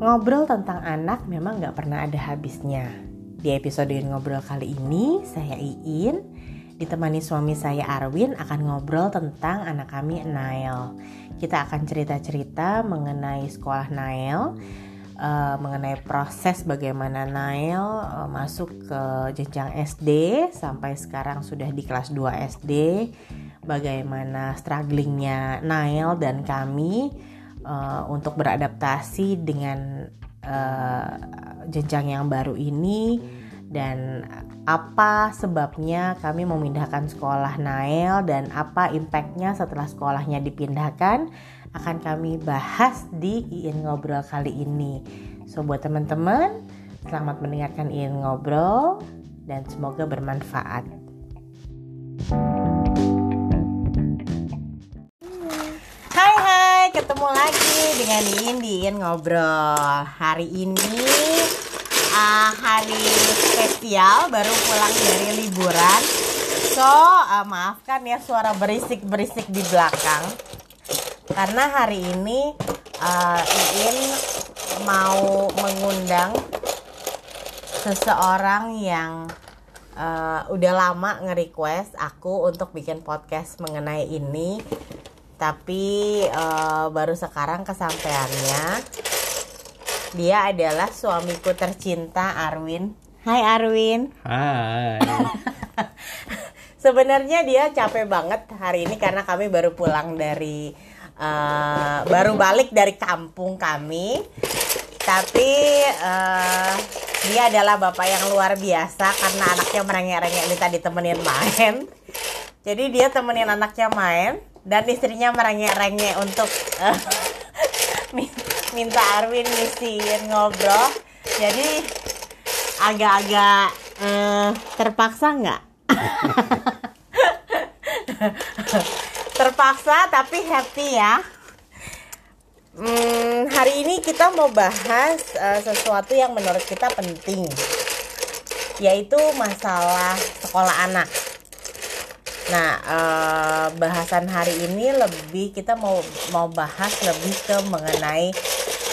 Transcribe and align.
Ngobrol 0.00 0.48
tentang 0.48 0.80
anak 0.80 1.28
memang 1.28 1.60
gak 1.60 1.76
pernah 1.76 2.00
ada 2.00 2.16
habisnya. 2.16 2.88
Di 3.36 3.52
episode 3.52 3.92
ngobrol 4.00 4.40
kali 4.40 4.72
ini, 4.72 5.20
saya 5.28 5.60
Iin, 5.60 6.24
ditemani 6.80 7.20
suami 7.20 7.52
saya 7.52 7.84
Arwin 7.84 8.32
akan 8.32 8.64
ngobrol 8.64 9.12
tentang 9.12 9.60
anak 9.60 9.92
kami 9.92 10.24
Nail. 10.24 10.96
Kita 11.36 11.68
akan 11.68 11.84
cerita-cerita 11.84 12.80
mengenai 12.80 13.44
sekolah 13.52 13.92
Nail, 13.92 14.56
uh, 15.20 15.60
mengenai 15.60 16.00
proses 16.00 16.64
bagaimana 16.64 17.28
Nail 17.28 17.84
uh, 17.84 18.24
masuk 18.24 18.72
ke 18.88 19.02
jenjang 19.36 19.84
SD 19.84 20.08
sampai 20.56 20.96
sekarang 20.96 21.44
sudah 21.44 21.68
di 21.68 21.84
kelas 21.84 22.08
2 22.08 22.48
SD, 22.56 22.72
bagaimana 23.68 24.56
strugglingnya 24.56 25.60
Nail 25.60 26.16
dan 26.16 26.40
kami 26.40 27.12
uh, 27.64 28.06
untuk 28.08 28.36
beradaptasi 28.36 29.40
dengan 29.40 30.08
uh, 30.44 31.10
jenjang 31.68 32.12
yang 32.12 32.26
baru 32.26 32.56
ini 32.56 33.20
dan 33.70 34.26
apa 34.66 35.30
sebabnya 35.30 36.18
kami 36.18 36.42
memindahkan 36.42 37.06
sekolah 37.06 37.54
Nail 37.62 38.26
dan 38.26 38.50
apa 38.50 38.90
impactnya 38.90 39.54
setelah 39.54 39.86
sekolahnya 39.86 40.42
dipindahkan 40.42 41.30
akan 41.70 41.96
kami 42.02 42.34
bahas 42.42 43.06
di 43.14 43.46
Iin 43.46 43.86
Ngobrol 43.86 44.26
kali 44.26 44.50
ini. 44.50 45.06
So 45.46 45.62
buat 45.62 45.86
teman-teman, 45.86 46.66
selamat 47.06 47.38
mendengarkan 47.38 47.94
Iin 47.94 48.26
Ngobrol 48.26 49.06
dan 49.46 49.62
semoga 49.70 50.02
bermanfaat. 50.02 50.82
Ketemu 57.10 57.30
lagi 57.34 57.82
dengan 57.98 58.22
Iin 58.38 58.58
di 58.62 58.72
Iin 58.86 58.96
Ngobrol. 59.02 60.06
Hari 60.14 60.46
ini 60.46 61.02
uh, 62.14 62.54
hari 62.54 63.02
spesial 63.34 64.30
baru 64.30 64.54
pulang 64.54 64.94
dari 64.94 65.42
liburan. 65.42 66.02
So 66.70 66.86
uh, 66.86 67.42
maafkan 67.50 68.06
ya 68.06 68.22
suara 68.22 68.54
berisik-berisik 68.54 69.42
di 69.50 69.58
belakang. 69.74 70.22
Karena 71.34 71.82
hari 71.82 71.98
ini 71.98 72.54
uh, 73.02 73.42
Iin 73.42 73.98
mau 74.86 75.50
mengundang 75.58 76.30
seseorang 77.90 78.78
yang 78.86 79.26
uh, 79.98 80.46
udah 80.46 80.72
lama 80.78 81.26
nge-request 81.26 81.98
aku 81.98 82.46
untuk 82.46 82.70
bikin 82.70 83.02
podcast 83.02 83.58
mengenai 83.58 84.06
ini 84.06 84.62
tapi 85.40 86.20
uh, 86.28 86.92
baru 86.92 87.16
sekarang 87.16 87.64
kesampaiannya 87.64 88.84
dia 90.12 90.52
adalah 90.52 90.92
suamiku 90.92 91.56
tercinta 91.56 92.44
Arwin. 92.44 92.92
Hai 93.24 93.40
Arwin. 93.40 94.12
Hai. 94.20 95.00
Sebenarnya 96.84 97.40
dia 97.48 97.72
capek 97.72 98.04
banget 98.04 98.52
hari 98.60 98.84
ini 98.84 99.00
karena 99.00 99.24
kami 99.24 99.48
baru 99.48 99.72
pulang 99.72 100.20
dari 100.20 100.76
uh, 101.16 102.04
baru 102.04 102.36
balik 102.36 102.68
dari 102.68 103.00
kampung 103.00 103.56
kami. 103.56 104.20
Tapi 105.00 105.50
uh, 106.04 106.74
dia 107.32 107.48
adalah 107.48 107.80
bapak 107.80 108.06
yang 108.08 108.24
luar 108.28 108.60
biasa 108.60 109.08
karena 109.08 109.44
anaknya 109.56 109.82
merengek-rengek 109.88 110.44
minta 110.52 110.66
ditemenin 110.68 111.20
main 111.24 111.99
jadi 112.60 112.92
dia 112.92 113.08
temenin 113.08 113.48
anaknya 113.48 113.88
main 113.88 114.36
dan 114.68 114.84
istrinya 114.84 115.32
merengek-rengek 115.32 116.20
untuk 116.20 116.44
uh, 116.84 116.92
minta 118.76 119.00
Arwin 119.16 119.48
ngisiin 119.48 120.28
ngobrol. 120.28 120.92
Jadi 121.40 121.80
agak-agak 122.84 123.66
uh, 124.04 124.52
terpaksa 124.76 125.40
nggak? 125.40 125.62
Terpaksa 129.40 130.12
tapi 130.12 130.44
happy 130.44 131.00
ya. 131.00 131.16
Hmm, 132.76 133.48
hari 133.48 133.84
ini 133.84 134.04
kita 134.04 134.36
mau 134.36 134.52
bahas 134.52 135.16
uh, 135.40 135.60
sesuatu 135.64 136.12
yang 136.12 136.36
menurut 136.36 136.62
kita 136.68 136.92
penting 136.92 137.48
yaitu 138.80 139.20
masalah 139.36 140.16
sekolah 140.40 140.72
anak 140.88 141.04
Nah, 142.50 142.72
eh, 142.82 143.68
bahasan 143.78 144.26
hari 144.26 144.66
ini 144.66 144.90
lebih 144.90 145.54
kita 145.54 145.78
mau 145.78 146.02
mau 146.34 146.50
bahas 146.50 146.90
lebih 147.06 147.34
ke 147.46 147.56
mengenai 147.70 148.34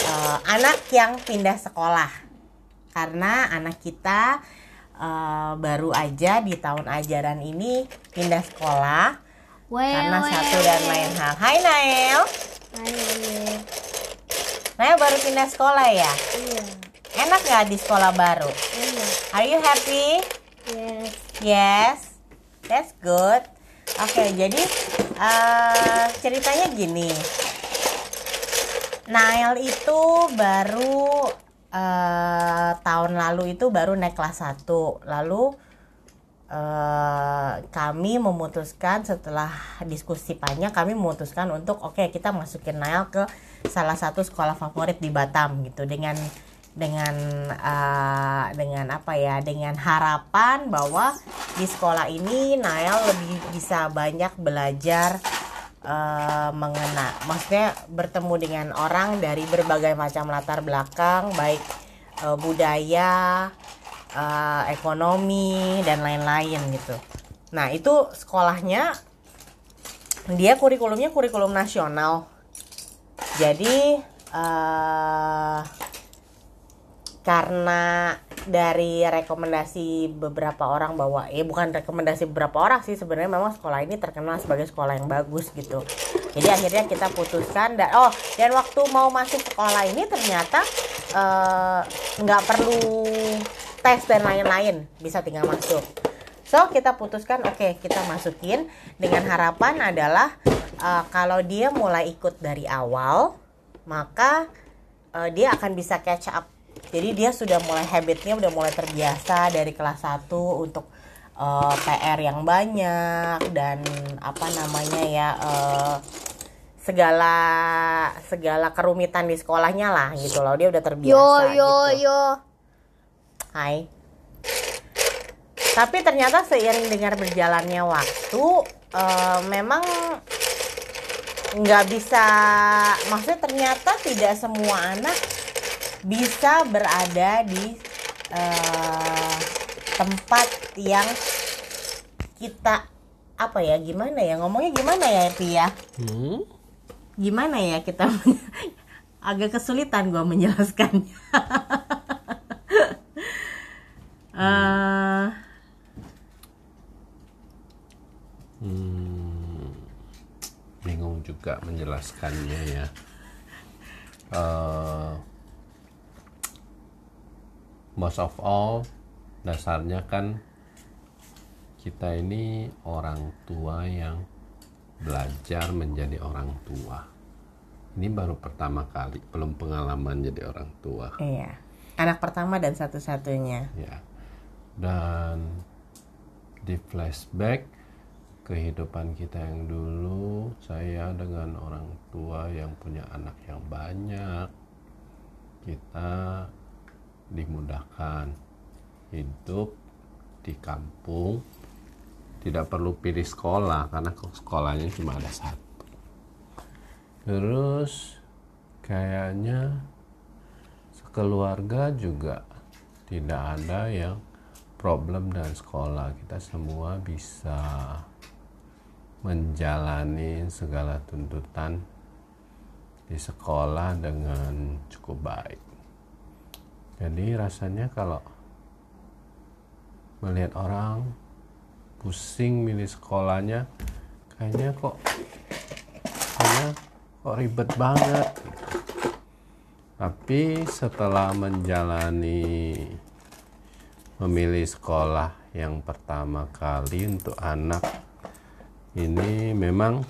eh, 0.05 0.37
anak 0.45 0.77
yang 0.93 1.17
pindah 1.17 1.57
sekolah. 1.57 2.09
Karena 2.93 3.49
anak 3.49 3.81
kita 3.81 4.45
eh, 4.93 5.53
baru 5.57 5.89
aja 5.89 6.45
di 6.45 6.53
tahun 6.53 6.85
ajaran 6.85 7.41
ini 7.41 7.89
pindah 8.13 8.45
sekolah. 8.45 9.25
Well, 9.67 9.83
karena 9.83 10.17
well, 10.23 10.31
satu 10.31 10.57
dan 10.63 10.81
lain 10.87 11.11
hal. 11.17 11.33
Hai 11.35 11.57
Nael. 11.59 12.21
Hai, 12.77 12.91
Nael. 14.77 14.95
Baru 15.01 15.17
pindah 15.19 15.49
sekolah 15.49 15.87
ya? 15.91 16.13
Iya. 16.39 16.63
Enak 17.25 17.41
nggak 17.41 17.65
di 17.73 17.77
sekolah 17.81 18.13
baru? 18.13 18.47
Iya. 18.53 19.05
Are 19.33 19.43
you 19.49 19.59
happy? 19.59 20.21
Yes. 20.71 21.11
Yes. 21.41 22.06
That's 22.65 22.97
good. 23.05 23.45
Oke, 24.01 24.17
okay, 24.17 24.27
jadi 24.33 24.61
uh, 25.21 26.07
ceritanya 26.17 26.67
gini. 26.73 27.13
Nail 29.07 29.55
itu 29.63 30.01
baru 30.35 31.31
uh, 31.71 32.71
tahun 32.83 33.15
lalu 33.15 33.55
itu 33.55 33.69
baru 33.69 33.93
naik 33.95 34.17
kelas 34.17 34.43
1. 34.43 34.67
Lalu 35.07 35.55
uh, 36.51 37.53
kami 37.71 38.19
memutuskan 38.19 39.03
setelah 39.03 39.51
diskusi 39.87 40.35
panjang 40.35 40.71
kami 40.71 40.95
memutuskan 40.95 41.47
untuk 41.51 41.79
oke 41.83 41.99
okay, 41.99 42.07
kita 42.11 42.31
masukin 42.31 42.79
Nail 42.79 43.07
ke 43.11 43.23
salah 43.67 43.95
satu 43.95 44.23
sekolah 44.23 44.55
favorit 44.55 44.99
di 44.99 45.11
Batam 45.11 45.63
gitu 45.63 45.83
dengan 45.87 46.15
dengan 46.77 47.15
uh, 47.57 48.53
dengan 48.53 48.93
apa 48.93 49.17
ya 49.17 49.41
dengan 49.41 49.73
harapan 49.73 50.69
bahwa 50.69 51.17
di 51.57 51.65
sekolah 51.65 52.05
ini 52.05 52.53
Nael 52.61 53.01
lebih 53.09 53.57
bisa 53.57 53.89
banyak 53.89 54.37
belajar 54.37 55.17
uh, 55.81 56.53
mengena 56.53 57.17
maksudnya 57.25 57.73
bertemu 57.89 58.33
dengan 58.37 58.67
orang 58.77 59.17
dari 59.17 59.41
berbagai 59.49 59.97
macam 59.97 60.29
latar 60.29 60.61
belakang 60.61 61.33
baik 61.33 61.61
uh, 62.21 62.37
budaya 62.37 63.49
uh, 64.13 64.63
ekonomi 64.69 65.81
dan 65.81 66.05
lain-lain 66.05 66.61
gitu. 66.77 66.93
Nah 67.57 67.73
itu 67.73 68.05
sekolahnya 68.13 68.93
dia 70.37 70.53
kurikulumnya 70.61 71.09
kurikulum 71.09 71.49
nasional. 71.49 72.29
Jadi 73.41 73.97
uh, 74.29 75.61
karena 77.27 78.15
dari 78.47 79.03
rekomendasi 79.03 80.15
beberapa 80.15 80.63
orang 80.63 80.95
bahwa 80.95 81.27
eh 81.27 81.43
bukan 81.43 81.75
rekomendasi 81.75 82.23
beberapa 82.31 82.63
orang 82.63 82.79
sih 82.87 82.95
sebenarnya 82.95 83.27
memang 83.27 83.51
sekolah 83.51 83.83
ini 83.83 83.99
terkenal 83.99 84.39
sebagai 84.39 84.71
sekolah 84.71 84.95
yang 84.95 85.11
bagus 85.11 85.51
gitu. 85.51 85.83
Jadi 86.31 86.47
akhirnya 86.47 86.87
kita 86.87 87.11
putuskan 87.11 87.75
dan 87.75 87.91
oh 87.99 88.07
dan 88.39 88.55
waktu 88.55 88.79
mau 88.95 89.11
masuk 89.11 89.43
sekolah 89.43 89.83
ini 89.91 90.07
ternyata 90.07 90.63
eh, 91.11 91.81
nggak 92.23 92.41
uh, 92.41 92.47
perlu 92.47 93.03
tes 93.83 94.07
dan 94.07 94.23
lain-lain 94.23 94.87
bisa 95.03 95.19
tinggal 95.19 95.43
masuk. 95.43 95.83
So 96.47 96.71
kita 96.71 96.95
putuskan 96.95 97.43
oke 97.43 97.59
okay, 97.59 97.75
kita 97.75 98.07
masukin 98.07 98.71
dengan 98.95 99.27
harapan 99.27 99.83
adalah 99.83 100.31
uh, 100.79 101.03
kalau 101.11 101.43
dia 101.43 101.75
mulai 101.75 102.07
ikut 102.07 102.39
dari 102.39 102.63
awal 102.63 103.35
maka 103.83 104.47
uh, 105.11 105.27
dia 105.27 105.51
akan 105.51 105.75
bisa 105.75 105.99
catch 105.99 106.31
up 106.31 106.56
jadi 106.89 107.09
dia 107.13 107.29
sudah 107.35 107.59
mulai 107.65 107.83
habitnya 107.83 108.39
udah 108.39 108.51
mulai 108.51 108.71
terbiasa 108.71 109.51
dari 109.51 109.75
kelas 109.75 110.03
1 110.03 110.31
untuk 110.37 110.87
uh, 111.37 111.71
eh, 111.71 111.75
PR 111.85 112.19
yang 112.19 112.41
banyak 112.43 113.39
dan 113.53 113.79
apa 114.19 114.47
namanya 114.51 115.01
ya 115.05 115.29
uh, 115.37 115.95
segala 116.81 117.35
segala 118.31 118.71
kerumitan 118.71 119.27
di 119.27 119.35
sekolahnya 119.35 119.91
lah 119.91 120.09
gitu 120.15 120.39
loh. 120.39 120.55
Dia 120.55 120.71
udah 120.71 120.83
terbiasa 120.83 121.11
yo 121.11 121.27
yo 121.51 121.73
gitu. 121.91 122.07
yo. 122.07 122.21
Hai. 123.51 123.91
Tapi 125.77 125.97
ternyata 126.01 126.41
seiring 126.47 126.89
dengan 126.89 127.13
berjalannya 127.19 127.81
waktu 127.85 128.45
uh, 128.95 129.39
memang 129.45 129.83
nggak 131.57 131.83
bisa 131.89 132.25
maksudnya 133.07 133.39
ternyata 133.39 133.91
tidak 134.03 134.35
semua 134.35 134.93
anak 134.93 135.15
bisa 136.07 136.63
berada 136.71 137.43
di 137.43 137.75
uh, 138.31 139.35
tempat 139.99 140.47
yang 140.79 141.03
kita 142.39 142.87
apa 143.37 143.59
ya 143.59 143.75
gimana 143.77 144.23
ya 144.23 144.39
ngomongnya 144.39 144.71
gimana 144.71 145.05
ya 145.05 145.23
Pi 145.35 145.59
ya 145.59 145.67
hmm? 145.99 146.47
gimana 147.19 147.59
ya 147.59 147.83
kita 147.83 148.07
agak 149.27 149.59
kesulitan 149.59 150.07
gue 150.07 150.23
menjelaskannya. 150.23 151.11
uh, 154.31 155.27
hmm, 158.63 159.67
bingung 160.87 161.19
juga 161.27 161.59
menjelaskannya 161.67 162.61
ya. 162.71 162.87
Uh, 164.31 165.19
most 167.97 168.21
of 168.21 168.31
all 168.37 168.85
dasarnya 169.41 170.05
kan 170.05 170.37
kita 171.81 172.13
ini 172.21 172.69
orang 172.85 173.33
tua 173.49 173.89
yang 173.89 174.21
belajar 175.01 175.71
menjadi 175.73 176.21
orang 176.21 176.51
tua. 176.65 176.99
Ini 177.97 178.13
baru 178.13 178.37
pertama 178.37 178.85
kali, 178.93 179.17
belum 179.33 179.57
pengalaman 179.57 180.21
jadi 180.21 180.51
orang 180.51 180.69
tua. 180.83 181.07
Iya, 181.17 181.57
anak 181.97 182.21
pertama 182.21 182.61
dan 182.61 182.77
satu-satunya. 182.77 183.73
Ya, 183.73 184.03
dan 184.77 185.63
di 186.61 186.77
flashback 186.77 187.65
kehidupan 188.45 189.17
kita 189.17 189.41
yang 189.41 189.65
dulu, 189.65 190.53
saya 190.61 191.09
dengan 191.15 191.57
orang 191.57 191.87
tua 192.13 192.51
yang 192.53 192.69
punya 192.77 193.01
anak 193.09 193.33
yang 193.49 193.61
banyak, 193.71 194.49
kita 195.65 196.45
dimudahkan. 197.31 198.31
Hidup 199.11 199.71
di 200.43 200.53
kampung 200.59 201.43
tidak 202.43 202.71
perlu 202.71 202.95
pilih 202.95 203.27
sekolah 203.27 203.91
karena 203.91 204.11
sekolahnya 204.15 204.87
cuma 204.95 205.15
ada 205.15 205.31
satu. 205.31 205.85
Terus 207.27 208.15
kayaknya 208.79 209.83
sekeluarga 210.95 211.91
juga 211.91 212.47
tidak 213.07 213.59
ada 213.59 213.91
yang 213.91 214.19
problem 214.79 215.35
dan 215.35 215.51
sekolah. 215.51 216.15
Kita 216.23 216.39
semua 216.39 216.95
bisa 217.03 217.59
menjalani 219.27 220.47
segala 220.47 221.03
tuntutan 221.03 221.83
di 223.07 223.19
sekolah 223.19 223.95
dengan 223.99 224.79
cukup 224.87 225.17
baik 225.19 225.66
jadi 226.97 227.37
rasanya 227.37 227.93
kalau 227.93 228.25
melihat 230.25 230.57
orang 230.57 231.13
pusing 232.01 232.65
milih 232.65 232.89
sekolahnya 232.89 233.69
kayaknya 234.33 234.73
kok 234.73 234.97
kayaknya 236.37 236.69
kok 237.21 237.35
ribet 237.37 237.69
banget. 237.77 238.27
Tapi 239.97 240.61
setelah 240.69 241.33
menjalani 241.33 242.77
memilih 244.21 244.65
sekolah 244.65 245.53
yang 245.57 245.81
pertama 245.81 246.45
kali 246.53 247.09
untuk 247.09 247.33
anak 247.37 247.81
ini 248.93 249.57
memang 249.57 250.05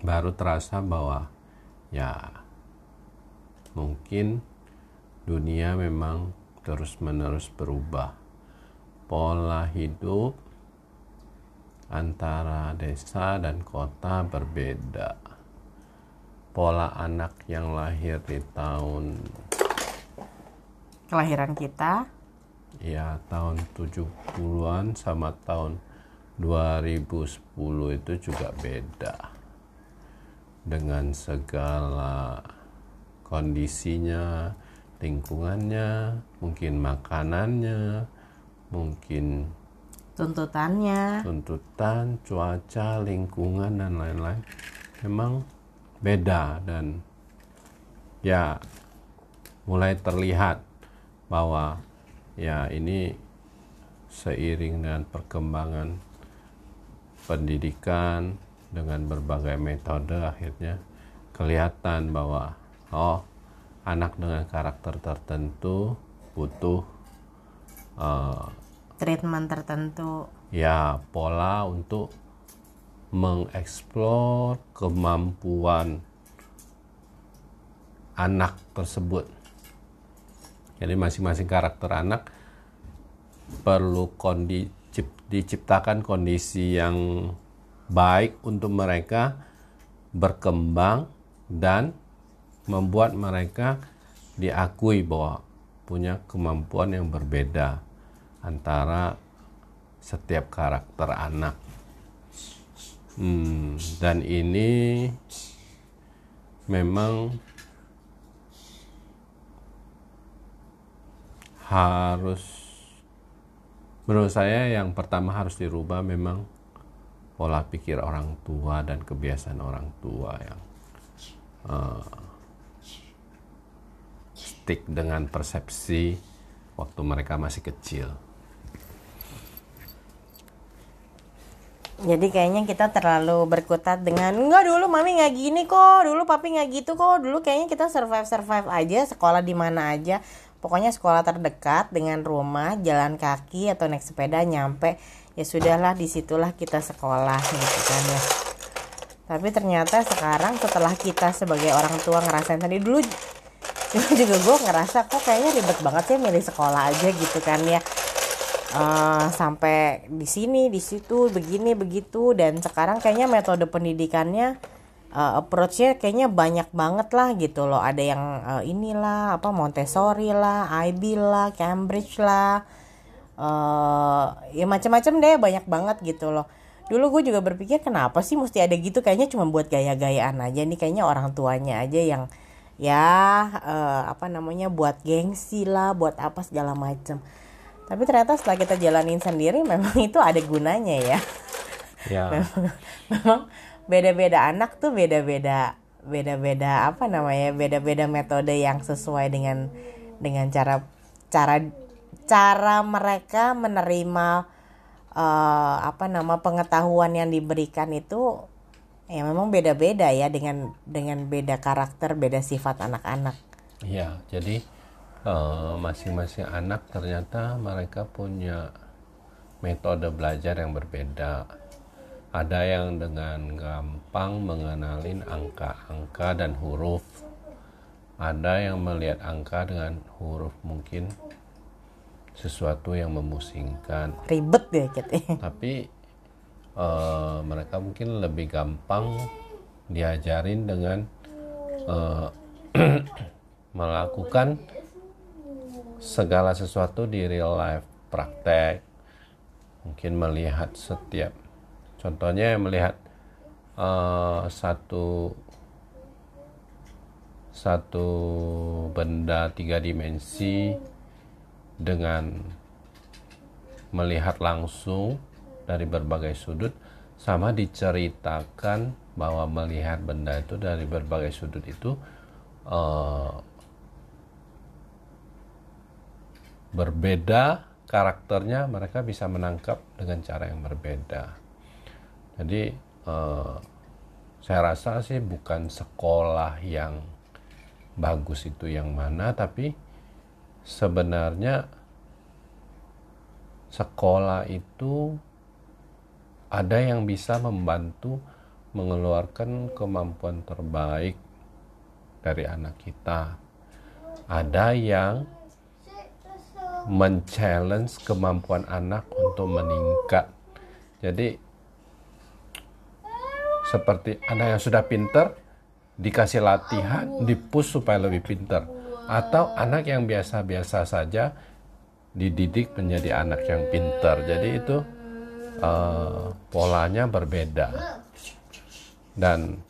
baru 0.00 0.32
terasa 0.32 0.80
bahwa 0.80 1.28
ya 1.92 2.16
mungkin 3.76 4.40
dunia 5.26 5.74
memang 5.74 6.30
terus-menerus 6.62 7.50
berubah 7.50 8.14
pola 9.10 9.66
hidup 9.74 10.38
antara 11.90 12.74
desa 12.78 13.38
dan 13.38 13.62
kota 13.62 14.22
berbeda. 14.22 15.18
Pola 16.54 16.94
anak 16.94 17.42
yang 17.50 17.74
lahir 17.74 18.22
di 18.22 18.38
tahun 18.54 19.18
kelahiran 21.06 21.54
kita 21.54 22.06
ya 22.82 23.22
tahun 23.30 23.62
70-an 23.78 24.98
sama 24.98 25.34
tahun 25.46 25.78
2010 26.38 27.98
itu 27.98 28.12
juga 28.30 28.50
beda. 28.58 29.16
Dengan 30.66 31.14
segala 31.14 32.42
kondisinya, 33.22 34.50
lingkungannya, 35.06 36.18
mungkin 36.42 36.82
makanannya, 36.82 38.02
mungkin 38.74 39.46
tuntutannya. 40.18 41.22
tuntutan 41.22 42.18
cuaca 42.26 42.98
lingkungan 43.06 43.78
dan 43.78 43.94
lain-lain. 43.94 44.42
Memang 45.06 45.46
beda 46.02 46.58
dan 46.66 46.98
ya 48.26 48.58
mulai 49.70 49.94
terlihat 49.94 50.66
bahwa 51.30 51.78
ya 52.34 52.66
ini 52.74 53.14
seiring 54.10 54.82
dengan 54.82 55.02
perkembangan 55.06 56.02
pendidikan 57.26 58.34
dengan 58.70 59.06
berbagai 59.06 59.58
metode 59.58 60.18
akhirnya 60.18 60.78
kelihatan 61.34 62.10
bahwa 62.10 62.54
oh 62.90 63.35
anak 63.86 64.18
dengan 64.18 64.42
karakter 64.50 64.98
tertentu 64.98 65.94
butuh 66.34 66.82
uh, 67.96 68.50
treatment 68.98 69.46
tertentu. 69.46 70.26
ya 70.50 70.98
pola 71.14 71.62
untuk 71.64 72.10
mengeksplor 73.14 74.58
kemampuan 74.74 76.02
anak 78.18 78.58
tersebut. 78.74 79.30
Jadi 80.76 80.92
masing-masing 80.92 81.48
karakter 81.48 81.88
anak 81.88 82.28
perlu 83.62 84.12
kondi, 84.18 84.68
diciptakan 85.30 86.02
kondisi 86.02 86.76
yang 86.76 87.30
baik 87.86 88.42
untuk 88.42 88.74
mereka 88.74 89.38
berkembang 90.10 91.06
dan 91.46 91.94
membuat 92.66 93.14
mereka 93.14 93.78
diakui 94.36 95.06
bahwa 95.06 95.42
punya 95.86 96.20
kemampuan 96.26 96.92
yang 96.92 97.06
berbeda 97.08 97.80
antara 98.42 99.14
setiap 100.02 100.50
karakter 100.50 101.10
anak. 101.10 101.54
Hmm, 103.16 103.80
dan 103.98 104.20
ini 104.20 105.08
memang 106.68 107.32
harus 111.66 112.42
menurut 114.06 114.30
saya 114.30 114.70
yang 114.70 114.94
pertama 114.94 115.34
harus 115.34 115.58
dirubah 115.58 115.98
memang 116.04 116.46
pola 117.34 117.66
pikir 117.66 117.98
orang 117.98 118.38
tua 118.46 118.86
dan 118.86 119.02
kebiasaan 119.02 119.58
orang 119.58 119.90
tua 119.98 120.38
yang 120.38 120.60
uh, 121.66 122.25
stick 124.66 124.82
dengan 124.90 125.30
persepsi 125.30 126.18
waktu 126.74 127.00
mereka 127.06 127.38
masih 127.38 127.62
kecil. 127.62 128.10
jadi 131.96 132.28
kayaknya 132.28 132.68
kita 132.68 132.92
terlalu 132.92 133.48
berkutat 133.48 134.04
dengan 134.04 134.36
enggak 134.36 134.68
dulu 134.68 134.84
mami 134.84 135.16
nggak 135.16 135.32
gini 135.32 135.64
kok 135.64 136.04
dulu 136.04 136.28
papi 136.28 136.52
nggak 136.52 136.68
gitu 136.68 136.92
kok 136.92 137.24
dulu 137.24 137.40
kayaknya 137.40 137.72
kita 137.72 137.88
survive 137.88 138.28
survive 138.28 138.68
aja 138.68 139.08
sekolah 139.08 139.40
di 139.40 139.56
mana 139.56 139.96
aja 139.96 140.20
pokoknya 140.60 140.92
sekolah 140.92 141.24
terdekat 141.24 141.88
dengan 141.88 142.20
rumah 142.20 142.76
jalan 142.84 143.16
kaki 143.16 143.72
atau 143.72 143.88
naik 143.88 144.04
sepeda 144.04 144.44
nyampe 144.44 145.00
ya 145.40 145.44
sudahlah 145.48 145.96
di 145.96 146.04
situlah 146.04 146.52
kita 146.52 146.84
sekolah 146.84 147.40
gitu 147.40 147.80
kan 147.88 148.02
ya 148.12 148.20
tapi 149.26 149.48
ternyata 149.48 150.04
sekarang 150.04 150.60
setelah 150.60 150.92
kita 150.92 151.32
sebagai 151.32 151.72
orang 151.72 151.96
tua 152.04 152.20
ngerasain 152.20 152.60
tadi 152.60 152.76
dulu 152.76 153.00
juga 153.94 154.36
gue 154.36 154.56
ngerasa 154.66 155.06
kok 155.06 155.22
kayaknya 155.22 155.62
ribet 155.62 155.78
banget 155.84 156.04
sih 156.10 156.18
milih 156.18 156.42
sekolah 156.42 156.82
aja 156.90 157.08
gitu 157.12 157.38
kan 157.44 157.62
ya. 157.62 157.80
Uh, 158.76 159.30
sampai 159.32 160.04
di 160.10 160.26
sini 160.26 160.68
di 160.68 160.82
situ 160.82 161.30
begini 161.30 161.78
begitu. 161.78 162.34
Dan 162.34 162.58
sekarang 162.58 162.98
kayaknya 162.98 163.30
metode 163.30 163.64
pendidikannya 163.70 164.58
uh, 165.14 165.40
approachnya 165.40 165.96
kayaknya 165.96 166.26
banyak 166.28 166.68
banget 166.74 167.08
lah 167.14 167.28
gitu 167.38 167.64
loh. 167.64 167.80
Ada 167.80 168.02
yang 168.02 168.22
uh, 168.42 168.62
inilah 168.66 169.38
apa 169.38 169.48
Montessori 169.54 170.34
lah 170.34 170.68
IB 170.90 171.16
lah 171.16 171.54
Cambridge 171.54 172.18
lah. 172.18 172.66
Uh, 173.36 174.32
ya 174.56 174.64
macam-macam 174.64 175.12
deh 175.20 175.34
banyak 175.36 175.64
banget 175.68 175.96
gitu 176.02 176.32
loh. 176.32 176.48
Dulu 176.86 177.18
gue 177.18 177.32
juga 177.32 177.42
berpikir 177.42 177.82
kenapa 177.82 178.22
sih 178.22 178.38
mesti 178.38 178.62
ada 178.62 178.74
gitu? 178.78 179.02
Kayaknya 179.02 179.26
cuma 179.30 179.46
buat 179.46 179.66
gaya-gayaan 179.66 180.38
aja 180.38 180.62
nih. 180.62 180.78
Kayaknya 180.78 181.04
orang 181.06 181.34
tuanya 181.34 181.82
aja 181.82 181.98
yang 181.98 182.30
ya 182.76 183.48
uh, 183.64 184.02
apa 184.12 184.28
namanya 184.28 184.68
buat 184.68 185.00
gengsi 185.00 185.64
lah 185.64 185.96
buat 185.96 186.20
apa 186.20 186.44
segala 186.44 186.76
macam 186.76 187.24
tapi 187.86 188.02
ternyata 188.02 188.34
setelah 188.34 188.58
kita 188.58 188.74
jalanin 188.76 189.22
sendiri 189.22 189.62
memang 189.62 189.94
itu 190.10 190.18
ada 190.18 190.38
gunanya 190.42 190.98
ya. 190.98 191.18
Ya. 192.06 192.24
Memang 193.10 193.50
beda-beda 193.86 194.50
anak 194.50 194.78
tuh 194.82 194.94
beda-beda 194.94 195.78
beda-beda 196.06 196.86
apa 196.86 197.10
namanya 197.10 197.50
beda-beda 197.50 198.06
metode 198.06 198.54
yang 198.54 198.78
sesuai 198.78 199.26
dengan 199.26 199.70
dengan 200.22 200.46
cara 200.54 200.86
cara 201.34 201.66
cara 202.30 202.82
mereka 202.86 203.58
menerima 203.58 204.46
uh, 205.18 205.76
apa 205.82 206.06
nama 206.06 206.38
pengetahuan 206.42 207.10
yang 207.10 207.30
diberikan 207.30 207.90
itu 207.90 208.38
ya 209.06 209.22
memang 209.22 209.54
beda-beda 209.54 210.10
ya 210.10 210.26
dengan 210.30 210.74
dengan 210.82 211.30
beda 211.30 211.62
karakter 211.62 212.18
beda 212.18 212.42
sifat 212.42 212.82
anak-anak 212.82 213.38
Iya, 213.84 214.24
jadi 214.32 214.64
eh, 215.28 215.74
masing-masing 215.76 216.48
anak 216.48 216.88
ternyata 216.88 217.60
mereka 217.60 218.08
punya 218.08 218.72
metode 219.60 220.08
belajar 220.08 220.56
yang 220.56 220.72
berbeda. 220.72 221.44
Ada 222.32 222.60
yang 222.64 223.00
dengan 223.00 223.56
gampang 223.56 224.44
mengenalin 224.44 225.24
angka-angka 225.24 226.36
dan 226.36 226.56
huruf. 226.56 227.04
Ada 228.16 228.72
yang 228.72 228.80
melihat 228.80 229.20
angka 229.20 229.68
dengan 229.68 230.00
huruf 230.16 230.56
mungkin 230.64 231.12
sesuatu 232.36 232.92
yang 232.92 233.12
memusingkan. 233.12 234.12
ribet 234.28 234.64
ya 234.68 234.88
gitu 234.92 235.40
Tapi 235.40 235.88
eh, 236.76 237.38
mereka 237.42 237.80
mungkin 237.80 238.20
lebih 238.20 238.52
gampang 238.52 239.16
diajarin 239.88 240.68
dengan 240.68 240.98
eh, 241.88 242.28
melakukan 243.78 244.60
segala 245.96 246.52
sesuatu 246.52 247.08
di 247.08 247.24
real 247.24 247.56
life 247.56 247.86
praktek 248.12 248.84
mungkin 249.84 250.12
melihat 250.16 250.70
setiap 250.76 251.32
contohnya 252.00 252.58
melihat 252.60 252.94
uh, 253.78 254.44
satu 254.50 255.32
satu 257.56 258.08
benda 258.92 259.48
tiga 259.56 259.80
dimensi 259.80 260.76
dengan 261.80 262.44
melihat 263.92 264.36
langsung 264.42 265.16
dari 265.66 265.84
berbagai 265.84 266.32
sudut 266.38 266.72
sama 267.18 267.50
diceritakan 267.50 268.94
bahwa 269.16 269.48
melihat 269.48 270.00
benda 270.00 270.36
itu 270.38 270.54
dari 270.60 270.84
berbagai 270.84 271.32
sudut 271.32 271.64
itu 271.64 271.96
uh, 272.68 273.40
berbeda 276.76 277.64
karakternya 277.88 278.68
mereka 278.68 279.00
bisa 279.00 279.30
menangkap 279.30 279.80
dengan 279.96 280.20
cara 280.20 280.50
yang 280.50 280.60
berbeda. 280.60 281.24
Jadi 282.36 282.62
eh, 283.06 283.56
saya 284.44 284.60
rasa 284.60 285.00
sih 285.00 285.22
bukan 285.22 285.72
sekolah 285.72 286.60
yang 286.60 287.00
bagus 287.96 288.44
itu 288.44 288.68
yang 288.68 288.92
mana 288.92 289.32
tapi 289.32 289.72
sebenarnya 290.66 291.64
sekolah 293.72 294.44
itu 294.52 295.16
ada 296.56 296.80
yang 296.80 297.04
bisa 297.04 297.36
membantu 297.36 298.16
mengeluarkan 298.72 299.76
kemampuan 299.76 300.40
terbaik 300.48 301.20
dari 302.24 302.48
anak 302.48 302.80
kita 302.80 303.36
ada 304.24 304.72
yang 304.72 305.28
men-challenge 306.88 308.00
kemampuan 308.06 308.64
anak 308.70 309.04
untuk 309.12 309.50
meningkat. 309.50 310.30
Jadi 311.02 311.36
seperti 313.66 314.22
anak 314.30 314.56
yang 314.56 314.62
sudah 314.62 314.82
pinter 314.86 315.34
dikasih 315.98 316.40
latihan, 316.40 317.06
dipush 317.26 317.76
supaya 317.76 318.00
lebih 318.00 318.22
pinter. 318.22 318.64
Atau 319.06 319.50
anak 319.54 319.86
yang 319.86 320.06
biasa-biasa 320.06 320.86
saja 320.86 321.34
dididik 322.16 322.74
menjadi 322.74 323.22
anak 323.22 323.46
yang 323.46 323.62
pinter. 323.70 324.16
Jadi 324.26 324.48
itu 324.58 324.76
uh, 325.60 326.32
polanya 326.50 327.04
berbeda. 327.08 328.00
Dan 329.16 329.60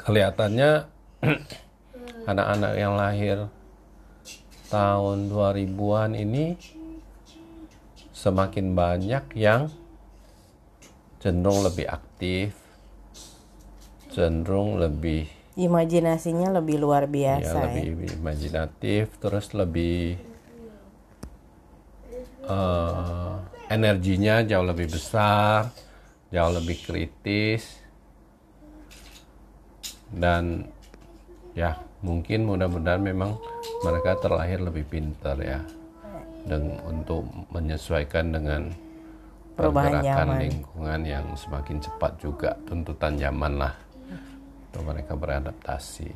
kelihatannya 0.00 0.86
anak-anak 2.30 2.72
yang 2.74 2.94
lahir 2.98 3.36
tahun 4.72 5.30
2000-an 5.30 6.10
ini 6.18 6.56
semakin 8.10 8.74
banyak 8.74 9.24
yang 9.38 9.70
cenderung 11.22 11.62
lebih 11.62 11.86
aktif, 11.86 12.58
cenderung 14.10 14.82
lebih 14.82 15.42
imajinasinya 15.52 16.48
lebih 16.48 16.80
luar 16.80 17.04
biasa 17.04 17.44
ya, 17.44 17.64
lebih 17.68 18.16
imajinatif, 18.16 19.12
terus 19.20 19.52
lebih 19.52 20.16
uh, 22.48 23.36
energinya 23.72 24.44
jauh 24.44 24.66
lebih 24.68 24.92
besar, 24.92 25.72
jauh 26.28 26.52
lebih 26.52 26.76
kritis, 26.84 27.80
dan 30.12 30.68
ya 31.56 31.80
mungkin 32.04 32.44
mudah-mudahan 32.44 33.00
memang 33.00 33.40
mereka 33.80 34.20
terlahir 34.20 34.60
lebih 34.60 34.84
pintar 34.84 35.40
ya 35.40 35.64
dan 36.44 36.76
untuk 36.84 37.24
menyesuaikan 37.54 38.34
dengan 38.34 38.68
Perubahan 39.52 40.00
pergerakan 40.00 40.28
zaman. 40.28 40.42
lingkungan 40.48 41.00
yang 41.04 41.26
semakin 41.36 41.76
cepat 41.80 42.12
juga 42.18 42.50
tuntutan 42.64 43.20
zaman 43.20 43.52
lah 43.60 43.74
untuk 44.72 44.82
mereka 44.88 45.12
beradaptasi. 45.12 46.10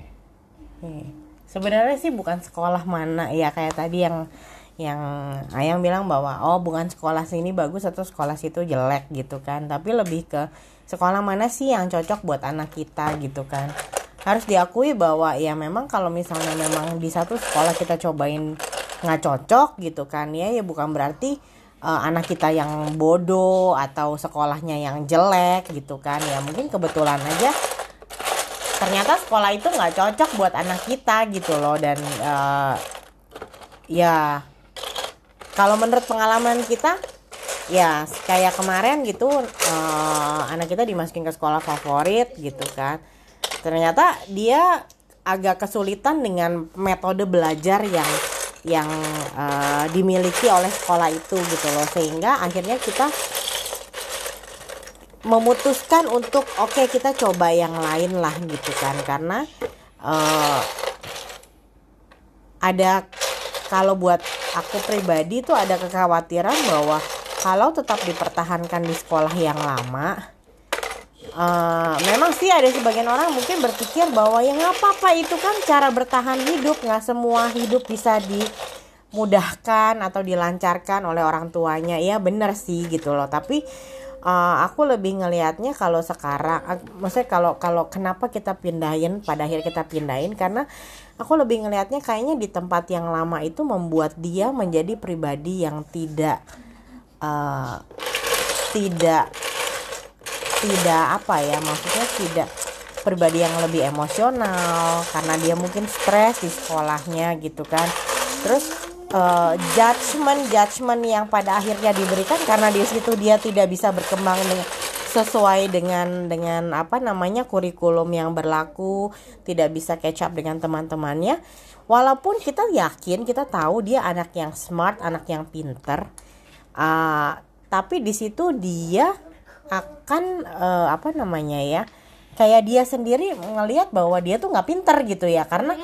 Oke. 0.81 1.05
Sebenarnya 1.47 1.95
sih 1.95 2.11
bukan 2.11 2.43
sekolah 2.43 2.83
mana 2.83 3.31
ya 3.31 3.55
kayak 3.55 3.79
tadi 3.79 4.03
yang 4.03 4.27
yang 4.77 5.01
Ayang 5.57 5.81
bilang 5.81 6.05
bahwa 6.05 6.37
oh 6.45 6.61
bukan 6.61 6.93
sekolah 6.93 7.25
sini 7.25 7.57
bagus 7.57 7.89
atau 7.89 8.05
sekolah 8.05 8.37
situ 8.37 8.61
jelek 8.65 9.09
gitu 9.09 9.41
kan. 9.41 9.65
Tapi 9.69 9.97
lebih 9.97 10.29
ke 10.29 10.53
sekolah 10.85 11.25
mana 11.25 11.49
sih 11.49 11.73
yang 11.73 11.89
cocok 11.89 12.21
buat 12.23 12.45
anak 12.45 12.77
kita? 12.77 13.17
gitu 13.17 13.49
kan. 13.49 13.73
Harus 14.21 14.45
diakui 14.45 14.93
bahwa 14.93 15.33
ya 15.39 15.57
memang 15.57 15.89
kalau 15.89 16.13
misalnya 16.13 16.53
memang 16.59 17.01
di 17.01 17.09
satu 17.09 17.41
sekolah 17.41 17.73
kita 17.73 17.97
cobain 17.97 18.59
nggak 18.97 19.21
cocok 19.23 19.77
gitu 19.85 20.09
kan 20.09 20.33
ya 20.33 20.49
ya 20.49 20.65
bukan 20.65 20.89
berarti 20.97 21.37
uh, 21.85 22.01
anak 22.01 22.25
kita 22.33 22.49
yang 22.49 22.97
bodoh 22.97 23.77
atau 23.77 24.17
sekolahnya 24.17 24.77
yang 24.77 25.09
jelek 25.09 25.73
gitu 25.73 25.97
kan. 26.03 26.21
Ya 26.21 26.45
mungkin 26.45 26.69
kebetulan 26.69 27.23
aja 27.23 27.55
ternyata 28.77 29.17
sekolah 29.25 29.57
itu 29.57 29.73
nggak 29.73 29.95
cocok 29.97 30.31
buat 30.37 30.53
anak 30.53 30.85
kita 30.85 31.25
gitu 31.33 31.57
loh. 31.57 31.81
Dan 31.81 31.97
uh, 32.21 32.77
ya 33.87 34.43
kalau 35.57 35.81
menurut 35.81 36.05
pengalaman 36.05 36.61
kita 36.69 37.01
ya 37.67 38.07
kayak 38.29 38.55
kemarin 38.55 39.03
gitu 39.03 39.27
uh, 39.27 40.41
anak 40.53 40.71
kita 40.71 40.87
dimasukin 40.87 41.27
ke 41.27 41.33
sekolah 41.33 41.59
favorit 41.65 42.31
gitu 42.37 42.63
kan. 42.77 43.01
Ternyata 43.65 44.15
dia 44.31 44.85
agak 45.27 45.67
kesulitan 45.67 46.23
dengan 46.23 46.71
metode 46.79 47.27
belajar 47.27 47.83
yang 47.83 48.11
yang 48.67 48.87
uh, 49.35 49.89
dimiliki 49.91 50.47
oleh 50.47 50.71
sekolah 50.71 51.11
itu 51.11 51.35
gitu 51.35 51.69
loh. 51.75 51.87
Sehingga 51.89 52.45
akhirnya 52.45 52.79
kita 52.79 53.11
memutuskan 55.27 56.07
untuk 56.07 56.47
oke 56.63 56.71
okay, 56.71 56.87
kita 56.87 57.11
coba 57.17 57.51
yang 57.51 57.75
lain 57.75 58.21
lah 58.21 58.35
gitu 58.45 58.71
kan. 58.79 58.95
Karena 59.03 59.43
uh, 60.05 60.61
ada 62.63 63.09
kalau 63.67 63.99
buat 63.99 64.23
aku 64.57 64.81
pribadi 64.89 65.45
tuh 65.45 65.53
ada 65.53 65.77
kekhawatiran 65.77 66.57
bahwa 66.73 66.99
kalau 67.45 67.71
tetap 67.77 68.01
dipertahankan 68.03 68.83
di 68.83 68.95
sekolah 68.97 69.37
yang 69.37 69.61
lama 69.61 70.37
uh, 71.37 71.95
memang 72.09 72.33
sih 72.33 72.49
ada 72.49 72.67
sebagian 72.73 73.07
orang 73.07 73.31
mungkin 73.35 73.61
berpikir 73.61 74.09
bahwa 74.11 74.41
ya 74.41 74.57
nggak 74.57 74.75
apa-apa 74.81 75.09
itu 75.19 75.37
kan 75.37 75.55
cara 75.69 75.89
bertahan 75.93 76.41
hidup. 76.41 76.81
Nggak 76.81 77.03
semua 77.05 77.53
hidup 77.53 77.85
bisa 77.87 78.19
dimudahkan 78.25 80.01
atau 80.01 80.21
dilancarkan 80.25 81.05
oleh 81.05 81.23
orang 81.23 81.53
tuanya. 81.53 82.01
Ya 82.01 82.17
bener 82.17 82.57
sih 82.57 82.89
gitu 82.89 83.13
loh. 83.13 83.29
Tapi 83.29 83.63
uh, 84.25 84.65
aku 84.65 84.89
lebih 84.89 85.21
ngelihatnya 85.23 85.77
kalau 85.77 86.01
sekarang 86.01 86.65
uh, 86.65 86.81
maksudnya 86.99 87.29
kalau 87.29 87.61
kalau 87.61 87.93
kenapa 87.93 88.33
kita 88.33 88.57
pindahin 88.57 89.21
pada 89.23 89.45
akhir 89.45 89.63
kita 89.67 89.85
pindahin? 89.87 90.35
Karena 90.35 90.65
aku 91.17 91.33
lebih 91.37 91.65
ngelihatnya 91.65 92.01
kayaknya 92.05 92.37
di 92.37 92.49
tempat 92.49 92.89
yang 92.93 93.09
lama 93.09 93.41
itu 93.41 93.65
membuat 93.65 94.17
dia 94.17 94.53
menjadi 94.53 94.97
pribadi 95.01 95.65
yang 95.65 95.85
tidak 95.89 96.45
uh, 97.21 97.81
tidak 98.73 99.33
tidak 100.61 101.03
apa 101.21 101.37
ya 101.45 101.59
maksudnya 101.61 102.07
tidak 102.17 102.49
pribadi 103.07 103.39
yang 103.39 103.55
lebih 103.63 103.87
emosional 103.87 105.07
karena 105.15 105.35
dia 105.39 105.55
mungkin 105.55 105.87
stres 105.87 106.43
di 106.43 106.51
sekolahnya 106.51 107.39
gitu 107.39 107.63
kan. 107.63 107.87
Terus 108.43 108.75
uh, 109.15 109.55
judgement 109.79 110.43
judgement 110.51 111.03
yang 111.07 111.25
pada 111.31 111.63
akhirnya 111.63 111.95
diberikan 111.95 112.41
karena 112.43 112.67
di 112.75 112.83
situ 112.83 113.15
dia 113.15 113.39
tidak 113.39 113.71
bisa 113.71 113.95
berkembang 113.95 114.35
dengan 114.43 114.67
sesuai 115.17 115.73
dengan 115.73 116.29
dengan 116.29 116.77
apa 116.77 117.01
namanya 117.01 117.49
kurikulum 117.49 118.13
yang 118.13 118.37
berlaku 118.37 119.09
tidak 119.49 119.73
bisa 119.73 119.97
catch 119.97 120.21
up 120.21 120.37
dengan 120.37 120.61
teman-temannya. 120.61 121.41
Walaupun 121.89 122.43
kita 122.43 122.69
yakin 122.75 123.25
kita 123.25 123.49
tahu 123.49 123.81
dia 123.81 124.03
anak 124.03 124.35
yang 124.37 124.53
smart 124.53 124.99
anak 125.01 125.25
yang 125.31 125.47
pinter 125.47 126.11
uh, 126.77 127.41
tapi 127.67 128.05
di 128.05 128.13
situ 128.15 128.55
dia 128.55 129.11
akan 129.67 130.47
uh, 130.47 130.89
apa 130.95 131.11
namanya 131.11 131.59
ya 131.59 131.83
kayak 132.39 132.63
dia 132.69 132.83
sendiri 132.87 133.35
ngelihat 133.35 133.91
bahwa 133.91 134.21
dia 134.23 134.39
tuh 134.39 134.53
nggak 134.53 134.69
pinter 134.69 134.97
gitu 135.09 135.27
ya. 135.27 135.49
Karena 135.49 135.75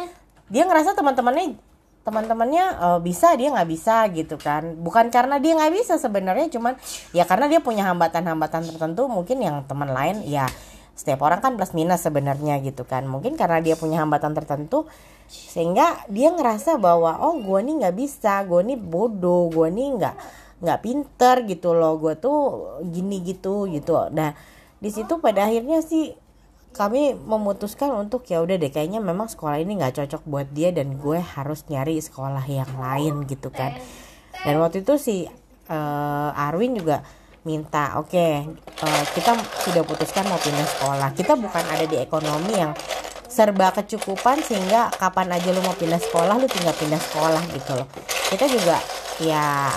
dia 0.53 0.63
ngerasa 0.69 0.93
teman-temannya 0.95 1.57
teman-temannya 2.03 2.65
uh, 2.83 2.99
bisa 2.99 3.35
dia 3.39 3.55
nggak 3.55 3.71
bisa 3.71 4.07
gitu 4.11 4.35
kan. 4.39 4.75
Bukan 4.79 5.11
karena 5.15 5.39
dia 5.39 5.55
nggak 5.55 5.73
bisa 5.73 5.95
sebenarnya 5.99 6.51
cuman 6.51 6.75
ya 7.15 7.23
karena 7.27 7.47
dia 7.47 7.61
punya 7.63 7.87
hambatan-hambatan 7.91 8.75
tertentu 8.75 9.07
mungkin 9.07 9.39
yang 9.39 9.63
teman 9.67 9.91
lain 9.91 10.27
ya 10.27 10.51
setiap 10.93 11.25
orang 11.25 11.41
kan 11.41 11.57
plus 11.57 11.73
minus 11.73 12.03
sebenarnya 12.03 12.59
gitu 12.61 12.83
kan. 12.83 13.07
Mungkin 13.07 13.39
karena 13.39 13.63
dia 13.63 13.79
punya 13.79 14.03
hambatan 14.03 14.35
tertentu 14.35 14.91
sehingga 15.31 16.05
dia 16.13 16.35
ngerasa 16.35 16.77
bahwa 16.77 17.23
oh 17.23 17.41
gue 17.41 17.59
nih 17.65 17.75
nggak 17.87 17.97
bisa 17.97 18.45
gue 18.45 18.61
nih 18.67 18.79
bodoh 18.79 19.49
gue 19.49 19.69
nih 19.73 19.89
nggak 19.97 20.17
nggak 20.63 20.79
pinter 20.79 21.37
gitu 21.49 21.75
loh 21.75 21.99
gue 21.99 22.15
tuh 22.19 22.39
gini 22.87 23.23
gitu 23.23 23.71
gitu. 23.71 24.11
Nah 24.11 24.35
di 24.83 24.91
situ 24.91 25.23
pada 25.23 25.47
akhirnya 25.47 25.79
sih 25.87 26.11
kami 26.73 27.13
memutuskan 27.13 27.93
untuk 27.93 28.25
ya 28.25 28.41
udah 28.41 28.57
deh 28.57 28.73
kayaknya 28.73 28.99
memang 29.05 29.29
sekolah 29.29 29.61
ini 29.61 29.77
nggak 29.77 30.03
cocok 30.03 30.23
buat 30.25 30.49
dia 30.57 30.73
dan 30.73 30.97
gue 30.97 31.21
harus 31.21 31.69
nyari 31.69 32.01
sekolah 32.01 32.43
yang 32.49 32.73
lain 32.81 33.29
gitu 33.29 33.53
kan. 33.53 33.77
Dan 34.43 34.59
waktu 34.59 34.81
itu 34.81 34.97
si 34.97 35.29
uh, 35.69 36.45
Arwin 36.49 36.73
juga 36.81 37.05
minta 37.43 37.99
oke 37.99 38.15
okay, 38.15 38.47
uh, 38.83 38.87
eh, 38.87 39.05
kita 39.13 39.35
sudah 39.69 39.83
putuskan 39.85 40.25
mau 40.33 40.41
pindah 40.41 40.65
sekolah. 40.65 41.09
Kita 41.13 41.37
bukan 41.37 41.65
ada 41.69 41.85
di 41.85 42.01
ekonomi 42.01 42.57
yang 42.57 42.73
serba 43.29 43.73
kecukupan 43.77 44.41
sehingga 44.41 44.93
kapan 44.97 45.37
aja 45.37 45.49
lu 45.53 45.61
mau 45.65 45.77
pindah 45.77 46.01
sekolah 46.01 46.37
lu 46.41 46.49
tinggal 46.49 46.73
pindah 46.77 47.01
sekolah 47.01 47.43
gitu 47.53 47.73
loh. 47.77 47.89
Kita 48.33 48.49
juga 48.49 48.77
ya 49.21 49.73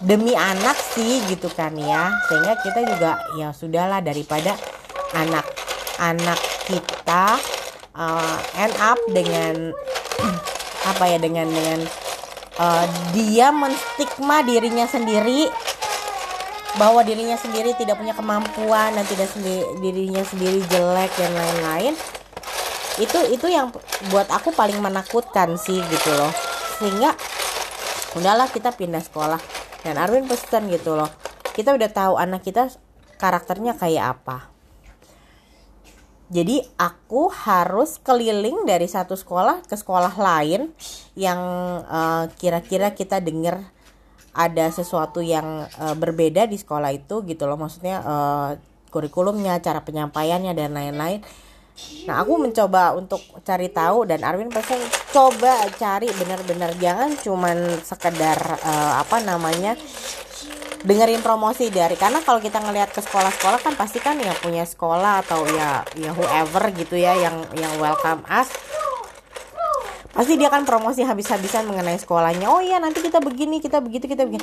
demi 0.00 0.36
anak 0.36 0.76
sih 0.76 1.24
gitu 1.32 1.48
kan 1.48 1.72
ya. 1.80 2.12
Sehingga 2.28 2.60
kita 2.60 2.80
juga 2.84 3.10
ya 3.40 3.56
sudahlah 3.56 4.04
daripada 4.04 4.56
anak-anak 5.16 6.40
kita 6.66 7.38
uh, 7.96 8.38
end 8.58 8.74
up 8.78 8.98
dengan 9.10 9.74
apa 10.90 11.04
ya 11.08 11.18
dengan 11.18 11.48
dengan 11.50 11.80
uh, 12.58 12.84
dia 13.14 13.50
menstigma 13.50 14.42
dirinya 14.44 14.86
sendiri 14.86 15.50
bahwa 16.78 17.02
dirinya 17.02 17.34
sendiri 17.34 17.74
tidak 17.74 17.98
punya 17.98 18.14
kemampuan 18.14 18.94
dan 18.94 19.04
tidak 19.06 19.26
sendiri 19.34 19.66
dirinya 19.82 20.22
sendiri 20.22 20.62
jelek 20.70 21.10
dan 21.18 21.32
lain-lain. 21.34 21.94
Itu 23.00 23.18
itu 23.32 23.50
yang 23.50 23.74
buat 24.12 24.30
aku 24.30 24.54
paling 24.54 24.78
menakutkan 24.78 25.58
sih 25.58 25.82
gitu 25.82 26.10
loh. 26.14 26.30
Sehingga 26.78 27.16
udahlah 28.14 28.46
kita 28.52 28.70
pindah 28.70 29.02
sekolah. 29.02 29.40
Dan 29.80 29.96
Arwin 29.96 30.28
pesan 30.28 30.68
gitu 30.68 30.92
loh 30.92 31.08
kita 31.60 31.74
udah 31.74 31.90
tahu 31.90 32.14
anak 32.16 32.46
kita 32.46 32.70
karakternya 33.18 33.74
kayak 33.76 34.16
apa 34.16 34.48
jadi 36.30 36.62
aku 36.78 37.26
harus 37.26 37.98
keliling 37.98 38.62
dari 38.62 38.86
satu 38.86 39.18
sekolah 39.18 39.66
ke 39.66 39.74
sekolah 39.74 40.14
lain 40.14 40.70
yang 41.18 41.42
uh, 41.82 42.30
kira-kira 42.38 42.94
kita 42.94 43.18
dengar 43.18 43.66
ada 44.30 44.70
sesuatu 44.70 45.18
yang 45.18 45.66
uh, 45.66 45.98
berbeda 45.98 46.46
di 46.46 46.54
sekolah 46.54 46.94
itu 46.94 47.26
gitu 47.26 47.50
loh. 47.50 47.58
Maksudnya 47.58 47.98
uh, 48.06 48.50
kurikulumnya 48.94 49.58
cara 49.58 49.82
penyampaiannya 49.82 50.54
dan 50.54 50.70
lain-lain. 50.70 51.18
Nah 52.06 52.22
aku 52.22 52.38
mencoba 52.38 52.94
untuk 52.94 53.18
cari 53.42 53.66
tahu 53.66 54.06
dan 54.06 54.22
Arwin 54.22 54.54
pesan 54.54 54.78
coba 55.10 55.66
cari 55.74 56.14
benar-benar. 56.14 56.78
Jangan 56.78 57.18
cuman 57.18 57.82
sekedar 57.82 58.38
uh, 58.62 59.02
apa 59.02 59.18
namanya 59.18 59.74
dengerin 60.80 61.20
promosi 61.20 61.68
dari 61.68 61.92
karena 61.92 62.24
kalau 62.24 62.40
kita 62.40 62.56
ngelihat 62.56 62.88
ke 62.88 63.04
sekolah-sekolah 63.04 63.60
kan 63.60 63.76
pasti 63.76 64.00
kan 64.00 64.16
yang 64.16 64.32
punya 64.40 64.64
sekolah 64.64 65.20
atau 65.26 65.44
ya 65.44 65.84
ya 65.92 66.10
whoever 66.16 66.72
gitu 66.72 66.96
ya 66.96 67.16
yang 67.20 67.36
yang 67.56 67.72
welcome 67.76 68.24
us. 68.32 68.48
Pasti 70.10 70.34
dia 70.34 70.50
kan 70.50 70.66
promosi 70.66 71.06
habis-habisan 71.06 71.70
mengenai 71.70 72.00
sekolahnya. 72.00 72.50
Oh 72.50 72.58
iya 72.58 72.82
nanti 72.82 72.98
kita 73.04 73.22
begini 73.22 73.62
kita 73.62 73.78
begitu 73.78 74.08
kita 74.10 74.26
begini. 74.26 74.42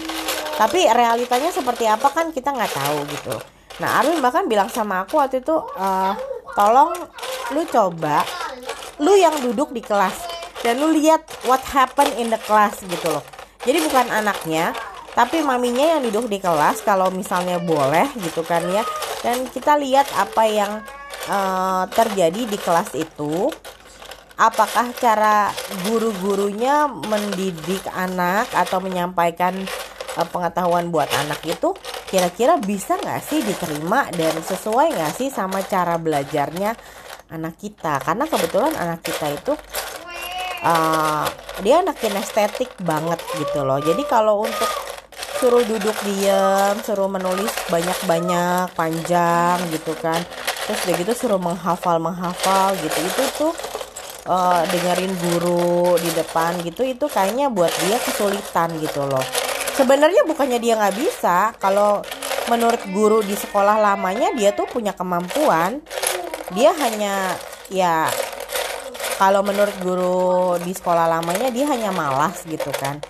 Tapi 0.56 0.88
realitanya 0.90 1.50
seperti 1.52 1.90
apa 1.90 2.08
kan 2.14 2.30
kita 2.32 2.54
nggak 2.54 2.72
tahu 2.72 2.98
gitu. 3.12 3.36
Nah 3.82 4.02
Arwin 4.02 4.22
bahkan 4.22 4.46
bilang 4.46 4.70
sama 4.70 5.06
aku 5.06 5.20
waktu 5.20 5.42
itu 5.42 5.54
uh, 5.54 6.14
tolong 6.54 6.94
lu 7.54 7.62
coba 7.70 8.26
lu 8.98 9.14
yang 9.14 9.38
duduk 9.42 9.74
di 9.74 9.82
kelas 9.82 10.18
dan 10.66 10.82
lu 10.82 10.90
lihat 10.94 11.22
what 11.46 11.62
happen 11.62 12.10
in 12.18 12.30
the 12.30 12.40
class 12.46 12.82
gitu 12.82 13.10
loh. 13.10 13.26
Jadi 13.66 13.84
bukan 13.84 14.08
anaknya 14.10 14.74
tapi 15.18 15.42
maminya 15.42 15.98
yang 15.98 16.06
duduk 16.06 16.30
di 16.30 16.38
kelas 16.38 16.86
kalau 16.86 17.10
misalnya 17.10 17.58
boleh 17.58 18.06
gitu 18.22 18.46
kan 18.46 18.62
ya. 18.70 18.86
Dan 19.26 19.50
kita 19.50 19.74
lihat 19.74 20.06
apa 20.14 20.46
yang 20.46 20.86
uh, 21.26 21.90
terjadi 21.90 22.46
di 22.46 22.58
kelas 22.62 22.94
itu. 22.94 23.50
Apakah 24.38 24.94
cara 24.94 25.50
guru-gurunya 25.90 26.86
mendidik 26.86 27.82
anak 27.90 28.46
atau 28.54 28.78
menyampaikan 28.78 29.58
uh, 30.22 30.28
pengetahuan 30.30 30.94
buat 30.94 31.10
anak 31.26 31.42
itu 31.50 31.74
kira-kira 32.06 32.62
bisa 32.62 33.02
nggak 33.02 33.22
sih 33.26 33.42
diterima 33.42 34.14
dan 34.14 34.38
sesuai 34.38 34.94
nggak 35.02 35.14
sih 35.18 35.34
sama 35.34 35.66
cara 35.66 35.98
belajarnya 35.98 36.78
anak 37.34 37.58
kita? 37.58 37.98
Karena 38.06 38.30
kebetulan 38.30 38.78
anak 38.78 39.02
kita 39.02 39.34
itu 39.34 39.58
uh, 40.62 41.26
dia 41.66 41.82
anak 41.82 41.98
kinestetik 41.98 42.78
banget 42.86 43.18
gitu 43.42 43.66
loh. 43.66 43.82
Jadi 43.82 44.06
kalau 44.06 44.46
untuk 44.46 44.87
suruh 45.38 45.64
duduk 45.64 45.94
diam 46.04 46.76
suruh 46.82 47.10
menulis 47.10 47.54
banyak-banyak 47.70 48.74
panjang 48.74 49.58
gitu 49.70 49.94
kan. 50.02 50.20
Terus 50.68 50.80
udah 50.84 50.96
gitu 51.00 51.14
suruh 51.16 51.42
menghafal 51.42 52.02
menghafal 52.02 52.74
gitu. 52.82 52.98
Itu 53.06 53.24
tuh 53.38 53.54
uh, 54.28 54.62
dengerin 54.68 55.14
guru 55.18 55.96
di 56.02 56.10
depan 56.18 56.60
gitu 56.66 56.84
itu 56.84 57.06
kayaknya 57.08 57.48
buat 57.54 57.72
dia 57.86 57.98
kesulitan 58.02 58.76
gitu 58.82 59.06
loh. 59.06 59.24
Sebenarnya 59.78 60.26
bukannya 60.26 60.58
dia 60.58 60.74
nggak 60.76 60.98
bisa 60.98 61.54
kalau 61.62 62.02
menurut 62.50 62.82
guru 62.90 63.20
di 63.22 63.38
sekolah 63.38 63.78
lamanya 63.78 64.34
dia 64.34 64.52
tuh 64.52 64.66
punya 64.66 64.92
kemampuan. 64.98 65.80
Dia 66.56 66.72
hanya 66.80 67.36
ya 67.68 68.08
kalau 69.18 69.42
menurut 69.44 69.76
guru 69.84 70.56
di 70.62 70.72
sekolah 70.72 71.10
lamanya 71.10 71.52
dia 71.52 71.66
hanya 71.68 71.92
malas 71.92 72.46
gitu 72.48 72.70
kan 72.78 73.02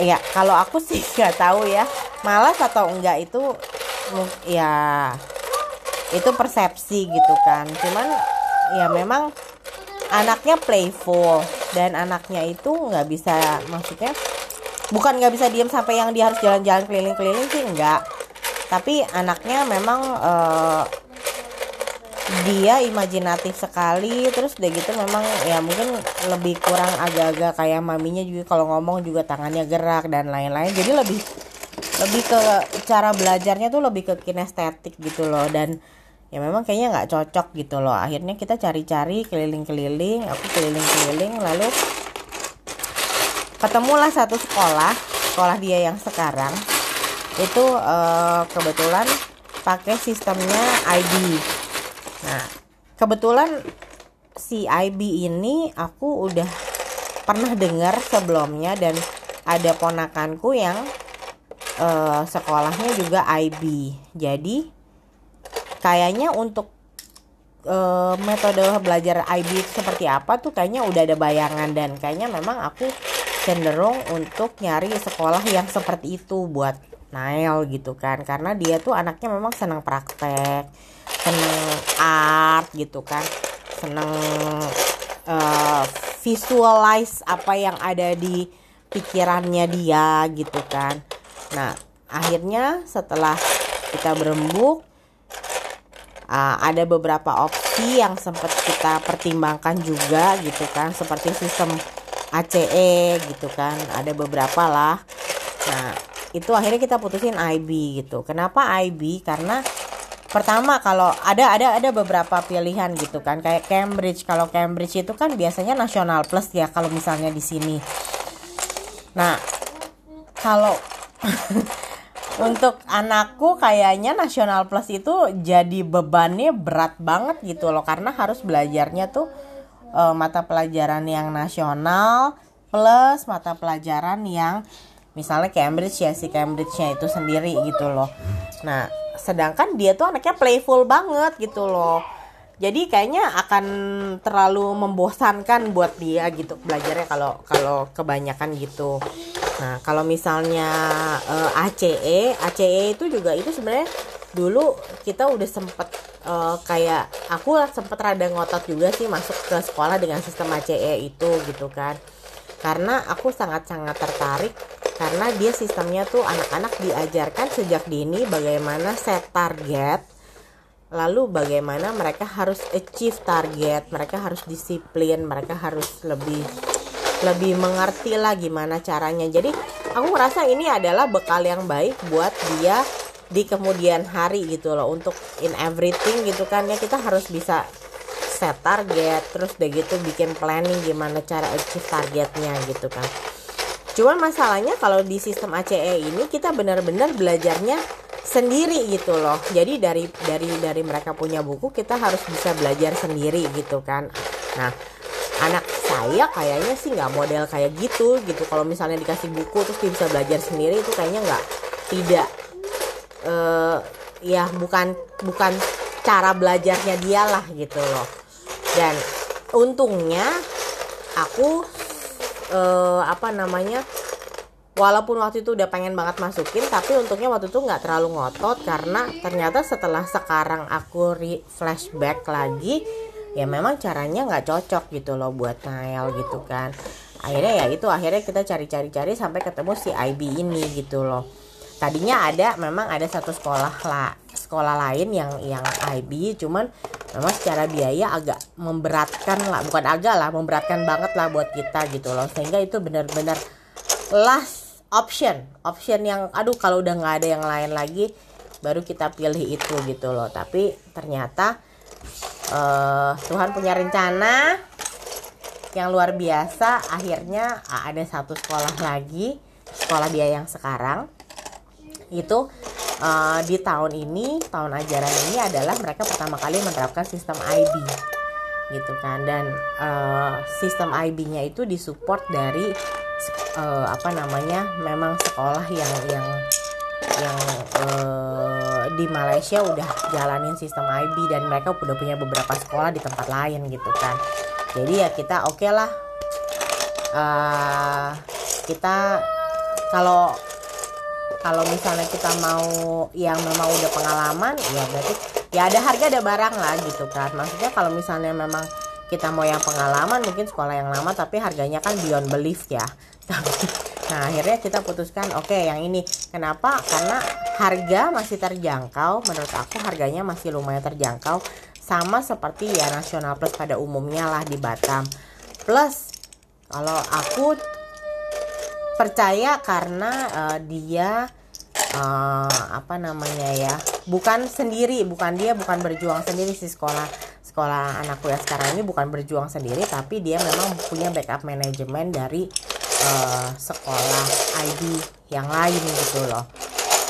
ya 0.00 0.18
kalau 0.34 0.54
aku 0.56 0.80
sih 0.82 1.00
nggak 1.16 1.36
tahu 1.38 1.68
ya. 1.68 1.84
Malas 2.24 2.56
atau 2.58 2.88
enggak 2.88 3.28
itu 3.28 3.42
ya 4.48 5.12
itu 6.14 6.30
persepsi 6.32 7.08
gitu 7.08 7.34
kan. 7.44 7.68
Cuman 7.68 8.06
ya 8.78 8.88
memang 8.88 9.28
anaknya 10.14 10.56
playful 10.60 11.42
dan 11.74 11.98
anaknya 11.98 12.46
itu 12.46 12.70
nggak 12.70 13.06
bisa 13.10 13.60
maksudnya 13.66 14.14
bukan 14.94 15.18
nggak 15.18 15.34
bisa 15.34 15.50
diem 15.50 15.66
sampai 15.66 15.98
yang 15.98 16.14
dia 16.14 16.30
harus 16.30 16.38
jalan-jalan 16.38 16.84
keliling-keliling 16.86 17.48
sih 17.50 17.66
enggak 17.66 18.04
tapi 18.68 19.02
anaknya 19.12 19.66
memang 19.66 20.00
uh, 20.18 20.82
dia 22.48 22.80
imajinatif 22.80 23.52
sekali 23.52 24.32
terus 24.32 24.56
udah 24.56 24.70
gitu 24.72 24.90
memang 24.96 25.20
ya 25.44 25.60
mungkin 25.60 25.92
lebih 26.32 26.56
kurang 26.56 26.88
agak-agak 26.96 27.52
kayak 27.52 27.84
maminya 27.84 28.24
juga 28.24 28.48
kalau 28.48 28.64
ngomong 28.72 29.04
juga 29.04 29.28
tangannya 29.28 29.68
gerak 29.68 30.08
dan 30.08 30.32
lain-lain. 30.32 30.72
Jadi 30.72 30.90
lebih 30.96 31.20
lebih 32.00 32.22
ke 32.24 32.40
cara 32.88 33.12
belajarnya 33.12 33.68
tuh 33.68 33.84
lebih 33.84 34.08
ke 34.08 34.14
kinestetik 34.24 34.96
gitu 34.96 35.28
loh. 35.28 35.44
Dan 35.52 35.76
ya 36.32 36.40
memang 36.40 36.64
kayaknya 36.64 36.96
nggak 36.96 37.08
cocok 37.12 37.46
gitu 37.60 37.84
loh. 37.84 37.92
Akhirnya 37.92 38.40
kita 38.40 38.56
cari-cari 38.56 39.28
keliling-keliling 39.28 40.24
aku 40.24 40.44
keliling-keliling 40.56 41.44
lalu 41.44 41.68
ketemulah 43.60 44.08
satu 44.08 44.40
sekolah 44.40 44.96
sekolah 45.36 45.60
dia 45.60 45.92
yang 45.92 46.00
sekarang. 46.00 46.56
Itu 47.36 47.68
uh, 47.68 48.48
kebetulan 48.48 49.04
pakai 49.60 50.00
sistemnya 50.00 50.62
ID 50.88 51.36
Nah, 52.24 52.44
kebetulan 52.96 53.60
si 54.34 54.66
IB 54.66 55.28
ini 55.28 55.70
aku 55.76 56.26
udah 56.26 56.48
pernah 57.24 57.52
dengar 57.56 57.96
sebelumnya 58.02 58.76
dan 58.76 58.92
ada 59.44 59.76
ponakanku 59.76 60.56
yang 60.56 60.76
uh, 61.78 62.24
sekolahnya 62.24 62.90
juga 62.96 63.24
IB. 63.40 63.94
Jadi 64.16 64.68
kayaknya 65.84 66.32
untuk 66.32 66.72
uh, 67.68 68.16
metode 68.24 68.64
belajar 68.80 69.24
IB 69.28 69.50
seperti 69.64 70.08
apa 70.08 70.40
tuh 70.40 70.52
kayaknya 70.52 70.84
udah 70.84 71.02
ada 71.04 71.16
bayangan 71.16 71.68
dan 71.72 71.96
kayaknya 72.00 72.28
memang 72.32 72.60
aku 72.64 72.88
cenderung 73.44 74.00
untuk 74.16 74.56
nyari 74.64 74.88
sekolah 74.88 75.44
yang 75.52 75.68
seperti 75.68 76.16
itu 76.16 76.48
buat 76.48 76.80
Nail 77.12 77.68
gitu 77.70 77.94
kan 77.94 78.24
karena 78.24 78.56
dia 78.56 78.80
tuh 78.80 78.96
anaknya 78.96 79.28
memang 79.30 79.52
senang 79.52 79.84
praktek 79.84 80.66
senang 81.24 81.80
art 81.96 82.68
gitu 82.76 83.00
kan. 83.00 83.24
Senang 83.80 84.12
uh, 85.24 85.82
visualize 86.20 87.24
apa 87.24 87.56
yang 87.56 87.76
ada 87.80 88.12
di 88.12 88.48
pikirannya 88.92 89.64
dia 89.72 90.28
gitu 90.30 90.60
kan. 90.68 91.00
Nah 91.56 91.72
akhirnya 92.12 92.84
setelah 92.84 93.34
kita 93.90 94.12
berembuk 94.14 94.84
uh, 96.28 96.56
ada 96.60 96.84
beberapa 96.84 97.48
opsi 97.48 98.04
yang 98.04 98.20
sempat 98.20 98.52
kita 98.52 99.00
pertimbangkan 99.02 99.80
juga 99.80 100.36
gitu 100.44 100.68
kan. 100.76 100.92
Seperti 100.92 101.32
sistem 101.32 101.72
ACE 102.36 103.18
gitu 103.32 103.48
kan. 103.56 103.74
Ada 103.96 104.12
beberapa 104.12 104.68
lah. 104.68 105.00
Nah 105.72 105.96
itu 106.34 106.50
akhirnya 106.50 106.82
kita 106.82 106.98
putusin 106.98 107.38
IB 107.38 108.02
gitu. 108.02 108.26
Kenapa 108.26 108.66
IB 108.82 109.22
karena 109.22 109.62
pertama 110.34 110.82
kalau 110.82 111.14
ada 111.22 111.54
ada 111.54 111.78
ada 111.78 111.94
beberapa 111.94 112.42
pilihan 112.42 112.90
gitu 112.98 113.22
kan. 113.22 113.38
Kayak 113.38 113.70
Cambridge. 113.70 114.26
Kalau 114.26 114.50
Cambridge 114.50 114.98
itu 114.98 115.14
kan 115.14 115.38
biasanya 115.38 115.78
nasional 115.78 116.26
plus 116.26 116.50
ya 116.50 116.66
kalau 116.66 116.90
misalnya 116.90 117.30
di 117.30 117.38
sini. 117.38 117.78
Nah 119.14 119.38
kalau 120.42 120.74
untuk 122.50 122.82
anakku 122.90 123.62
kayaknya 123.62 124.18
nasional 124.18 124.66
plus 124.66 124.90
itu 124.90 125.30
jadi 125.38 125.86
bebannya 125.86 126.50
berat 126.50 126.98
banget 126.98 127.38
gitu 127.46 127.70
loh. 127.70 127.86
Karena 127.86 128.10
harus 128.10 128.42
belajarnya 128.42 129.14
tuh 129.14 129.30
uh, 129.94 130.10
mata 130.18 130.42
pelajaran 130.50 131.06
yang 131.06 131.30
nasional 131.30 132.34
plus 132.74 133.30
mata 133.30 133.54
pelajaran 133.54 134.26
yang 134.26 134.66
misalnya 135.14 135.54
Cambridge 135.54 136.02
ya 136.02 136.10
si 136.10 136.26
Cambridge-nya 136.26 136.98
itu 136.98 137.06
sendiri 137.06 137.54
gitu 137.70 137.86
loh. 137.86 138.10
Nah, 138.66 139.03
sedangkan 139.24 139.80
dia 139.80 139.96
tuh 139.96 140.12
anaknya 140.12 140.36
playful 140.36 140.84
banget 140.84 141.40
gitu 141.40 141.64
loh. 141.64 142.04
Jadi 142.54 142.86
kayaknya 142.86 143.34
akan 143.34 143.64
terlalu 144.22 144.78
membosankan 144.78 145.74
buat 145.74 145.98
dia 145.98 146.30
gitu 146.30 146.54
belajarnya 146.62 147.08
kalau 147.08 147.42
kalau 147.48 147.88
kebanyakan 147.90 148.54
gitu. 148.54 149.02
Nah, 149.58 149.82
kalau 149.82 150.06
misalnya 150.06 150.70
uh, 151.24 151.62
ACE, 151.66 152.36
ACE 152.38 152.94
itu 152.94 153.10
juga 153.10 153.34
itu 153.34 153.50
sebenarnya 153.50 153.88
dulu 154.34 154.74
kita 155.02 155.30
udah 155.30 155.48
sempet 155.48 155.88
uh, 156.26 156.58
kayak 156.66 157.06
aku 157.30 157.54
sempet 157.70 157.98
rada 157.98 158.26
ngotot 158.28 158.66
juga 158.66 158.90
sih 158.90 159.06
masuk 159.06 159.34
ke 159.46 159.56
sekolah 159.62 159.96
dengan 160.02 160.18
sistem 160.20 160.50
ACE 160.58 160.98
itu 161.00 161.30
gitu 161.46 161.70
kan 161.70 161.94
karena 162.60 163.04
aku 163.06 163.30
sangat-sangat 163.30 163.94
tertarik 163.94 164.52
karena 164.94 165.26
dia 165.36 165.50
sistemnya 165.50 166.06
tuh 166.06 166.22
anak-anak 166.22 166.78
diajarkan 166.78 167.50
sejak 167.50 167.86
dini 167.90 168.22
bagaimana 168.30 168.94
set 168.94 169.30
target 169.34 170.02
lalu 170.94 171.26
bagaimana 171.26 171.90
mereka 171.90 172.22
harus 172.22 172.62
achieve 172.70 173.18
target 173.26 173.90
mereka 173.90 174.22
harus 174.22 174.46
disiplin 174.46 175.26
mereka 175.26 175.58
harus 175.58 176.06
lebih 176.06 176.46
lebih 177.24 177.56
mengerti 177.56 178.20
lah 178.20 178.36
gimana 178.36 178.84
caranya. 178.84 179.24
Jadi 179.30 179.48
aku 179.96 180.06
merasa 180.12 180.44
ini 180.44 180.68
adalah 180.68 181.08
bekal 181.08 181.40
yang 181.40 181.64
baik 181.64 181.96
buat 182.12 182.30
dia 182.58 182.84
di 183.32 183.48
kemudian 183.48 184.04
hari 184.04 184.44
gitu 184.46 184.76
loh 184.76 184.92
untuk 184.92 185.16
in 185.40 185.56
everything 185.56 186.28
gitu 186.28 186.44
kan 186.44 186.68
ya. 186.68 186.76
Kita 186.76 187.00
harus 187.00 187.32
bisa 187.32 187.64
set 188.34 188.60
target 188.60 189.22
terus 189.32 189.54
deh 189.56 189.70
gitu 189.70 189.94
bikin 190.04 190.34
planning 190.36 190.76
gimana 190.84 191.22
cara 191.22 191.46
achieve 191.54 191.86
targetnya 191.86 192.52
gitu 192.66 192.90
kan 192.90 193.06
cuman 193.94 194.18
masalahnya 194.18 194.74
kalau 194.82 195.00
di 195.06 195.22
sistem 195.22 195.54
ACE 195.54 196.02
ini 196.02 196.26
kita 196.26 196.50
benar-benar 196.50 197.14
belajarnya 197.14 197.78
sendiri 198.24 198.90
gitu 198.90 199.14
loh. 199.14 199.38
Jadi 199.54 199.78
dari 199.78 200.08
dari 200.24 200.50
dari 200.58 200.82
mereka 200.82 201.14
punya 201.14 201.44
buku 201.44 201.70
kita 201.70 202.00
harus 202.00 202.18
bisa 202.26 202.50
belajar 202.58 202.96
sendiri 202.98 203.46
gitu 203.54 203.84
kan. 203.86 204.10
Nah 204.58 204.72
anak 205.44 205.62
saya 205.84 206.26
kayaknya 206.32 206.74
sih 206.74 206.90
nggak 206.90 207.12
model 207.14 207.44
kayak 207.46 207.70
gitu 207.78 208.18
gitu. 208.24 208.42
Kalau 208.48 208.64
misalnya 208.66 208.98
dikasih 208.98 209.30
buku 209.30 209.62
terus 209.62 209.78
dia 209.78 209.92
bisa 209.92 210.06
belajar 210.10 210.40
sendiri 210.40 210.80
itu 210.80 210.90
kayaknya 210.96 211.20
nggak 211.22 211.42
tidak 211.92 212.28
uh, 213.28 213.78
ya 214.24 214.48
bukan 214.56 214.96
bukan 215.22 215.52
cara 216.02 216.32
belajarnya 216.34 216.96
dia 217.04 217.22
lah 217.28 217.44
gitu 217.52 217.78
loh. 217.78 218.08
Dan 218.74 218.96
untungnya 219.54 220.26
aku 221.14 221.62
uh, 222.54 223.02
apa 223.02 223.34
namanya 223.34 223.82
walaupun 224.78 225.18
waktu 225.22 225.42
itu 225.42 225.54
udah 225.58 225.66
pengen 225.70 225.98
banget 225.98 226.22
masukin 226.22 226.62
tapi 226.70 226.94
untungnya 226.94 227.30
waktu 227.30 227.50
itu 227.50 227.58
nggak 227.58 227.82
terlalu 227.82 228.14
ngotot 228.14 228.62
karena 228.62 229.10
ternyata 229.22 229.66
setelah 229.66 230.06
sekarang 230.06 230.70
aku 230.70 231.14
re 231.18 231.42
flashback 231.46 232.22
lagi 232.30 232.82
ya 233.34 233.50
memang 233.50 233.82
caranya 233.82 234.26
nggak 234.26 234.46
cocok 234.46 234.94
gitu 234.94 235.18
loh 235.18 235.34
buat 235.34 235.58
Nail 235.66 236.14
gitu 236.14 236.46
kan. 236.46 236.70
Akhirnya 237.24 237.64
ya 237.64 237.66
itu 237.72 237.86
akhirnya 237.90 238.22
kita 238.22 238.46
cari-cari-cari 238.46 239.12
sampai 239.18 239.40
ketemu 239.42 239.72
si 239.74 239.90
IB 239.90 240.20
ini 240.38 240.62
gitu 240.78 241.02
loh. 241.02 241.26
Tadinya 241.82 242.30
ada 242.30 242.54
memang 242.54 242.86
ada 242.86 243.04
satu 243.10 243.34
sekolah 243.34 243.74
lah 243.82 244.23
sekolah 244.44 244.76
lain 244.76 245.08
yang 245.16 245.32
yang 245.40 245.64
IB 245.96 246.36
cuman 246.36 246.68
memang 247.16 247.32
secara 247.32 247.64
biaya 247.64 248.12
agak 248.12 248.36
memberatkan 248.60 249.40
lah. 249.48 249.64
Bukan 249.64 249.84
agak 249.88 250.14
lah 250.20 250.28
memberatkan 250.28 250.84
banget 250.84 251.16
lah 251.16 251.32
buat 251.32 251.48
kita 251.56 251.88
gitu 251.96 252.12
loh. 252.12 252.28
Sehingga 252.28 252.60
itu 252.60 252.78
benar-benar 252.84 253.40
last 254.12 254.84
option. 254.92 255.48
Option 255.64 256.04
yang 256.04 256.28
aduh 256.36 256.54
kalau 256.60 256.84
udah 256.84 256.92
nggak 256.92 257.14
ada 257.24 257.28
yang 257.28 257.44
lain 257.44 257.72
lagi 257.72 258.12
baru 258.60 258.84
kita 258.84 259.16
pilih 259.16 259.40
itu 259.40 259.74
gitu 259.88 260.12
loh. 260.12 260.28
Tapi 260.28 260.76
ternyata 260.92 261.56
uh, 262.52 263.16
Tuhan 263.24 263.56
punya 263.56 263.72
rencana 263.72 264.60
yang 265.72 265.88
luar 265.88 266.12
biasa. 266.12 266.92
Akhirnya 266.92 267.64
ada 267.66 268.04
satu 268.04 268.36
sekolah 268.36 268.76
lagi 268.84 269.40
sekolah 269.74 270.08
dia 270.12 270.30
yang 270.30 270.46
sekarang 270.46 271.10
itu 272.14 272.46
uh, 273.02 273.40
di 273.42 273.58
tahun 273.58 273.92
ini 273.92 274.38
tahun 274.48 274.70
ajaran 274.70 275.14
ini 275.30 275.36
adalah 275.42 275.74
mereka 275.82 276.06
pertama 276.06 276.38
kali 276.38 276.62
menerapkan 276.62 277.02
sistem 277.02 277.34
IB 277.42 277.74
gitu 278.72 278.92
kan 279.04 279.22
dan 279.28 279.52
uh, 279.76 280.40
sistem 280.58 280.90
IB-nya 280.94 281.44
itu 281.44 281.68
disupport 281.68 282.24
dari 282.32 282.72
uh, 283.60 283.86
apa 283.86 284.08
namanya 284.14 284.64
memang 284.80 285.20
sekolah 285.20 285.66
yang 285.68 285.92
yang 286.08 286.26
yang 287.20 287.38
uh, 287.84 288.82
di 288.96 289.04
Malaysia 289.06 289.60
udah 289.60 289.86
jalanin 290.10 290.56
sistem 290.56 290.82
IB 290.88 291.28
dan 291.28 291.46
mereka 291.46 291.76
udah 291.76 291.96
punya 291.98 292.16
beberapa 292.16 292.52
sekolah 292.56 292.90
di 292.90 293.00
tempat 293.02 293.26
lain 293.28 293.68
gitu 293.68 293.90
kan. 294.00 294.16
Jadi 294.74 294.92
ya 294.98 295.08
kita 295.12 295.46
oke 295.46 295.60
okay 295.60 295.70
lah 295.70 295.90
uh, 297.14 298.10
kita 298.66 299.22
kalau 299.92 300.34
kalau 301.44 301.60
misalnya 301.68 302.08
kita 302.08 302.32
mau 302.40 302.64
yang 303.12 303.36
memang 303.36 303.68
udah 303.68 303.90
pengalaman 303.92 304.56
ya 304.72 304.82
berarti 304.88 305.14
ya 305.52 305.68
ada 305.68 305.78
harga 305.84 306.04
ada 306.08 306.20
barang 306.24 306.54
lah 306.56 306.74
gitu 306.88 307.04
kan 307.12 307.36
maksudnya 307.36 307.68
kalau 307.76 307.92
misalnya 307.92 308.32
memang 308.32 308.64
kita 309.12 309.28
mau 309.28 309.44
yang 309.44 309.60
pengalaman 309.60 310.24
mungkin 310.24 310.48
sekolah 310.48 310.74
yang 310.74 310.88
lama 310.88 311.12
tapi 311.12 311.36
harganya 311.36 311.78
kan 311.84 311.92
beyond 312.00 312.26
belief 312.32 312.66
ya. 312.72 312.84
Nah 314.04 314.28
akhirnya 314.28 314.60
kita 314.60 314.84
putuskan 314.84 315.32
oke 315.32 315.48
okay, 315.48 315.72
yang 315.72 315.80
ini. 315.80 316.04
Kenapa? 316.28 316.76
Karena 316.84 317.24
harga 317.56 318.12
masih 318.12 318.36
terjangkau 318.36 319.24
menurut 319.24 319.48
aku 319.56 319.80
harganya 319.80 320.20
masih 320.20 320.52
lumayan 320.52 320.84
terjangkau 320.84 321.40
sama 321.80 322.20
seperti 322.20 322.68
ya 322.68 322.92
nasional 322.92 323.40
plus 323.40 323.56
pada 323.56 323.80
umumnya 323.80 324.28
lah 324.28 324.44
di 324.44 324.60
Batam. 324.60 325.08
Plus 325.64 326.12
kalau 326.68 327.00
aku 327.00 327.56
percaya 328.94 329.58
karena 329.60 330.12
uh, 330.30 330.58
dia 330.62 331.26
uh, 331.98 332.62
apa 332.70 332.94
namanya 332.98 333.50
ya 333.54 333.74
bukan 334.06 334.46
sendiri 334.46 335.02
bukan 335.02 335.34
dia 335.34 335.52
bukan 335.58 335.82
berjuang 335.82 336.22
sendiri 336.22 336.54
si 336.54 336.70
sekolah 336.70 337.06
sekolah 337.42 338.02
anakku 338.02 338.30
ya 338.30 338.38
sekarang 338.38 338.78
ini 338.78 338.82
bukan 338.82 339.10
berjuang 339.10 339.46
sendiri 339.50 339.82
tapi 339.86 340.22
dia 340.22 340.38
memang 340.42 340.74
punya 340.90 341.10
backup 341.10 341.46
manajemen 341.46 342.10
dari 342.10 342.46
uh, 343.06 343.48
sekolah 343.54 344.26
ID 344.62 344.82
yang 345.30 345.46
lain 345.46 345.78
gitu 345.78 346.26
loh. 346.26 346.46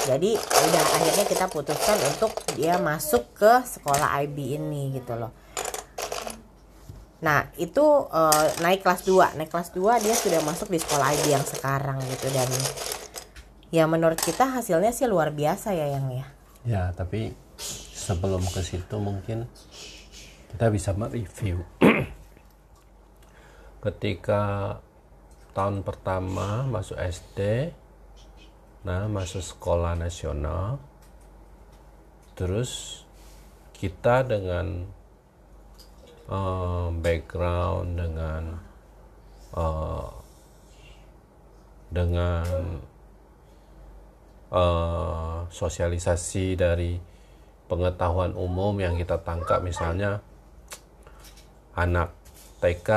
Jadi 0.05 0.37
udah 0.37 0.85
akhirnya 1.01 1.25
kita 1.25 1.49
putuskan 1.49 1.97
untuk 2.05 2.37
dia 2.53 2.77
masuk 2.77 3.25
ke 3.33 3.65
sekolah 3.65 4.21
IB 4.21 4.61
ini 4.61 4.93
gitu 4.93 5.17
loh 5.17 5.44
Nah, 7.25 7.49
itu 7.57 7.81
uh, 8.13 8.47
naik 8.61 8.85
kelas 8.85 9.09
2. 9.09 9.41
Naik 9.41 9.49
kelas 9.49 9.73
2 9.73 10.05
dia 10.05 10.13
sudah 10.13 10.45
masuk 10.45 10.69
di 10.69 10.77
sekolah 10.77 11.09
IB 11.17 11.33
yang 11.33 11.41
sekarang 11.41 11.97
gitu 12.05 12.29
dan 12.37 12.49
ya 13.73 13.89
menurut 13.89 14.21
kita 14.21 14.45
hasilnya 14.45 14.93
sih 14.93 15.09
luar 15.09 15.33
biasa 15.33 15.73
ya 15.73 15.89
yang 15.89 16.07
ya. 16.13 16.27
Ya, 16.69 16.83
tapi 16.93 17.33
sebelum 17.97 18.45
ke 18.45 18.61
situ 18.61 19.01
mungkin 19.01 19.49
kita 20.53 20.69
bisa 20.69 20.93
mereview. 20.93 21.65
Ketika 23.85 24.77
tahun 25.57 25.81
pertama 25.81 26.67
masuk 26.69 26.99
SD 26.99 27.71
nah 28.85 29.09
masuk 29.09 29.41
sekolah 29.41 29.97
nasional 29.97 30.77
terus 32.37 33.01
kita 33.73 34.29
dengan 34.29 34.85
uh, 36.29 36.89
background 36.95 37.89
dengan 37.99 38.43
uh, 39.57 40.09
dengan 41.91 42.81
uh, 44.51 45.47
sosialisasi 45.49 46.59
dari 46.59 46.99
pengetahuan 47.71 48.35
umum 48.35 48.75
yang 48.81 48.99
kita 48.99 49.21
tangkap. 49.23 49.63
Misalnya 49.63 50.21
anak 51.75 52.15
TK 52.63 52.91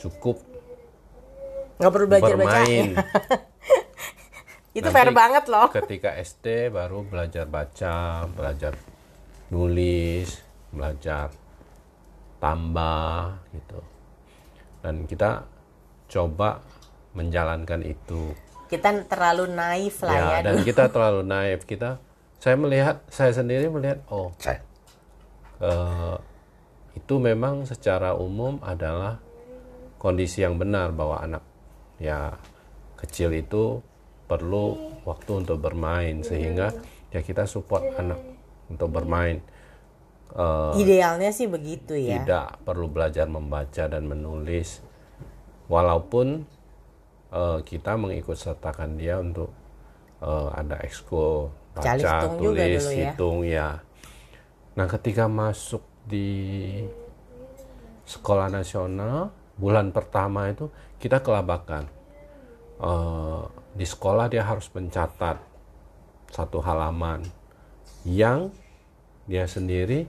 cukup 0.00 0.40
nggak 1.76 1.92
perlu 1.92 2.06
belajar 2.08 2.34
bermain. 2.36 2.86
Itu 4.76 4.92
Nanti 4.92 4.96
fair 5.00 5.08
banget 5.08 5.48
loh. 5.48 5.72
ketika 5.72 6.12
SD 6.20 6.68
baru 6.68 7.00
belajar 7.00 7.48
baca 7.48 8.28
belajar 8.28 8.76
nulis 9.48 10.36
belajar 10.68 11.32
tambah 12.38 13.40
gitu. 13.54 13.80
Dan 14.84 15.08
kita 15.08 15.44
coba 16.06 16.62
menjalankan 17.16 17.82
itu. 17.82 18.36
Kita 18.66 18.92
terlalu 19.06 19.50
naif 19.54 20.02
lah 20.02 20.14
ya, 20.14 20.26
ya 20.26 20.38
dan 20.50 20.56
kita 20.66 20.90
terlalu 20.90 21.22
naif. 21.22 21.62
Kita 21.64 22.02
saya 22.36 22.54
melihat 22.58 23.02
saya 23.08 23.32
sendiri 23.32 23.66
melihat 23.72 24.04
oh 24.12 24.30
eh, 25.62 26.16
itu 26.96 27.14
memang 27.16 27.64
secara 27.64 28.16
umum 28.16 28.60
adalah 28.60 29.20
kondisi 29.96 30.44
yang 30.44 30.60
benar 30.60 30.92
bahwa 30.92 31.20
anak 31.20 31.44
ya 31.96 32.36
kecil 33.00 33.32
itu 33.32 33.80
perlu 34.26 34.76
waktu 35.04 35.44
untuk 35.44 35.60
bermain 35.62 36.20
sehingga 36.20 36.72
ya 37.14 37.20
kita 37.22 37.48
support 37.48 37.84
anak 37.96 38.18
untuk 38.68 38.90
bermain 38.90 39.40
uh, 40.36 40.76
idealnya 40.76 41.32
sih 41.32 41.48
begitu 41.48 41.96
ya. 41.96 42.22
Tidak 42.22 42.62
perlu 42.62 42.86
belajar 42.92 43.26
membaca 43.26 43.88
dan 43.88 44.04
menulis. 44.06 44.84
Walaupun 45.66 46.46
uh, 47.34 47.58
kita 47.66 47.98
mengikut 47.98 48.38
sertakan 48.38 49.00
dia 49.00 49.18
untuk 49.18 49.50
uh, 50.22 50.54
ada 50.54 50.78
ekskul 50.84 51.50
baca 51.74 52.30
tulis 52.38 52.84
ya. 52.92 53.12
hitung 53.12 53.42
ya. 53.42 53.82
Nah 54.76 54.86
ketika 54.86 55.26
masuk 55.26 55.82
di 56.06 56.80
sekolah 58.06 58.46
nasional 58.46 59.34
bulan 59.58 59.90
pertama 59.90 60.52
itu 60.52 60.70
kita 61.02 61.24
kelabakan. 61.24 61.90
Uh, 62.76 63.48
di 63.72 63.88
sekolah 63.88 64.28
dia 64.28 64.44
harus 64.44 64.68
mencatat 64.68 65.40
satu 66.28 66.60
halaman 66.60 67.24
yang 68.04 68.52
dia 69.24 69.48
sendiri 69.48 70.04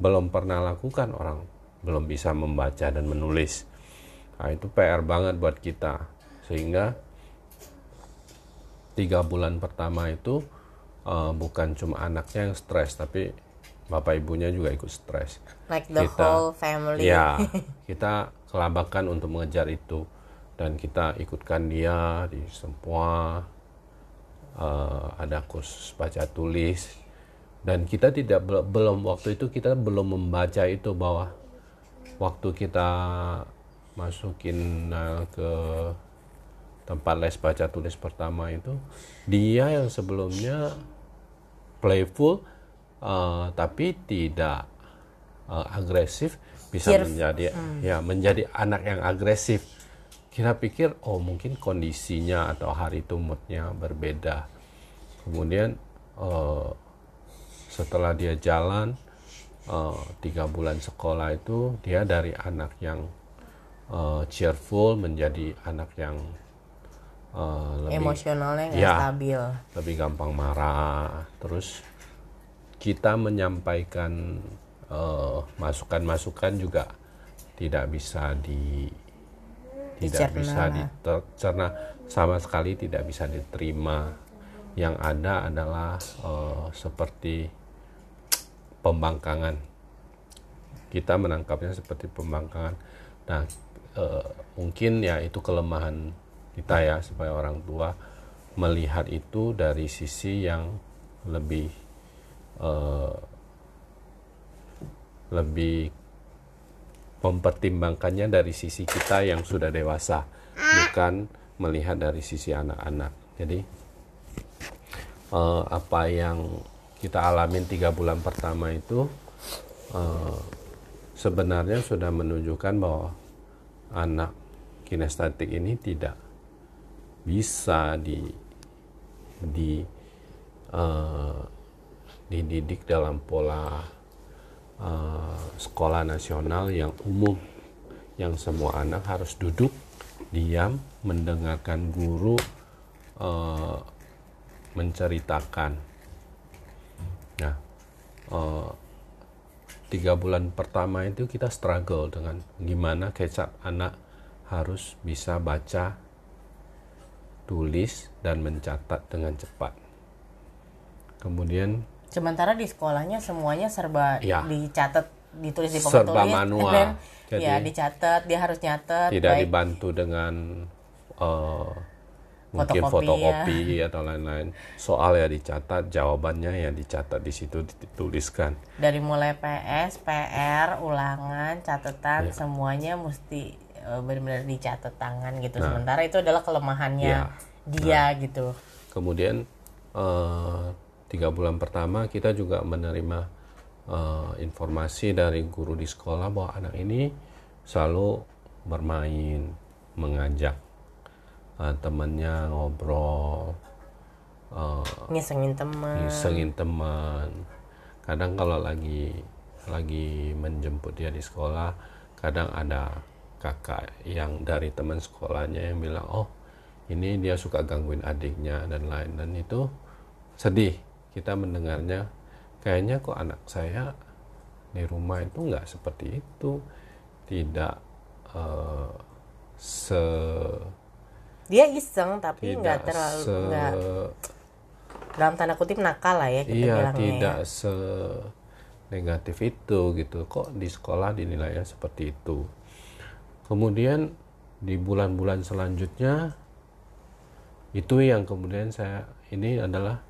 belum 0.00 0.32
pernah 0.32 0.64
lakukan 0.64 1.12
orang 1.12 1.60
belum 1.80 2.04
bisa 2.04 2.36
membaca 2.36 2.92
dan 2.92 3.04
menulis. 3.08 3.64
Nah, 4.36 4.52
itu 4.52 4.68
PR 4.72 5.00
banget 5.04 5.36
buat 5.40 5.56
kita. 5.60 6.08
Sehingga 6.44 6.96
tiga 8.96 9.24
bulan 9.24 9.56
pertama 9.62 10.12
itu 10.12 10.44
uh, 11.08 11.32
bukan 11.32 11.72
cuma 11.72 12.04
anaknya 12.04 12.50
yang 12.50 12.56
stres 12.58 12.98
tapi 13.00 13.32
bapak 13.88 14.20
ibunya 14.20 14.52
juga 14.52 14.72
ikut 14.72 14.90
stres. 14.92 15.40
Like 15.72 15.88
the 15.88 16.04
kita, 16.04 16.20
whole 16.20 16.52
family. 16.52 17.08
ya 17.08 17.40
kita 17.88 18.32
kelabakan 18.52 19.08
untuk 19.08 19.32
mengejar 19.32 19.68
itu. 19.68 20.04
Dan 20.60 20.76
kita 20.76 21.16
ikutkan 21.16 21.72
dia 21.72 22.28
di 22.28 22.44
semua 22.52 23.40
uh, 24.60 25.08
ada 25.16 25.40
kurs 25.48 25.96
baca 25.96 26.20
tulis 26.28 26.99
dan 27.60 27.84
kita 27.84 28.08
tidak 28.08 28.40
belum 28.46 29.04
waktu 29.04 29.36
itu 29.36 29.52
kita 29.52 29.76
belum 29.76 30.16
membaca 30.16 30.64
itu 30.64 30.96
bahwa 30.96 31.32
waktu 32.16 32.48
kita 32.56 32.88
masukin 33.96 34.88
uh, 34.88 35.28
ke 35.28 35.50
tempat 36.88 37.14
les 37.20 37.36
baca 37.36 37.68
tulis 37.68 37.94
pertama 37.94 38.48
itu 38.50 38.74
dia 39.28 39.68
yang 39.68 39.92
sebelumnya 39.92 40.72
playful 41.84 42.40
uh, 43.04 43.52
tapi 43.52 43.96
tidak 44.08 44.64
uh, 45.48 45.66
agresif 45.74 46.40
bisa 46.70 47.02
menjadi 47.02 47.50
hmm. 47.50 47.82
ya 47.82 47.98
menjadi 47.98 48.46
anak 48.54 48.82
yang 48.86 49.00
agresif. 49.02 49.66
Kita 50.30 50.54
pikir 50.54 50.94
oh 51.02 51.18
mungkin 51.18 51.58
kondisinya 51.58 52.54
atau 52.54 52.70
hari 52.70 53.02
itu 53.02 53.18
moodnya 53.18 53.74
berbeda. 53.74 54.46
Kemudian 55.26 55.74
uh, 56.14 56.70
setelah 57.80 58.12
dia 58.12 58.36
jalan 58.36 58.92
uh, 59.72 59.96
tiga 60.20 60.44
bulan 60.44 60.76
sekolah 60.76 61.32
itu 61.32 61.80
dia 61.80 62.04
dari 62.04 62.36
anak 62.36 62.76
yang 62.84 63.08
uh, 63.88 64.22
cheerful 64.28 65.00
menjadi 65.00 65.56
anak 65.64 65.88
yang 65.96 66.16
uh, 67.32 67.88
lebih 67.88 68.04
emosionalnya 68.04 68.68
ya, 68.76 68.92
stabil. 69.00 69.40
lebih 69.80 69.94
gampang 69.96 70.36
marah. 70.36 71.24
Terus 71.40 71.80
kita 72.76 73.16
menyampaikan 73.16 74.40
masukan-masukan 75.56 76.52
uh, 76.56 76.60
juga 76.60 76.84
tidak 77.54 77.94
bisa 77.94 78.34
di 78.34 78.90
tidak 80.02 80.32
dicerna. 80.34 80.40
bisa 80.40 80.62
dicerna 80.72 81.66
sama 82.10 82.36
sekali 82.42 82.74
tidak 82.74 83.06
bisa 83.06 83.24
diterima. 83.30 84.28
Yang 84.78 84.94
ada 85.02 85.50
adalah 85.50 85.98
uh, 86.22 86.70
seperti 86.70 87.59
pembangkangan. 88.80 89.56
Kita 90.90 91.14
menangkapnya 91.16 91.76
seperti 91.76 92.10
pembangkangan. 92.10 92.74
Nah, 93.30 93.42
e, 93.94 94.04
mungkin 94.58 95.04
ya 95.04 95.22
itu 95.22 95.38
kelemahan 95.38 96.10
kita 96.58 96.76
ya 96.82 96.96
supaya 96.98 97.30
orang 97.30 97.62
tua 97.62 97.94
melihat 98.58 99.06
itu 99.06 99.54
dari 99.54 99.86
sisi 99.86 100.42
yang 100.44 100.74
lebih 101.30 101.70
e, 102.58 102.70
lebih 105.30 105.78
mempertimbangkannya 107.20 108.32
dari 108.32 108.50
sisi 108.50 108.82
kita 108.88 109.22
yang 109.22 109.44
sudah 109.44 109.68
dewasa, 109.68 110.24
bukan 110.56 111.28
melihat 111.60 112.00
dari 112.00 112.24
sisi 112.24 112.50
anak-anak. 112.50 113.12
Jadi 113.38 113.58
e, 115.30 115.40
apa 115.70 116.02
yang 116.10 116.48
kita 117.00 117.16
alamin 117.16 117.64
tiga 117.64 117.88
bulan 117.88 118.20
pertama 118.20 118.70
itu 118.76 119.08
uh, 119.96 120.38
sebenarnya 121.16 121.80
sudah 121.80 122.12
menunjukkan 122.12 122.74
bahwa 122.76 123.16
anak 123.96 124.36
kinestetik 124.84 125.48
ini 125.48 125.80
tidak 125.80 126.14
bisa 127.24 127.96
di 127.96 128.20
di 129.40 129.80
uh, 130.76 131.40
dididik 132.28 132.84
dalam 132.84 133.16
pola 133.24 133.80
uh, 134.78 135.40
sekolah 135.56 136.04
nasional 136.04 136.68
yang 136.68 136.92
umum 137.08 137.34
yang 138.20 138.36
semua 138.36 138.84
anak 138.84 139.08
harus 139.08 139.34
duduk 139.40 139.72
diam 140.28 140.76
mendengarkan 141.00 141.88
guru 141.90 142.36
uh, 143.18 143.80
menceritakan 144.76 145.89
Nah, 147.40 147.54
uh, 148.30 148.70
tiga 149.90 150.14
bulan 150.14 150.52
pertama 150.54 151.08
itu 151.08 151.26
kita 151.26 151.50
struggle 151.50 152.12
dengan 152.12 152.44
gimana 152.60 153.10
kecap 153.10 153.56
anak 153.64 153.98
harus 154.52 154.94
bisa 155.02 155.40
baca, 155.40 155.98
tulis 157.48 158.12
dan 158.22 158.44
mencatat 158.44 159.00
dengan 159.10 159.34
cepat. 159.34 159.74
Kemudian 161.18 161.82
sementara 162.10 162.58
di 162.58 162.66
sekolahnya 162.66 163.22
semuanya 163.22 163.70
serba 163.70 164.18
ya, 164.22 164.42
dicatat, 164.42 165.06
ditulis 165.38 165.70
di 165.70 165.80
papan 165.82 165.92
serba 165.94 166.22
tulis, 166.22 166.34
manual. 166.34 166.72
Dan, 166.74 166.88
Jadi, 167.30 167.46
ya 167.46 167.54
dicatat, 167.62 168.20
dia 168.26 168.38
harus 168.42 168.58
nyatet. 168.58 169.10
Tidak 169.14 169.32
baik. 169.38 169.42
dibantu 169.46 169.88
dengan 169.94 170.66
uh, 171.22 171.70
mungkin 172.50 172.82
fotokopi, 172.82 173.78
ya. 173.78 173.86
atau 173.86 174.02
lain-lain. 174.02 174.50
Soal 174.74 175.18
ya 175.18 175.26
dicatat 175.30 175.90
jawabannya 175.90 176.66
ya 176.66 176.70
dicatat 176.74 177.22
di 177.22 177.32
situ 177.32 177.62
dituliskan. 177.62 178.58
Dari 178.76 178.98
mulai 178.98 179.38
PS 179.38 180.02
PR 180.02 180.82
ulangan 180.82 181.62
catatan 181.62 182.30
ya. 182.30 182.34
semuanya 182.34 182.98
mesti 182.98 183.54
uh, 183.86 184.02
benar-benar 184.02 184.46
dicatat 184.46 184.94
tangan 184.98 185.38
gitu. 185.38 185.62
Nah, 185.62 185.64
sementara 185.70 186.00
itu 186.02 186.18
adalah 186.18 186.42
kelemahannya 186.42 187.10
ya. 187.10 187.24
dia 187.66 188.10
nah, 188.10 188.18
gitu. 188.18 188.46
Kemudian 188.90 189.46
uh, 189.94 190.74
tiga 191.06 191.30
bulan 191.30 191.58
pertama 191.62 192.10
kita 192.10 192.34
juga 192.34 192.62
menerima 192.66 193.30
uh, 193.86 194.32
informasi 194.42 195.14
dari 195.14 195.46
guru 195.46 195.78
di 195.78 195.86
sekolah 195.86 196.26
bahwa 196.30 196.50
anak 196.58 196.74
ini 196.74 197.10
selalu 197.62 198.22
bermain 198.66 199.54
mengajak 199.94 200.69
uh, 201.60 201.74
temennya 201.84 202.48
ngobrol 202.48 203.52
eh, 204.56 204.84
Ngesengin 205.12 205.52
teman. 205.52 206.08
ngisengin 206.08 206.50
teman. 206.56 207.28
Kadang 208.00 208.34
kalau 208.34 208.58
lagi 208.58 209.12
lagi 209.68 210.32
menjemput 210.34 210.96
dia 210.96 211.12
di 211.12 211.20
sekolah 211.20 211.76
kadang 212.16 212.48
ada 212.50 213.04
kakak 213.38 213.92
yang 214.02 214.42
dari 214.42 214.72
teman 214.72 214.98
sekolahnya 214.98 215.70
yang 215.70 215.78
bilang 215.78 216.04
oh 216.08 216.28
ini 216.90 217.22
dia 217.22 217.38
suka 217.38 217.62
gangguin 217.62 218.02
adiknya 218.02 218.66
dan 218.66 218.90
lain. 218.90 219.14
Dan 219.14 219.30
itu 219.38 219.70
sedih. 220.34 220.74
Kita 221.10 221.38
mendengarnya 221.38 222.10
kayaknya 222.62 222.98
kok 223.02 223.18
anak 223.18 223.40
saya 223.46 223.94
di 224.70 224.82
rumah 224.86 225.22
itu 225.22 225.38
nggak 225.46 225.66
seperti 225.70 226.18
itu. 226.18 226.58
Tidak 227.30 227.76
eh, 228.34 228.90
se 229.54 230.02
Dia 231.50 231.66
iseng 231.66 232.22
tapi 232.22 232.54
nggak 232.54 232.78
terlalu 232.86 233.20
se 233.26 233.34
nggak 233.34 233.72
dalam 235.18 235.34
tanda 235.34 235.58
kutip 235.58 235.82
nakal 235.82 236.22
lah 236.22 236.30
ya 236.30 236.42
kita 236.46 236.54
iya 236.54 236.74
bilangnya. 236.78 237.00
tidak 237.02 237.38
ya. 237.42 237.48
se 237.48 237.74
negatif 238.90 239.36
itu 239.42 239.80
gitu 239.98 240.26
kok 240.26 240.54
di 240.54 240.66
sekolah 240.70 241.14
dinilainya 241.14 241.66
seperti 241.66 242.14
itu 242.14 242.46
kemudian 243.46 244.14
di 244.60 244.80
bulan-bulan 244.80 245.44
selanjutnya 245.44 246.34
itu 247.70 248.02
yang 248.02 248.26
kemudian 248.26 248.74
saya 248.74 249.06
ini 249.30 249.62
adalah 249.62 250.02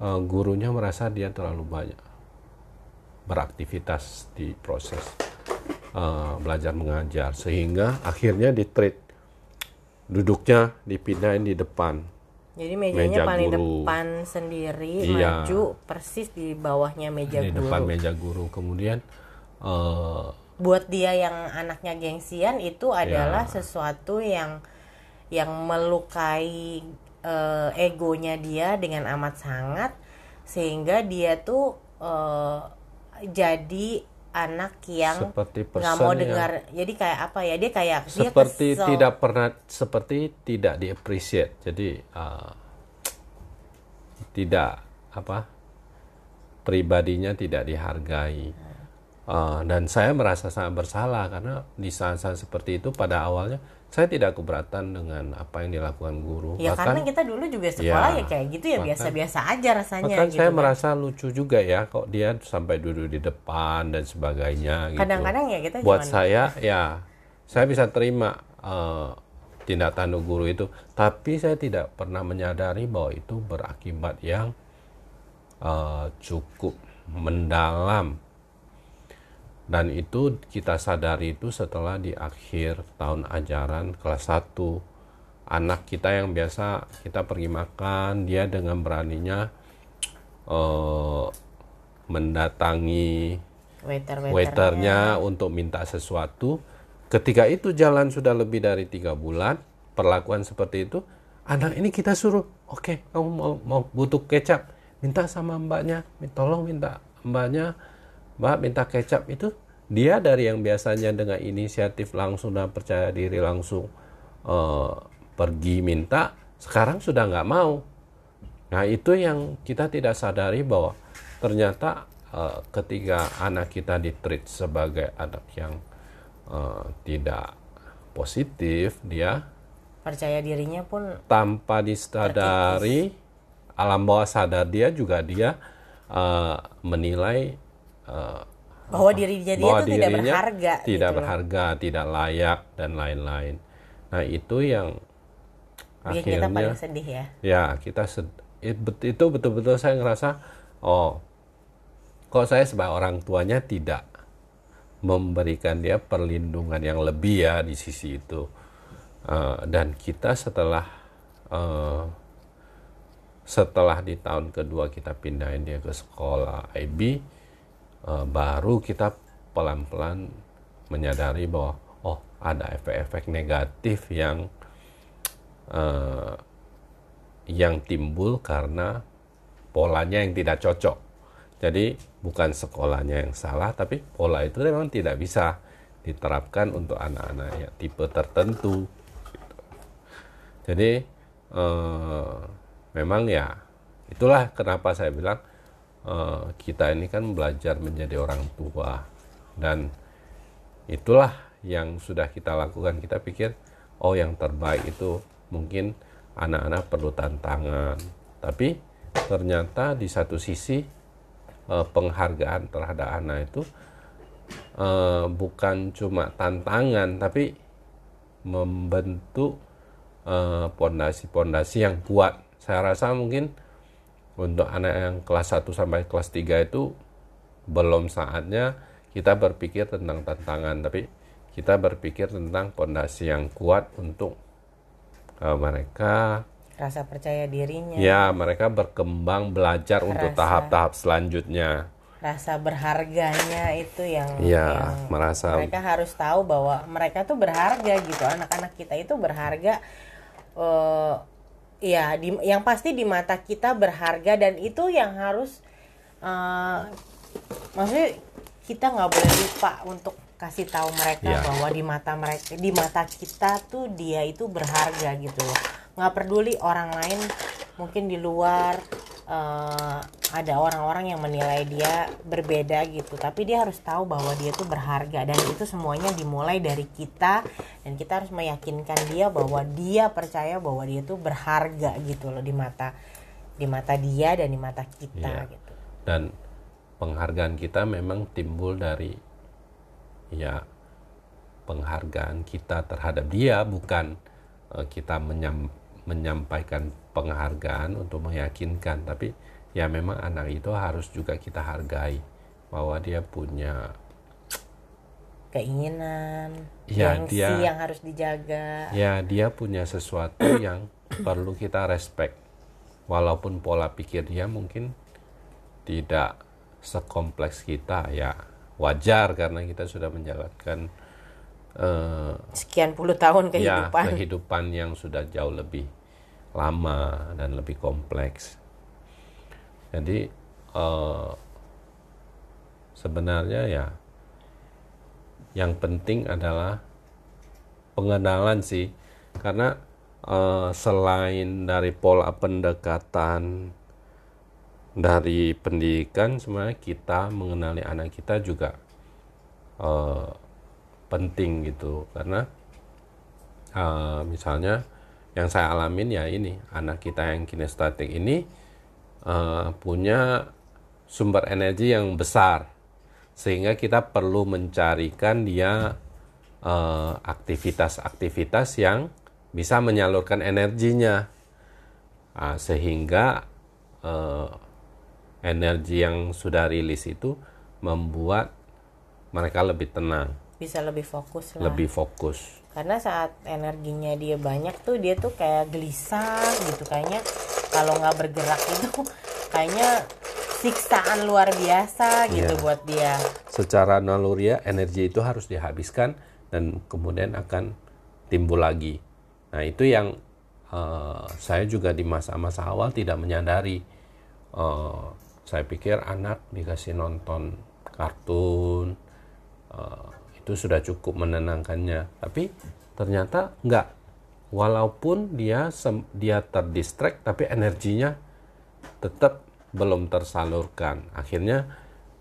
eh, 0.00 0.20
gurunya 0.24 0.68
merasa 0.74 1.08
dia 1.08 1.32
terlalu 1.32 1.64
banyak 1.64 2.00
beraktivitas 3.26 4.32
di 4.36 4.52
proses 4.58 5.02
eh, 5.96 6.34
belajar 6.40 6.76
mengajar 6.76 7.32
sehingga 7.32 8.00
akhirnya 8.04 8.52
di 8.52 8.64
treat 8.68 9.05
duduknya 10.06 10.74
dipindahin 10.82 11.42
di 11.42 11.52
depan 11.52 12.02
Jadi 12.56 12.72
mejanya 12.72 13.20
meja 13.20 13.28
paling 13.28 13.48
guru. 13.48 13.58
depan 13.82 14.06
sendiri 14.24 14.94
Iya. 15.04 15.44
maju 15.44 15.60
persis 15.84 16.30
di 16.30 16.52
bawahnya 16.52 17.10
meja 17.10 17.38
di 17.38 17.50
guru. 17.50 17.58
depan 17.62 17.80
meja 17.84 18.10
guru 18.12 18.48
kemudian 18.48 18.98
eh, 19.60 20.26
Buat 20.56 20.88
dia 20.88 21.12
yang 21.12 21.52
anaknya 21.52 21.92
gengsian 21.94 22.56
itu 22.58 22.88
adalah 22.88 23.44
Ya. 23.44 23.52
sesuatu 23.52 24.18
yang 24.18 24.64
yang 25.28 25.52
melukai 25.66 26.80
eh, 27.20 27.70
egonya 27.76 28.38
dia 28.38 28.78
dengan 28.78 29.04
amat 29.10 29.34
sangat 29.36 29.92
sehingga 30.44 31.02
dia 31.02 31.36
tuh 31.36 31.74
eh, 31.98 32.60
jadi 33.26 34.06
anak 34.36 34.84
yang 34.92 35.16
seperti 35.32 35.64
nggak 35.64 35.96
mau 35.96 36.12
yang 36.12 36.20
dengar. 36.20 36.50
Jadi 36.68 36.92
kayak 36.92 37.18
apa 37.32 37.40
ya? 37.48 37.54
Dia 37.56 37.70
kayak 37.72 38.00
dia 38.04 38.28
seperti 38.28 38.68
kesel. 38.76 38.88
tidak 38.92 39.12
pernah 39.16 39.48
seperti 39.64 40.18
tidak 40.44 40.74
di 40.76 40.86
appreciate 40.92 41.56
jadi 41.64 41.88
uh, 42.12 42.52
tidak 44.36 44.84
apa 45.16 45.48
pribadinya 46.66 47.32
tidak 47.32 47.64
dihargai. 47.64 48.52
Uh, 49.26 49.66
dan 49.66 49.90
saya 49.90 50.14
merasa 50.14 50.54
sangat 50.54 50.86
bersalah 50.86 51.26
karena 51.26 51.66
di 51.74 51.90
saat-saat 51.90 52.38
seperti 52.38 52.78
itu 52.78 52.94
pada 52.94 53.26
awalnya 53.26 53.58
saya 53.96 54.12
tidak 54.12 54.36
keberatan 54.36 54.92
dengan 54.92 55.32
apa 55.40 55.64
yang 55.64 55.80
dilakukan 55.80 56.20
guru. 56.20 56.60
Ya 56.60 56.76
bahkan 56.76 56.92
karena 56.92 57.08
kita 57.08 57.22
dulu 57.24 57.44
juga 57.48 57.68
sekolah 57.72 58.10
Ya, 58.12 58.20
ya, 58.20 58.24
kayak 58.28 58.46
gitu 58.52 58.66
ya 58.68 58.78
biasa-biasa 58.84 59.38
aja 59.56 59.70
rasanya 59.72 60.04
bahkan 60.04 60.28
gitu 60.28 60.36
saya 60.36 60.50
kan. 60.52 60.56
merasa 60.60 60.88
lucu 60.92 61.26
juga 61.32 61.58
ya 61.64 61.88
kok 61.88 62.12
dia 62.12 62.36
sampai 62.44 62.76
duduk 62.76 63.08
di 63.08 63.24
depan 63.24 63.96
dan 63.96 64.04
sebagainya 64.04 64.92
gitu. 64.92 65.00
Kadang-kadang 65.00 65.48
ya 65.48 65.58
kita 65.64 65.76
buat 65.80 66.04
cuman 66.04 66.12
saya 66.12 66.52
ya 66.60 67.00
saya 67.48 67.64
bisa 67.64 67.88
terima 67.88 68.36
eh, 68.60 69.16
tindak 69.64 69.96
tanduk 69.96 70.28
guru 70.28 70.44
itu. 70.44 70.68
Tapi 70.92 71.40
saya 71.40 71.56
tidak 71.56 71.96
pernah 71.96 72.20
menyadari 72.20 72.84
bahwa 72.84 73.16
itu 73.16 73.40
berakibat 73.40 74.20
yang 74.20 74.52
eh, 75.64 76.06
cukup 76.20 76.76
mendalam 77.08 78.20
dan 79.66 79.90
itu 79.90 80.38
kita 80.50 80.78
sadari 80.78 81.34
itu 81.34 81.50
setelah 81.50 81.98
di 81.98 82.14
akhir 82.14 82.86
tahun 82.98 83.26
ajaran 83.26 83.98
kelas 83.98 84.30
1 84.30 84.96
anak 85.46 85.86
kita 85.86 86.10
yang 86.10 86.34
biasa 86.34 86.86
kita 87.06 87.22
pergi 87.22 87.46
makan 87.50 88.26
dia 88.26 88.50
dengan 88.50 88.82
beraninya 88.82 89.50
eh, 90.46 91.26
mendatangi 92.06 93.38
waiter 93.86 94.16
waiternya 94.30 95.22
untuk 95.22 95.50
minta 95.54 95.86
sesuatu. 95.86 96.58
Ketika 97.06 97.46
itu 97.46 97.70
jalan 97.70 98.10
sudah 98.10 98.34
lebih 98.34 98.58
dari 98.58 98.90
tiga 98.90 99.14
bulan, 99.14 99.62
perlakuan 99.94 100.42
seperti 100.42 100.90
itu, 100.90 100.98
anak 101.46 101.78
ini 101.78 101.94
kita 101.94 102.18
suruh, 102.18 102.42
oke, 102.66 103.14
kamu 103.14 103.28
mau, 103.30 103.54
mau 103.62 103.80
butuh 103.94 104.26
kecap, 104.26 104.74
minta 104.98 105.30
sama 105.30 105.54
mbaknya, 105.54 106.02
tolong 106.34 106.66
minta 106.66 106.98
mbaknya, 107.22 107.78
mbak 108.36 108.56
minta 108.60 108.84
kecap 108.84 109.28
itu 109.32 109.52
dia 109.86 110.18
dari 110.18 110.50
yang 110.50 110.66
biasanya 110.66 111.14
dengan 111.14 111.38
inisiatif 111.38 112.10
langsung 112.10 112.58
dan 112.58 112.74
percaya 112.74 113.14
diri 113.14 113.38
langsung 113.38 113.86
eh, 114.42 114.94
pergi 115.38 115.84
minta, 115.84 116.34
sekarang 116.58 116.98
sudah 116.98 117.28
nggak 117.28 117.46
mau. 117.46 117.84
Nah 118.72 118.82
itu 118.82 119.14
yang 119.14 119.60
kita 119.62 119.86
tidak 119.86 120.18
sadari 120.18 120.66
bahwa 120.66 120.98
ternyata 121.38 122.10
eh, 122.34 122.58
ketika 122.74 123.30
anak 123.38 123.70
kita 123.70 124.02
ditreat 124.02 124.50
sebagai 124.50 125.14
anak 125.14 125.46
yang 125.54 125.78
eh, 126.50 126.84
tidak 127.06 127.54
positif, 128.10 128.98
dia 129.06 129.46
percaya 130.02 130.38
dirinya 130.42 130.86
pun 130.86 131.18
tanpa 131.26 131.82
disadari 131.82 133.10
alam 133.74 134.06
bawah 134.06 134.22
sadar 134.26 134.66
dia 134.66 134.90
juga 134.90 135.22
dia 135.22 135.58
eh, 136.10 136.58
menilai 136.82 137.54
eh, 138.06 138.42
bahwa 138.86 139.10
diri 139.10 139.42
dia 139.42 139.58
bahwa 139.58 139.82
tuh 139.82 139.86
tidak 139.90 140.10
dirinya 140.10 140.32
berharga 140.32 140.74
tidak 140.82 140.86
gitu 140.86 141.02
loh. 141.02 141.16
berharga, 141.18 141.64
tidak 141.82 142.06
layak 142.06 142.60
dan 142.78 142.90
lain-lain. 142.94 143.54
Nah 144.14 144.22
itu 144.22 144.56
yang 144.62 144.88
kita 146.06 146.22
akhirnya 146.22 146.48
paling 146.54 146.78
sedih 146.78 147.06
ya 147.06 147.24
ya 147.42 147.64
kita 147.82 148.06
sed- 148.06 148.42
itu 149.02 149.24
betul-betul 149.26 149.74
saya 149.74 149.98
ngerasa 149.98 150.38
oh 150.86 151.18
kok 152.30 152.46
saya 152.46 152.62
sebagai 152.62 152.94
orang 152.94 153.18
tuanya 153.26 153.58
tidak 153.58 154.06
memberikan 155.02 155.82
dia 155.82 155.98
perlindungan 155.98 156.78
yang 156.78 157.02
lebih 157.02 157.42
ya 157.42 157.58
di 157.66 157.74
sisi 157.74 158.22
itu 158.22 158.46
Eh, 159.26 159.58
dan 159.66 159.90
kita 159.98 160.38
setelah 160.38 160.86
eh, 161.50 162.04
setelah 163.42 163.98
di 163.98 164.14
tahun 164.14 164.54
kedua 164.54 164.86
kita 164.86 165.18
pindahin 165.18 165.66
dia 165.66 165.82
ke 165.82 165.90
sekolah 165.90 166.70
IB 166.78 167.18
baru 168.06 168.78
kita 168.78 169.10
pelan-pelan 169.50 170.30
menyadari 170.92 171.50
bahwa 171.50 171.74
oh 172.06 172.18
ada 172.38 172.70
efek-efek 172.76 173.26
negatif 173.26 174.06
yang 174.14 174.46
eh, 175.72 176.34
yang 177.50 177.82
timbul 177.82 178.38
karena 178.42 179.02
polanya 179.70 180.22
yang 180.22 180.34
tidak 180.34 180.62
cocok. 180.62 180.98
Jadi 181.56 181.96
bukan 182.20 182.52
sekolahnya 182.52 183.26
yang 183.26 183.32
salah, 183.32 183.72
tapi 183.72 184.02
pola 184.02 184.44
itu 184.44 184.60
memang 184.60 184.92
tidak 184.92 185.16
bisa 185.16 185.56
diterapkan 186.04 186.70
untuk 186.70 187.00
anak-anak 187.00 187.50
yang 187.58 187.72
tipe 187.80 188.04
tertentu. 188.12 188.84
Jadi 190.66 191.00
eh, 191.54 192.36
memang 192.94 193.22
ya 193.26 193.56
itulah 194.06 194.54
kenapa 194.54 194.94
saya 194.94 195.10
bilang 195.10 195.42
eh, 196.06 196.42
kita 196.54 196.94
ini 196.94 197.10
kan 197.10 197.34
belajar 197.34 197.76
menjadi 197.82 198.22
orang 198.22 198.42
tua 198.54 199.02
dan 199.58 199.90
itulah 200.86 201.34
yang 201.66 201.98
sudah 201.98 202.30
kita 202.30 202.54
lakukan. 202.54 203.02
Kita 203.02 203.18
pikir 203.18 203.50
oh 203.98 204.14
yang 204.14 204.38
terbaik 204.38 204.86
itu 204.86 205.18
mungkin 205.50 205.98
anak-anak 206.38 206.82
perlu 206.86 207.10
tantangan, 207.10 207.98
tapi 208.38 208.78
ternyata 209.26 209.98
di 209.98 210.06
satu 210.06 210.38
sisi 210.38 210.78
eh, 211.66 211.86
penghargaan 211.90 212.62
terhadap 212.70 213.08
anak 213.18 213.38
itu 213.50 213.62
eh, 214.78 215.26
bukan 215.26 215.90
cuma 215.90 216.30
tantangan, 216.38 217.18
tapi 217.18 217.52
membentuk 218.46 219.58
pondasi-pondasi 220.74 221.86
yang 221.86 222.02
kuat. 222.02 222.42
Saya 222.58 222.90
rasa 222.90 223.14
mungkin 223.14 223.54
untuk 224.36 224.68
anak 224.68 224.92
yang 224.94 225.14
kelas 225.24 225.56
1 225.56 225.64
sampai 225.72 226.04
kelas 226.04 226.28
3 226.28 226.68
itu 226.68 226.92
belum 227.66 228.12
saatnya 228.12 228.76
kita 229.16 229.32
berpikir 229.32 229.88
tentang 229.88 230.20
tantangan, 230.22 230.84
tapi 230.84 231.08
kita 231.56 231.80
berpikir 231.80 232.28
tentang 232.28 232.68
pondasi 232.76 233.32
yang 233.32 233.48
kuat 233.48 233.88
untuk 233.96 234.36
eh, 235.40 235.56
mereka 235.56 236.44
rasa 236.76 237.08
percaya 237.08 237.48
dirinya 237.48 237.96
ya 237.96 238.28
mereka 238.36 238.68
berkembang 238.68 239.56
belajar 239.56 240.04
untuk 240.04 240.36
Rasa. 240.36 240.38
tahap-tahap 240.38 240.92
selanjutnya. 240.92 241.88
rasa 242.16 242.56
berharganya 242.60 243.76
itu 243.76 244.02
yang, 244.02 244.26
Ya, 244.40 244.92
yang 244.92 245.08
merasa 245.08 245.56
mereka 245.56 245.80
harus 245.80 246.12
tahu 246.16 246.44
bahwa 246.44 246.84
mereka 246.88 247.24
tuh 247.24 247.36
berharga 247.40 247.94
gitu 248.02 248.24
anak-anak 248.24 248.72
kita 248.76 248.92
itu 249.00 249.14
berharga 249.16 249.80
eh, 250.56 251.14
ya 251.78 252.16
di, 252.16 252.32
yang 252.40 252.64
pasti 252.64 252.92
di 252.92 253.04
mata 253.04 253.36
kita 253.36 253.76
berharga 253.76 254.32
dan 254.34 254.56
itu 254.56 254.88
yang 254.88 255.12
harus 255.14 255.60
eh, 256.18 256.80
maksudnya 257.76 258.16
kita 258.66 258.86
nggak 258.90 259.10
boleh 259.12 259.32
lupa 259.38 259.72
untuk 259.86 260.14
kasih 260.36 260.68
tahu 260.68 260.92
mereka 260.92 261.32
Iya. 261.32 261.40
bahwa 261.40 261.68
di 261.72 261.82
mata 261.82 262.12
mereka 262.12 262.56
di 262.56 262.70
mata 262.72 263.04
kita 263.04 263.56
tuh 263.68 263.88
dia 263.88 264.20
itu 264.24 264.44
berharga 264.48 265.16
gitu 265.16 265.40
loh 265.40 265.60
nggak 265.96 266.12
peduli 266.12 266.52
orang 266.60 266.92
lain 266.92 267.20
mungkin 267.76 268.04
di 268.08 268.20
luar 268.20 268.76
eh, 269.28 270.00
ada 270.34 270.58
orang-orang 270.58 271.14
yang 271.14 271.20
menilai 271.22 271.62
dia 271.62 272.10
berbeda 272.26 272.82
gitu. 272.90 273.14
Tapi 273.14 273.46
dia 273.46 273.62
harus 273.62 273.78
tahu 273.78 274.10
bahwa 274.10 274.34
dia 274.34 274.50
tuh 274.50 274.66
berharga. 274.66 275.22
Dan 275.22 275.38
itu 275.46 275.62
semuanya 275.62 276.10
dimulai 276.10 276.58
dari 276.58 276.82
kita. 276.82 277.46
Dan 277.86 277.94
kita 277.94 278.18
harus 278.22 278.34
meyakinkan 278.34 278.98
dia 279.14 279.30
bahwa 279.30 279.62
dia 279.62 280.10
percaya 280.10 280.58
bahwa 280.58 280.82
dia 280.82 281.06
tuh 281.06 281.14
berharga 281.14 281.94
gitu 282.02 282.34
loh 282.34 282.42
di 282.42 282.50
mata 282.50 282.90
di 283.56 283.64
mata 283.64 283.96
dia 283.96 284.36
dan 284.36 284.52
di 284.52 284.60
mata 284.60 284.84
kita 284.84 285.16
Iya. 285.16 285.48
gitu. 285.48 285.72
Dan 286.04 286.28
penghargaan 287.00 287.56
kita 287.56 287.88
memang 287.88 288.28
timbul 288.34 288.76
dari 288.76 289.16
ya 290.28 290.60
penghargaan 291.64 292.44
kita 292.44 292.84
terhadap 292.84 293.26
dia 293.32 293.64
bukan 293.64 294.18
eh, 294.76 294.86
kita 294.90 295.16
menyam- 295.16 295.72
menyampaikan 296.04 296.92
penghargaan 297.16 297.96
untuk 297.96 298.28
meyakinkan. 298.28 299.08
Tapi 299.08 299.32
ya 299.76 299.92
memang 299.92 300.16
anak 300.16 300.48
itu 300.48 300.72
harus 300.72 301.12
juga 301.12 301.36
kita 301.36 301.60
hargai 301.60 302.16
bahwa 302.72 302.96
dia 302.96 303.20
punya 303.20 303.92
keinginan 305.52 306.52
Ya, 306.86 307.18
dia- 307.26 307.58
yang 307.66 307.82
harus 307.82 307.98
dijaga. 307.98 308.94
Ya 308.94 309.18
dia 309.20 309.50
punya 309.50 309.82
sesuatu 309.84 310.46
yang 310.64 310.86
perlu 311.10 311.58
kita 311.58 311.84
respect. 311.90 312.38
Walaupun 313.10 313.58
pola 313.58 313.90
pikir 313.90 314.26
dia 314.26 314.46
mungkin 314.46 314.94
tidak 315.82 316.38
sekompleks 316.82 317.62
kita 317.62 318.10
ya 318.10 318.34
wajar 318.78 319.34
karena 319.34 319.62
kita 319.66 319.86
sudah 319.86 320.10
menjalankan 320.10 320.86
eh, 321.74 322.34
sekian 322.54 322.94
puluh 322.94 323.14
tahun 323.18 323.50
ya 323.50 323.90
kehidupan. 323.90 324.04
kehidupan 324.14 324.64
yang 324.70 324.90
sudah 324.94 325.26
jauh 325.26 325.50
lebih 325.50 325.86
lama 326.54 327.34
dan 327.34 327.54
lebih 327.54 327.78
kompleks 327.78 328.58
jadi 329.94 330.28
eh, 330.74 331.32
sebenarnya 332.96 333.62
ya 333.68 333.86
yang 335.56 335.72
penting 335.80 336.28
adalah 336.28 336.84
pengenalan 337.96 338.60
sih. 338.60 338.92
Karena 339.40 339.76
eh, 340.24 340.70
selain 340.76 341.64
dari 341.64 341.96
pola 341.96 342.28
pendekatan 342.36 343.72
dari 344.96 345.52
pendidikan 345.52 346.40
sebenarnya 346.40 346.76
kita 346.80 347.28
mengenali 347.32 347.84
anak 347.84 348.12
kita 348.12 348.40
juga 348.44 348.76
eh, 349.80 350.30
penting 351.08 351.72
gitu. 351.72 352.04
Karena 352.12 352.44
eh, 353.72 354.20
misalnya 354.28 354.84
yang 355.36 355.48
saya 355.52 355.72
alamin 355.72 356.08
ya 356.16 356.24
ini 356.28 356.56
anak 356.72 357.04
kita 357.04 357.36
yang 357.36 357.44
kinestetik 357.44 358.08
ini 358.08 358.44
eh, 359.26 359.66
punya 359.82 360.46
sumber 361.10 361.50
energi 361.50 361.90
yang 361.90 362.14
besar. 362.14 362.70
Sehingga 363.36 363.76
kita 363.76 364.14
perlu 364.14 364.46
mencarikan 364.48 365.44
dia 365.44 365.98
eh, 366.62 367.12
aktivitas-aktivitas 367.20 368.78
yang 368.80 369.10
bisa 369.50 369.82
menyalurkan 369.82 370.40
energinya. 370.40 371.28
Ah, 372.36 372.56
sehingga 372.56 373.44
eh, 374.06 374.48
energi 375.44 376.02
yang 376.02 376.32
sudah 376.32 376.66
rilis 376.68 377.06
itu 377.06 377.36
membuat 377.84 378.50
mereka 379.30 379.60
lebih 379.62 379.92
tenang, 379.92 380.32
bisa 380.56 380.80
lebih 380.80 381.04
fokus 381.04 381.54
lah. 381.54 381.68
Lebih 381.70 381.88
fokus. 381.92 382.64
karena 382.76 383.00
saat 383.00 383.32
energinya 383.48 384.12
dia 384.20 384.36
banyak 384.36 384.76
tuh 384.84 385.00
dia 385.00 385.16
tuh 385.16 385.32
kayak 385.32 385.72
gelisah 385.72 386.44
gitu. 386.68 386.84
Kayaknya 386.84 387.24
kalau 387.76 387.92
nggak 388.00 388.16
bergerak 388.16 388.60
itu 388.72 388.88
kayaknya 389.52 389.90
siksaan 390.56 391.28
luar 391.28 391.52
biasa 391.52 392.32
gitu 392.32 392.56
Iya. 392.56 392.62
buat 392.64 392.80
dia 392.88 393.12
Secara 393.52 394.00
naluriah 394.00 394.64
energi 394.64 395.12
itu 395.12 395.20
harus 395.20 395.44
dihabiskan 395.46 396.16
dan 396.48 396.80
kemudian 396.88 397.36
akan 397.36 397.76
timbul 398.32 398.60
lagi. 398.60 399.00
Nah 399.52 399.62
itu 399.64 399.84
yang 399.84 400.16
eh, 400.72 401.24
saya 401.36 401.64
juga 401.64 401.92
di 401.92 402.04
masa-masa 402.04 402.64
awal 402.66 402.92
tidak 402.92 403.16
menyadari. 403.20 403.80
Eh, 404.56 405.04
saya 405.46 405.62
pikir 405.62 406.02
anak 406.02 406.42
dikasih 406.50 406.96
nonton 406.96 407.54
kartun 407.96 408.96
eh, 409.72 410.06
itu 410.40 410.52
sudah 410.52 410.80
cukup 410.80 411.16
menenangkannya. 411.16 412.20
Tapi 412.20 412.48
ternyata 412.96 413.52
enggak. 413.64 413.95
Walaupun 414.54 415.34
dia 415.34 415.68
dia 416.14 416.38
terdistract 416.40 417.26
tapi 417.26 417.50
energinya 417.50 418.14
tetap 419.02 419.42
belum 419.74 420.08
tersalurkan. 420.08 421.04
Akhirnya 421.12 421.66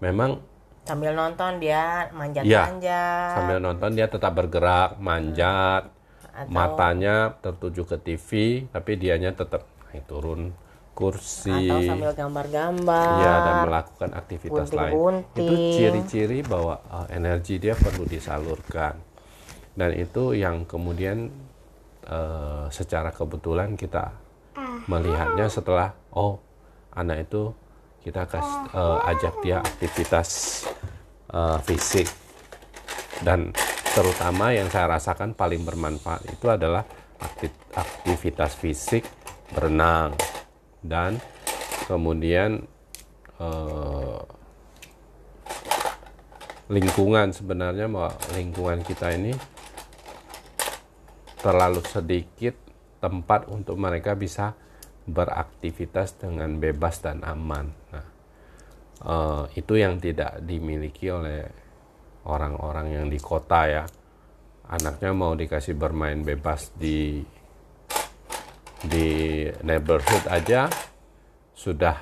memang 0.02 0.42
sambil 0.86 1.18
nonton 1.18 1.58
dia 1.58 2.14
manjat-manjat 2.14 3.34
sambil 3.34 3.58
nonton 3.58 3.90
dia 3.98 4.06
tetap 4.06 4.38
bergerak, 4.38 5.02
manjat, 5.02 5.90
Atau- 6.30 6.52
matanya 6.54 7.34
tertuju 7.42 7.90
ke 7.90 7.98
TV, 7.98 8.30
tapi 8.70 8.98
dianya 9.00 9.34
tetap 9.34 9.66
naik 9.90 10.06
turun 10.06 10.54
kursi. 10.96 11.68
atau 11.68 11.82
sambil 11.84 12.12
gambar-gambar 12.16 13.08
Ya, 13.20 13.34
dan 13.44 13.56
melakukan 13.68 14.10
aktivitas 14.16 14.72
lain. 14.72 14.94
Itu 15.36 15.56
ciri-ciri 15.76 16.40
bahwa 16.48 16.80
uh, 16.88 17.08
energi 17.12 17.60
dia 17.60 17.76
perlu 17.76 18.08
disalurkan. 18.08 18.96
Dan 19.76 19.92
itu 20.00 20.32
yang 20.32 20.64
kemudian 20.64 21.28
uh, 22.10 22.66
secara 22.70 23.10
kebetulan 23.14 23.78
kita 23.78 24.14
melihatnya 24.86 25.50
setelah 25.52 25.94
oh 26.14 26.40
anak 26.96 27.28
itu 27.28 27.52
kita 28.06 28.30
kasih 28.30 28.60
uh, 28.78 29.10
ajak 29.10 29.34
dia 29.42 29.58
aktivitas 29.66 30.30
uh, 31.34 31.58
fisik. 31.66 32.06
Dan 33.24 33.56
terutama 33.96 34.52
yang 34.52 34.68
saya 34.68 34.92
rasakan 34.92 35.34
paling 35.34 35.64
bermanfaat 35.64 36.28
itu 36.28 36.52
adalah 36.52 36.84
akti- 37.18 37.72
aktivitas 37.72 38.60
fisik 38.60 39.08
berenang. 39.56 40.12
Dan 40.84 41.16
kemudian 41.88 42.60
eh, 43.40 44.22
lingkungan. 46.70 47.32
Sebenarnya 47.32 47.88
bahwa 47.88 48.12
lingkungan 48.36 48.84
kita 48.84 49.16
ini 49.16 49.32
terlalu 51.46 51.86
sedikit 51.86 52.58
tempat 52.98 53.46
untuk 53.54 53.78
mereka 53.78 54.18
bisa 54.18 54.58
beraktivitas 55.06 56.18
dengan 56.18 56.58
bebas 56.58 57.06
dan 57.06 57.22
aman. 57.22 57.70
Nah, 57.94 58.08
eh, 59.06 59.44
itu 59.62 59.78
yang 59.78 60.02
tidak 60.02 60.42
dimiliki 60.42 61.14
oleh 61.14 61.46
orang-orang 62.26 62.98
yang 62.98 63.06
di 63.06 63.22
kota 63.22 63.62
ya. 63.70 63.86
Anaknya 64.66 65.14
mau 65.14 65.38
dikasih 65.38 65.78
bermain 65.78 66.26
bebas 66.26 66.74
di 66.74 67.22
di 68.82 69.10
neighborhood 69.62 70.26
aja 70.26 70.66
sudah 71.54 71.94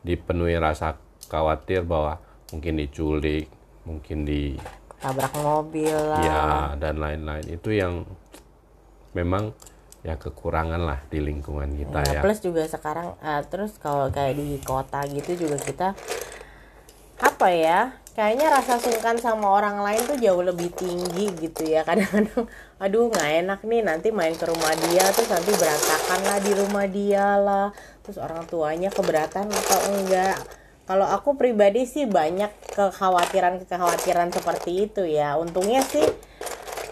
dipenuhi 0.00 0.56
rasa 0.56 0.96
khawatir 1.28 1.84
bahwa 1.84 2.16
mungkin 2.48 2.80
diculik, 2.80 3.52
mungkin 3.84 4.24
di 4.24 4.56
tabrak 5.00 5.32
mobil 5.36 5.92
lah 5.92 6.20
ya 6.24 6.44
dan 6.80 6.96
lain-lain. 6.96 7.44
Itu 7.44 7.72
yang 7.76 8.08
memang 9.12 9.52
ya 10.00 10.16
kekurangan 10.16 10.80
lah 10.80 10.98
di 11.12 11.20
lingkungan 11.20 11.76
kita 11.76 12.00
Nah, 12.00 12.08
ya. 12.08 12.20
plus 12.24 12.40
juga 12.40 12.64
sekarang 12.64 13.20
eh, 13.20 13.42
terus 13.52 13.76
kalau 13.76 14.08
kayak 14.08 14.32
di 14.40 14.56
kota 14.64 15.04
gitu 15.04 15.36
juga 15.44 15.60
kita 15.60 15.88
apa 17.20 17.48
ya 17.52 17.92
kayaknya 18.16 18.48
rasa 18.48 18.80
sungkan 18.80 19.20
sama 19.20 19.44
orang 19.44 19.84
lain 19.84 20.00
tuh 20.08 20.16
jauh 20.16 20.40
lebih 20.40 20.72
tinggi 20.72 21.28
gitu 21.36 21.68
ya. 21.68 21.84
Kadang-kadang 21.88 22.48
aduh 22.80 23.12
nggak 23.12 23.28
enak 23.44 23.60
nih 23.68 23.80
nanti 23.84 24.08
main 24.08 24.32
ke 24.32 24.48
rumah 24.48 24.72
dia 24.88 25.04
terus 25.12 25.28
nanti 25.28 25.52
berantakan 25.52 26.20
lah 26.24 26.38
di 26.40 26.52
rumah 26.56 26.86
dia 26.88 27.26
lah 27.36 27.68
terus 28.00 28.16
orang 28.16 28.48
tuanya 28.48 28.88
keberatan 28.88 29.52
atau 29.52 29.78
enggak. 29.92 30.36
Kalau 30.88 31.06
aku 31.06 31.36
pribadi 31.38 31.84
sih 31.86 32.08
banyak 32.08 32.50
kekhawatiran 32.72 33.62
kekhawatiran 33.68 34.32
seperti 34.32 34.88
itu 34.88 35.04
ya. 35.04 35.36
Untungnya 35.36 35.84
sih 35.84 36.02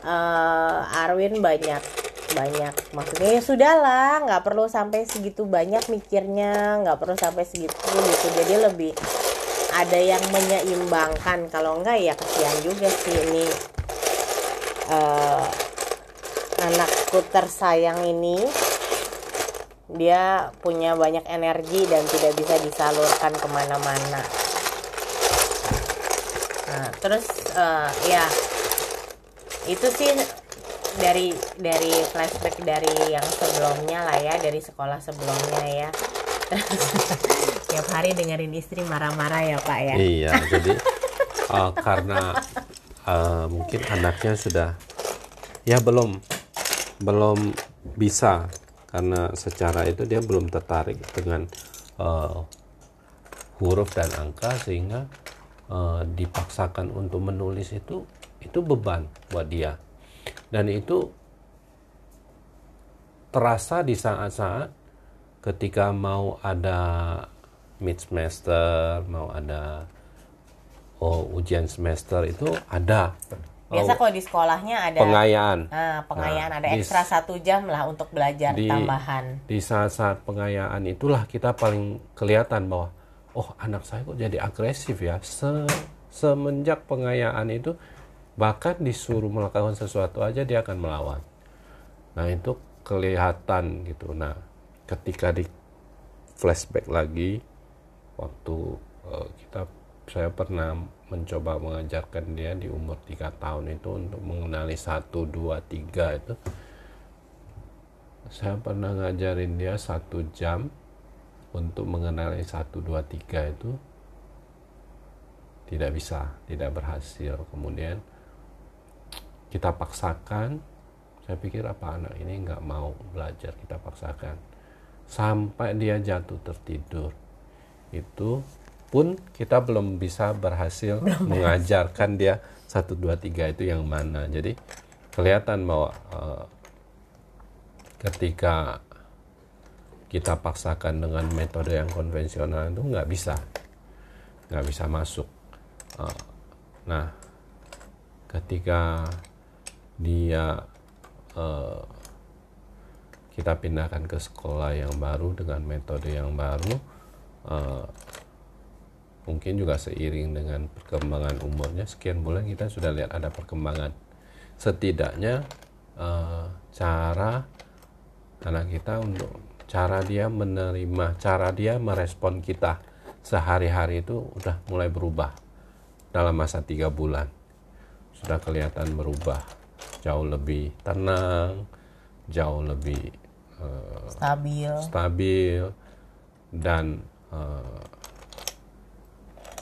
eh 0.04 0.78
Arwin 1.02 1.40
banyak 1.40 1.97
banyak. 2.34 2.74
Maksudnya 2.92 3.30
ya 3.38 3.42
sudahlah 3.42 4.12
nggak 4.24 4.42
perlu 4.44 4.68
sampai 4.68 5.04
segitu 5.08 5.48
banyak 5.48 5.84
mikirnya 5.88 6.82
nggak 6.84 6.98
perlu 7.00 7.16
sampai 7.16 7.44
segitu 7.48 7.74
gitu. 7.88 8.26
Jadi 8.36 8.54
lebih 8.58 8.92
ada 9.72 9.98
yang 9.98 10.20
menyeimbangkan. 10.32 11.48
Kalau 11.52 11.80
enggak 11.80 11.98
ya 12.00 12.14
kesian 12.16 12.56
juga 12.64 12.88
sih 12.90 13.16
ini 13.16 13.46
eh, 14.92 15.44
anakku 16.64 17.20
tersayang 17.30 18.04
ini. 18.04 18.42
Dia 19.88 20.52
punya 20.60 20.92
banyak 20.92 21.24
energi 21.24 21.88
dan 21.88 22.04
tidak 22.04 22.36
bisa 22.36 22.54
disalurkan 22.60 23.32
ke 23.32 23.48
mana-mana. 23.48 24.20
Nah 26.68 26.88
terus 27.00 27.24
eh, 27.56 27.88
ya 28.12 28.24
itu 29.68 29.84
sih 29.92 30.16
dari 30.98 31.32
dari 31.56 31.94
flashback 32.10 32.58
dari 32.62 33.14
yang 33.14 33.24
sebelumnya 33.24 34.04
lah 34.04 34.18
ya 34.18 34.34
dari 34.42 34.58
sekolah 34.58 34.98
sebelumnya 34.98 35.64
ya. 35.64 35.90
Tiap 37.70 37.86
hari 37.94 38.16
dengerin 38.16 38.52
istri 38.56 38.82
marah-marah 38.84 39.42
ya 39.46 39.58
pak 39.62 39.78
ya. 39.84 39.94
Iya, 39.94 40.32
jadi 40.58 40.72
uh, 41.54 41.70
karena 41.72 42.34
uh, 43.06 43.46
mungkin 43.46 43.80
anaknya 43.88 44.34
sudah 44.34 44.68
ya 45.64 45.78
belum 45.78 46.18
belum 46.98 47.54
bisa 47.94 48.50
karena 48.88 49.30
secara 49.36 49.84
itu 49.86 50.08
dia 50.08 50.18
belum 50.24 50.48
tertarik 50.48 50.98
dengan 51.12 51.44
uh, 52.00 52.42
huruf 53.60 53.92
dan 53.92 54.08
angka 54.16 54.56
sehingga 54.56 55.06
uh, 55.68 56.02
dipaksakan 56.08 56.90
untuk 56.90 57.20
menulis 57.20 57.70
itu 57.76 58.08
itu 58.40 58.58
beban 58.64 59.06
buat 59.28 59.46
dia 59.46 59.76
dan 60.48 60.66
itu 60.66 61.10
terasa 63.28 63.84
di 63.84 63.92
saat-saat 63.92 64.72
ketika 65.44 65.92
mau 65.92 66.40
ada 66.40 66.80
mid 67.78 68.00
semester 68.00 69.04
mau 69.06 69.30
ada 69.30 69.86
oh 70.98 71.22
ujian 71.30 71.70
semester 71.70 72.26
itu 72.26 72.48
ada. 72.66 73.14
Biasa 73.68 74.00
kalau 74.00 74.10
di 74.10 74.22
sekolahnya 74.24 74.76
ada 74.80 74.98
pengayaan. 74.98 75.58
Ah, 75.68 76.00
pengayaan. 76.08 76.50
Nah, 76.50 76.58
ada 76.58 76.68
di- 76.72 76.80
ekstra 76.80 77.04
satu 77.04 77.36
jam 77.38 77.68
lah 77.68 77.84
untuk 77.84 78.08
belajar 78.10 78.56
di 78.56 78.64
tambahan. 78.64 79.44
di 79.44 79.60
saat-saat 79.60 80.24
pengayaan 80.24 80.88
itulah 80.88 81.28
kita 81.28 81.52
paling 81.52 82.00
kelihatan 82.16 82.64
bahwa 82.66 82.88
oh 83.36 83.52
anak 83.60 83.84
saya 83.84 84.02
kok 84.02 84.16
jadi 84.16 84.40
agresif 84.40 84.96
ya. 84.98 85.20
Se- 85.20 85.68
semenjak 86.08 86.88
pengayaan 86.88 87.52
itu 87.52 87.76
bahkan 88.38 88.78
disuruh 88.78 89.26
melakukan 89.26 89.74
sesuatu 89.74 90.22
aja 90.22 90.46
dia 90.46 90.62
akan 90.62 90.78
melawan. 90.78 91.20
Nah 92.14 92.30
itu 92.30 92.54
kelihatan 92.86 93.82
gitu. 93.82 94.14
Nah 94.14 94.38
ketika 94.86 95.34
di 95.34 95.42
flashback 96.38 96.86
lagi 96.86 97.42
waktu 98.14 98.56
eh, 99.10 99.26
kita 99.42 99.66
saya 100.08 100.30
pernah 100.32 100.72
mencoba 101.12 101.60
mengajarkan 101.60 102.32
dia 102.32 102.54
di 102.56 102.70
umur 102.70 102.96
tiga 103.04 103.28
tahun 103.34 103.76
itu 103.76 103.88
untuk 103.92 104.22
mengenali 104.22 104.78
satu 104.78 105.26
dua 105.26 105.58
tiga 105.66 106.14
itu. 106.14 106.32
Saya 108.30 108.54
pernah 108.60 108.94
ngajarin 108.94 109.58
dia 109.58 109.74
satu 109.74 110.22
jam 110.30 110.70
untuk 111.52 111.84
mengenali 111.90 112.44
satu 112.44 112.78
dua 112.78 113.02
tiga 113.02 113.50
itu 113.50 113.74
tidak 115.68 115.90
bisa 115.98 116.38
tidak 116.48 116.72
berhasil. 116.76 117.44
Kemudian 117.52 118.00
kita 119.48 119.72
paksakan 119.76 120.60
saya 121.28 121.36
pikir 121.36 121.60
apa 121.60 122.00
anak 122.00 122.16
ini 122.24 122.40
nggak 122.40 122.64
mau 122.64 122.96
belajar 123.12 123.52
kita 123.52 123.76
paksakan. 123.76 124.40
Sampai 125.04 125.76
dia 125.76 126.00
jatuh 126.00 126.40
tertidur 126.40 127.12
itu 127.92 128.40
pun 128.88 129.12
kita 129.36 129.60
belum 129.60 130.00
bisa 130.00 130.32
berhasil 130.32 131.04
mengajarkan 131.28 132.16
dia 132.16 132.40
satu 132.64 132.96
dua 132.96 133.20
tiga 133.20 133.44
itu 133.44 133.68
yang 133.68 133.84
mana. 133.84 134.24
Jadi 134.24 134.56
kelihatan 135.12 135.68
bahwa 135.68 135.92
eh, 136.16 136.44
ketika 138.08 138.80
kita 140.08 140.32
paksakan 140.40 141.04
dengan 141.04 141.28
metode 141.36 141.76
yang 141.76 141.92
konvensional 141.92 142.72
itu 142.72 142.80
nggak 142.88 143.04
bisa 143.04 143.36
nggak 144.48 144.64
bisa 144.64 144.88
masuk. 144.88 145.28
Eh, 146.00 146.20
nah 146.88 147.12
ketika 148.32 149.04
dia 149.98 150.62
eh, 151.34 151.82
kita 153.38 153.54
pindahkan 153.58 154.06
ke 154.06 154.18
sekolah 154.18 154.74
yang 154.74 154.94
baru 154.98 155.34
dengan 155.34 155.62
metode 155.62 156.10
yang 156.10 156.34
baru 156.34 156.74
eh, 157.50 157.86
mungkin 159.28 159.60
juga 159.60 159.76
seiring 159.76 160.32
dengan 160.32 160.60
perkembangan 160.72 161.44
umurnya. 161.44 161.84
Sekian 161.84 162.24
bulan 162.24 162.48
kita 162.48 162.72
sudah 162.72 162.90
lihat 162.94 163.12
ada 163.12 163.28
perkembangan. 163.28 163.92
Setidaknya 164.56 165.42
eh, 165.98 166.46
cara 166.72 167.42
anak 168.42 168.70
kita 168.70 169.02
untuk 169.02 169.30
cara 169.68 170.00
dia 170.00 170.32
menerima 170.32 171.20
cara 171.20 171.52
dia 171.52 171.76
merespon 171.76 172.40
kita 172.40 172.80
sehari-hari 173.20 174.00
itu 174.00 174.24
udah 174.40 174.64
mulai 174.72 174.88
berubah 174.88 175.36
dalam 176.08 176.32
masa 176.32 176.64
tiga 176.64 176.88
bulan. 176.88 177.28
Sudah 178.16 178.40
kelihatan 178.40 178.96
berubah 178.96 179.67
jauh 180.04 180.26
lebih 180.26 180.70
tenang 180.86 181.66
jauh 182.28 182.60
lebih 182.60 183.08
eh, 183.58 184.06
stabil. 184.12 184.72
stabil. 184.84 185.64
Dan 186.48 187.00
eh, 187.32 187.80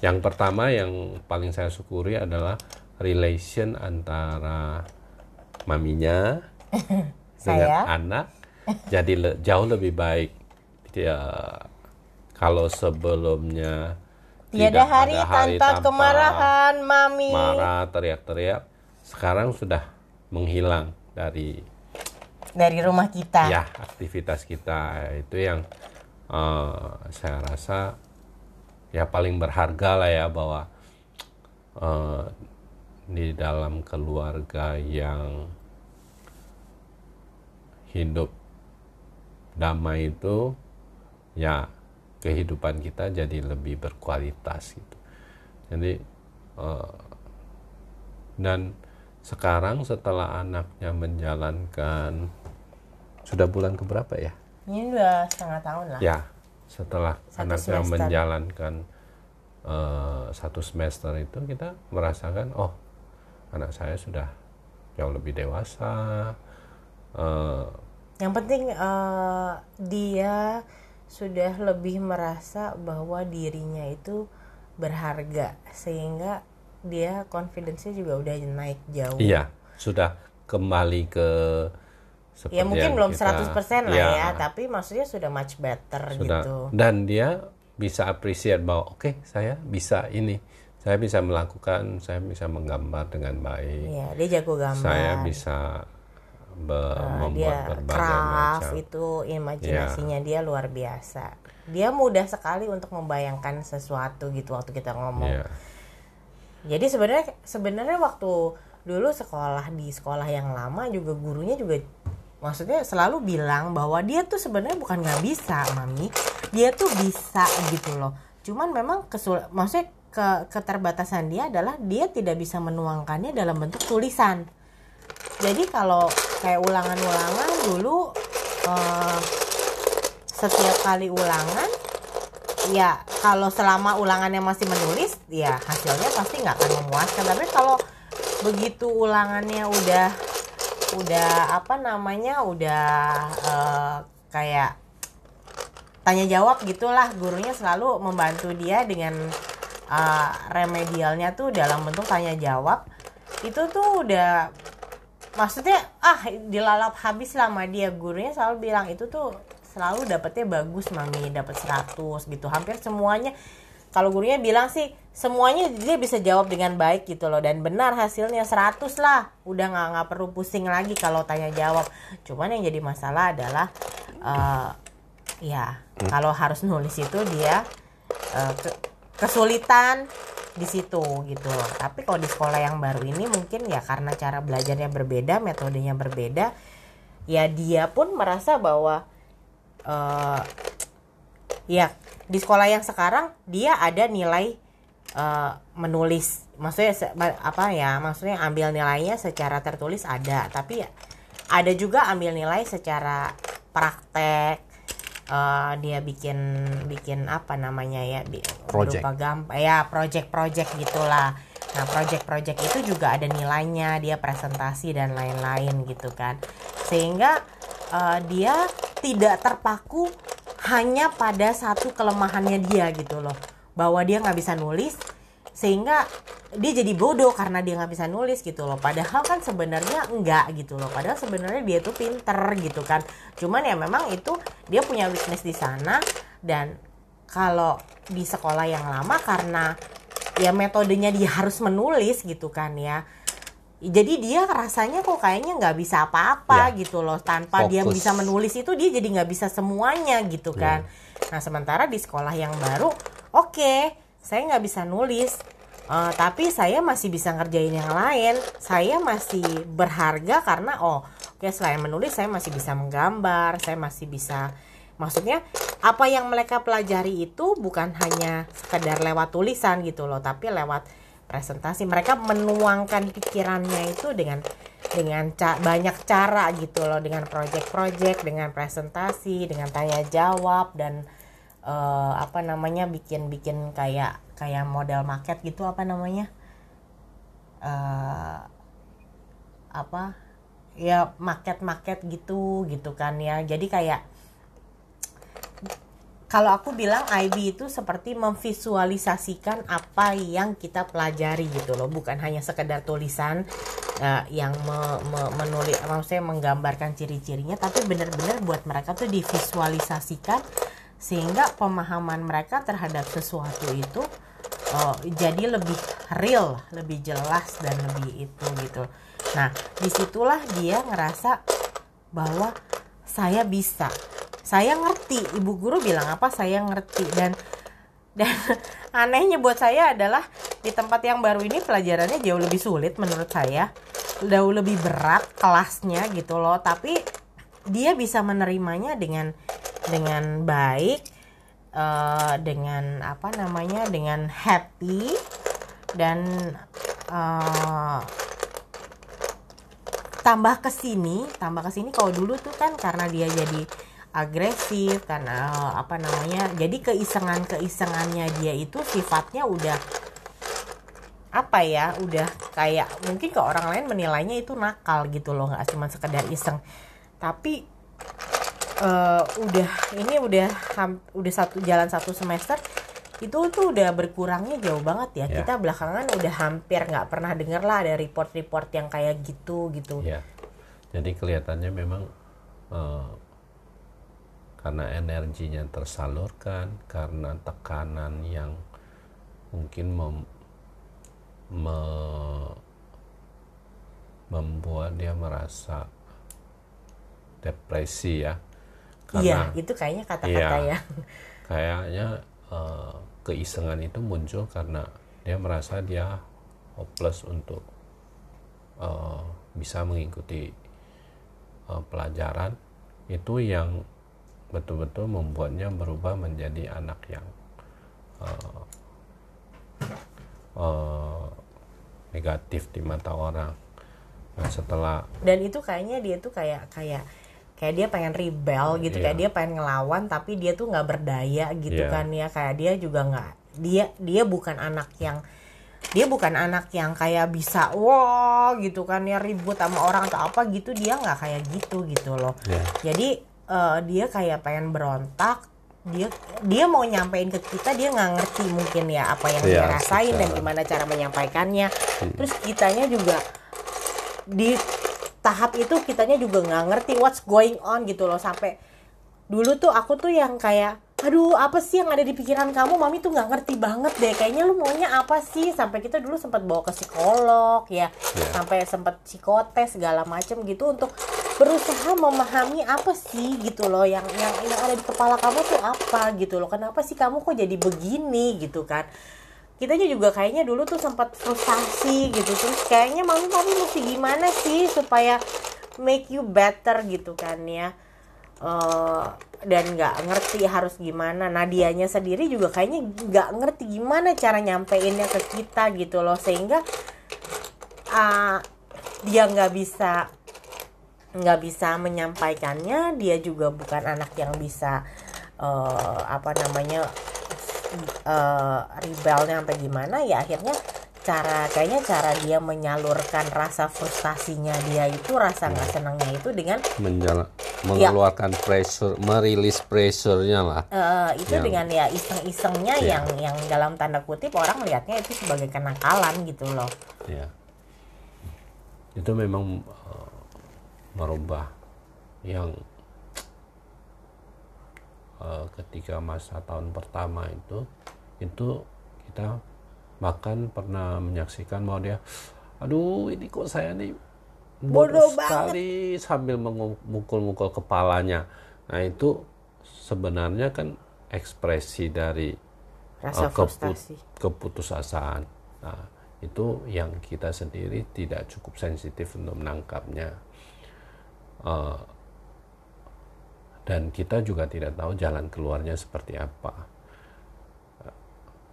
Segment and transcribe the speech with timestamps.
[0.04, 2.58] yang pertama yang paling saya syukuri adalah
[3.00, 4.84] relation antara
[5.64, 6.42] maminya
[7.42, 7.82] dengan Saya?
[7.86, 8.26] anak
[8.90, 10.30] jadi le- jauh lebih baik.
[10.96, 11.20] Ya
[12.32, 14.00] kalau sebelumnya
[14.48, 17.30] tiada tidak hari, ada tanpa, kemarahan mami.
[17.32, 18.64] marah teriak-teriak
[19.04, 19.84] sekarang sudah
[20.30, 21.62] menghilang dari
[22.56, 23.52] dari rumah kita.
[23.52, 25.12] Ya aktivitas kita.
[25.20, 25.60] Itu yang
[26.32, 27.78] eh, saya rasa
[28.90, 30.60] ya paling berharga lah ya bahwa
[31.76, 32.24] eh,
[33.06, 35.46] di dalam keluarga yang
[37.94, 38.28] hidup
[39.56, 40.52] damai itu
[41.38, 41.70] ya
[42.20, 44.96] kehidupan kita jadi lebih berkualitas gitu.
[45.70, 45.92] Jadi
[46.56, 46.96] eh,
[48.36, 48.76] dan
[49.26, 52.30] sekarang setelah anaknya menjalankan
[53.26, 54.30] sudah bulan keberapa ya
[54.70, 56.18] ini udah setengah tahun lah ya
[56.70, 57.90] setelah Satu anaknya semester.
[57.90, 58.74] menjalankan
[59.66, 62.70] eh, satu semester itu kita merasakan oh
[63.50, 64.30] anak saya sudah
[64.94, 66.30] jauh lebih dewasa
[67.18, 67.66] eh,
[68.22, 69.52] Yang penting eh,
[69.82, 70.62] dia
[71.10, 74.30] sudah lebih merasa bahwa dirinya itu
[74.78, 76.46] berharga sehingga
[76.86, 79.18] dia confidence-nya juga udah naik jauh.
[79.18, 80.14] iya sudah
[80.44, 81.28] kembali ke
[82.32, 86.42] seperti Ya mungkin belum kita- 100% lah ya, ya, tapi maksudnya sudah much better sudah
[86.42, 86.56] gitu.
[86.70, 90.40] dan dia bisa appreciate bahwa oke saya bisa ini
[90.78, 94.80] saya bisa melakukan saya bisa menggambar dengan baik Iya, dia jago gambar.
[94.82, 95.84] saya bisa
[96.56, 101.36] be- Uh, membuat dia berbagai craft macam itu imajinasinya dia luar biasa.
[101.66, 105.28] Dia mudah sekali untuk membayangkan sesuatu gitu waktu kita ngomong.
[105.28, 105.44] Iya.
[106.66, 108.32] Jadi sebenarnya sebenarnya waktu
[108.86, 111.82] dulu sekolah di sekolah yang lama juga gurunya juga
[112.38, 116.06] maksudnya selalu bilang bahwa dia tuh sebenarnya bukan nggak bisa, mami.
[116.54, 117.42] Dia tuh bisa
[117.74, 118.14] gitu loh.
[118.46, 124.46] Cuman memang kesul maksudnya ke keterbatasan dia adalah dia tidak bisa menuangkannya dalam bentuk tulisan.
[125.42, 126.08] Jadi kalau
[126.40, 128.14] kayak ulangan-ulangan dulu
[128.64, 129.18] eh,
[130.24, 131.68] setiap kali ulangan
[132.72, 137.24] ya kalau selama ulangannya masih menulis ya hasilnya pasti nggak akan memuaskan.
[137.26, 137.76] Tapi kalau
[138.42, 140.08] begitu ulangannya udah
[140.96, 142.86] udah apa namanya udah
[143.42, 143.96] eh,
[144.30, 144.78] kayak
[146.06, 149.14] tanya jawab gitulah gurunya selalu membantu dia dengan
[149.90, 152.86] eh, remedialnya tuh dalam bentuk tanya jawab.
[153.42, 154.50] Itu tuh udah
[155.36, 157.90] maksudnya ah dilalap habis lama dia.
[157.92, 159.34] Gurunya selalu bilang itu tuh
[159.76, 162.00] selalu dapetnya bagus mami dapat 100
[162.32, 162.48] gitu.
[162.48, 163.36] Hampir semuanya
[163.92, 167.44] kalau gurunya bilang sih semuanya dia bisa jawab dengan baik gitu loh.
[167.44, 169.28] Dan benar hasilnya 100 lah.
[169.44, 171.84] Udah nggak nggak perlu pusing lagi kalau tanya jawab.
[172.24, 173.68] Cuman yang jadi masalah adalah
[174.24, 174.68] eh,
[175.44, 177.60] ya kalau harus nulis itu dia
[178.32, 178.80] eh, ke-
[179.20, 180.08] kesulitan
[180.56, 181.68] di situ gitu loh.
[181.76, 186.56] Tapi kalau di sekolah yang baru ini mungkin ya karena cara belajarnya berbeda, metodenya berbeda,
[187.28, 189.04] ya dia pun merasa bahwa
[189.86, 190.42] eh
[191.66, 191.90] ya
[192.26, 194.58] di sekolah yang sekarang dia ada nilai
[195.14, 200.88] eh, menulis, maksudnya se- apa ya, maksudnya ambil nilainya secara tertulis ada, tapi ya
[201.46, 203.30] ada juga ambil nilai secara
[203.70, 204.58] praktek
[205.30, 206.38] eh, dia bikin
[206.90, 209.02] bikin apa namanya ya bi- Project.
[209.06, 211.38] berupa ya project-project gitulah.
[211.76, 216.40] Nah project-project itu juga ada nilainya dia presentasi dan lain-lain gitu kan.
[216.88, 217.44] Sehingga
[217.92, 218.54] eh, dia
[218.98, 220.10] tidak terpaku
[220.66, 223.36] hanya pada satu kelemahannya dia gitu loh.
[223.76, 224.96] Bahwa dia nggak bisa nulis
[225.56, 226.04] sehingga
[226.56, 228.80] dia jadi bodoh karena dia nggak bisa nulis gitu loh.
[228.80, 230.88] Padahal kan sebenarnya enggak gitu loh.
[230.88, 233.04] Padahal sebenarnya dia tuh pinter gitu kan.
[233.36, 234.36] Cuman ya memang itu
[234.70, 236.00] dia punya weakness di sana.
[236.40, 236.76] Dan
[237.26, 237.76] kalau
[238.06, 239.74] di sekolah yang lama karena
[240.38, 243.02] ya metodenya dia harus menulis gitu kan ya
[243.76, 246.80] jadi dia rasanya kok kayaknya nggak bisa apa-apa Ya.
[246.80, 247.20] gitu loh.
[247.20, 248.00] Tanpa dia Fokus.
[248.00, 250.88] bisa menulis itu dia jadi nggak bisa semuanya gitu kan.
[251.28, 252.88] Nah sementara di sekolah yang baru
[253.32, 253.74] oke
[254.20, 255.36] saya nggak bisa nulis.
[255.86, 258.34] Eh, tapi saya masih bisa ngerjain yang lain.
[258.58, 261.04] Saya masih berharga karena oh
[261.36, 264.56] oke selain menulis saya masih bisa menggambar saya masih bisa
[264.96, 265.44] maksudnya
[265.84, 270.88] apa yang mereka pelajari itu bukan hanya sekedar lewat tulisan gitu loh tapi lewat
[271.30, 271.82] presentasi.
[271.86, 274.40] Mereka menuangkan pikirannya itu dengan
[274.94, 277.00] dengan ca- banyak cara gitu loh.
[277.02, 281.04] Dengan project-project dengan presentasi dengan tanya jawab dan
[281.66, 286.30] eh, apa namanya bikin-bikin kayak kayak model market gitu apa namanya?
[287.62, 288.38] Eh
[289.82, 290.02] apa?
[290.76, 293.40] Ya market-market gitu gitu kan ya.
[293.44, 294.00] Jadi kayak
[296.26, 301.86] kalau aku bilang IB itu seperti memvisualisasikan apa yang kita pelajari gitu loh.
[301.86, 303.46] Bukan hanya sekedar tulisan
[304.02, 310.42] eh, yang me- me- menulis maksudnya menggambarkan ciri-cirinya tapi benar-benar buat mereka tuh divisualisasikan
[310.98, 314.02] sehingga pemahaman mereka terhadap sesuatu itu
[314.74, 315.78] eh, jadi lebih
[316.18, 318.82] real lebih jelas dan lebih itu gitu.
[319.38, 321.46] Nah di situlah dia ngerasa
[322.10, 322.50] bahwa
[323.06, 323.86] saya bisa
[324.46, 325.42] saya ngerti.
[325.42, 326.30] Ibu guru bilang apa?
[326.30, 327.02] Saya ngerti.
[327.10, 327.34] Dan
[328.14, 328.30] dan
[329.02, 330.22] anehnya buat saya adalah
[330.62, 333.74] di tempat yang baru ini pelajarannya jauh lebih sulit menurut saya.
[334.22, 336.62] Jauh lebih berat kelasnya gitu loh.
[336.62, 336.94] Tapi
[337.66, 339.34] dia bisa menerimanya dengan
[339.90, 341.02] dengan baik
[341.74, 343.90] eh, dengan apa namanya?
[343.90, 345.10] Dengan happy
[345.98, 346.22] dan
[347.10, 348.00] eh,
[350.22, 353.66] tambah ke sini, tambah ke sini kalau dulu tuh kan karena dia jadi
[354.16, 359.76] agresif karena apa namanya jadi keisengan-keisengannya dia itu sifatnya udah
[361.36, 362.24] apa ya udah
[362.56, 366.56] kayak mungkin ke orang lain menilainya itu nakal gitu loh nggak cuma sekedar iseng.
[367.20, 367.68] Tapi
[368.80, 369.68] eh, udah
[370.00, 370.48] ini udah
[370.80, 372.56] ham- udah satu jalan satu semester
[373.20, 375.26] itu tuh udah berkurangnya jauh banget ya.
[375.28, 375.44] Ya.
[375.44, 380.00] kita belakangan udah hampir nggak pernah denger lah ada report-report yang kayak gitu gitu.
[380.00, 380.24] Ya,
[380.96, 382.08] jadi kelihatannya memang
[382.72, 383.08] eh,
[384.66, 388.50] karena energinya tersalurkan, karena tekanan yang
[389.54, 390.30] mungkin mem-
[391.54, 392.58] me-
[394.26, 395.86] membuat dia merasa
[397.38, 398.34] depresi ya.
[399.22, 400.74] iya Karena itu kayaknya kata-kata Iya.
[400.74, 400.78] ya
[401.46, 402.06] kayaknya
[402.50, 404.82] eh, keisengan itu muncul karena
[405.22, 406.18] dia merasa dia
[406.74, 407.62] hopeless untuk
[408.82, 409.22] eh,
[409.54, 410.50] bisa mengikuti
[411.70, 412.58] eh, pelajaran
[413.06, 413.86] itu yang
[414.48, 417.26] betul-betul membuatnya berubah menjadi anak yang
[418.20, 418.60] eh,
[420.56, 421.24] eh,
[422.12, 423.52] negatif di mata orang.
[424.36, 427.04] Nah setelah dan itu kayaknya dia tuh kayak kayak
[427.56, 429.20] kayak dia pengen rebel gitu kayak Iya.
[429.22, 431.88] dia pengen ngelawan tapi dia tuh nggak berdaya gitu Iya.
[431.88, 435.24] kan ya kayak dia juga nggak dia dia bukan anak yang
[435.96, 440.44] dia bukan anak yang kayak bisa wah gitu kan ya ribut sama orang atau apa
[440.52, 442.60] gitu dia nggak kayak gitu gitu loh Ya.
[442.84, 445.46] jadi eh, dia kayak pengen berontak
[445.86, 446.10] dia
[446.42, 450.10] dia mau nyampein ke kita dia nggak ngerti mungkin ya apa yang dia Iya, rasain
[450.10, 451.66] dan secara- gimana cara menyampaikannya.
[452.10, 453.16] Terus kitanya juga
[454.24, 454.58] di
[455.20, 458.58] tahap itu kitanya juga nggak ngerti what's going on gitu loh sampai
[459.26, 462.80] dulu tuh aku tuh yang kayak aduh apa sih yang ada di pikiran kamu?
[462.80, 464.14] Mami tuh nggak ngerti banget deh.
[464.16, 465.52] Kayaknya lu maunya apa sih?
[465.52, 467.92] Sampai kita dulu sempat bawa ke psikolog ya.
[467.92, 468.28] Iya.
[468.32, 470.88] sampai sempat psikotes segala macem gitu untuk
[471.36, 476.16] berusaha memahami apa sih gitu loh yang yang yang ada di kepala kamu tuh apa
[476.16, 476.48] gitu loh.
[476.48, 478.88] Kenapa sih kamu kok jadi begini gitu kan?
[479.60, 482.32] Kitanya juga kayaknya dulu tuh sempat frustasi gitu.
[482.32, 485.20] Terus kayaknya mami mami mesti gimana sih supaya
[485.76, 487.76] make you better gitu kan ya.
[488.36, 489.04] Eh,
[489.44, 491.28] dan nggak ngerti harus gimana.
[491.28, 496.16] Nah dianya sendiri juga kayaknya nggak ngerti gimana cara nyampeinnya ke kita gitu loh.
[496.16, 496.64] Sehingga
[497.92, 498.40] ah,
[499.04, 500.08] dia nggak bisa
[501.12, 502.96] nggak bisa menyampaikannya.
[502.96, 504.86] Dia juga bukan anak yang bisa
[505.36, 506.88] eh, apa namanya
[508.06, 510.00] eh, rebelnya sampai gimana.
[510.06, 510.56] Ya akhirnya
[511.06, 517.30] cara kayaknya cara dia menyalurkan rasa frustasinya dia itu rasa nggak senangnya itu dengan Menjala-
[517.62, 520.62] mengeluarkan pressure merilis pressure-nya lah.
[520.68, 522.90] Eh, itu Yang- dengan ya iseng-isengnya Iya.
[522.90, 526.66] yang yang dalam tanda kutip orang melihatnya itu sebagai kenakalan gitu loh.
[527.06, 527.30] Ya
[528.92, 530.10] itu memang eh,
[530.98, 531.46] merubah
[532.26, 532.50] yang
[535.22, 537.62] eh, ketika masa tahun pertama itu
[538.18, 538.64] itu
[539.06, 539.38] kita
[540.02, 541.96] bahkan pernah menyaksikan bahwa dia
[542.60, 543.92] aduh ini kok saya nih
[544.56, 548.24] Bodoh bodoh sekali sambil memukul-mukul kepalanya
[548.72, 549.20] nah itu
[549.62, 550.74] sebenarnya kan
[551.12, 552.34] ekspresi dari
[553.00, 555.22] rasa eh, keput- keputusasaan.
[555.62, 555.82] Nah,
[556.24, 560.10] itu yang kita sendiri tidak cukup sensitif untuk menangkapnya.
[561.44, 561.80] Eh,
[563.66, 566.54] dan kita juga tidak tahu jalan keluarnya seperti apa.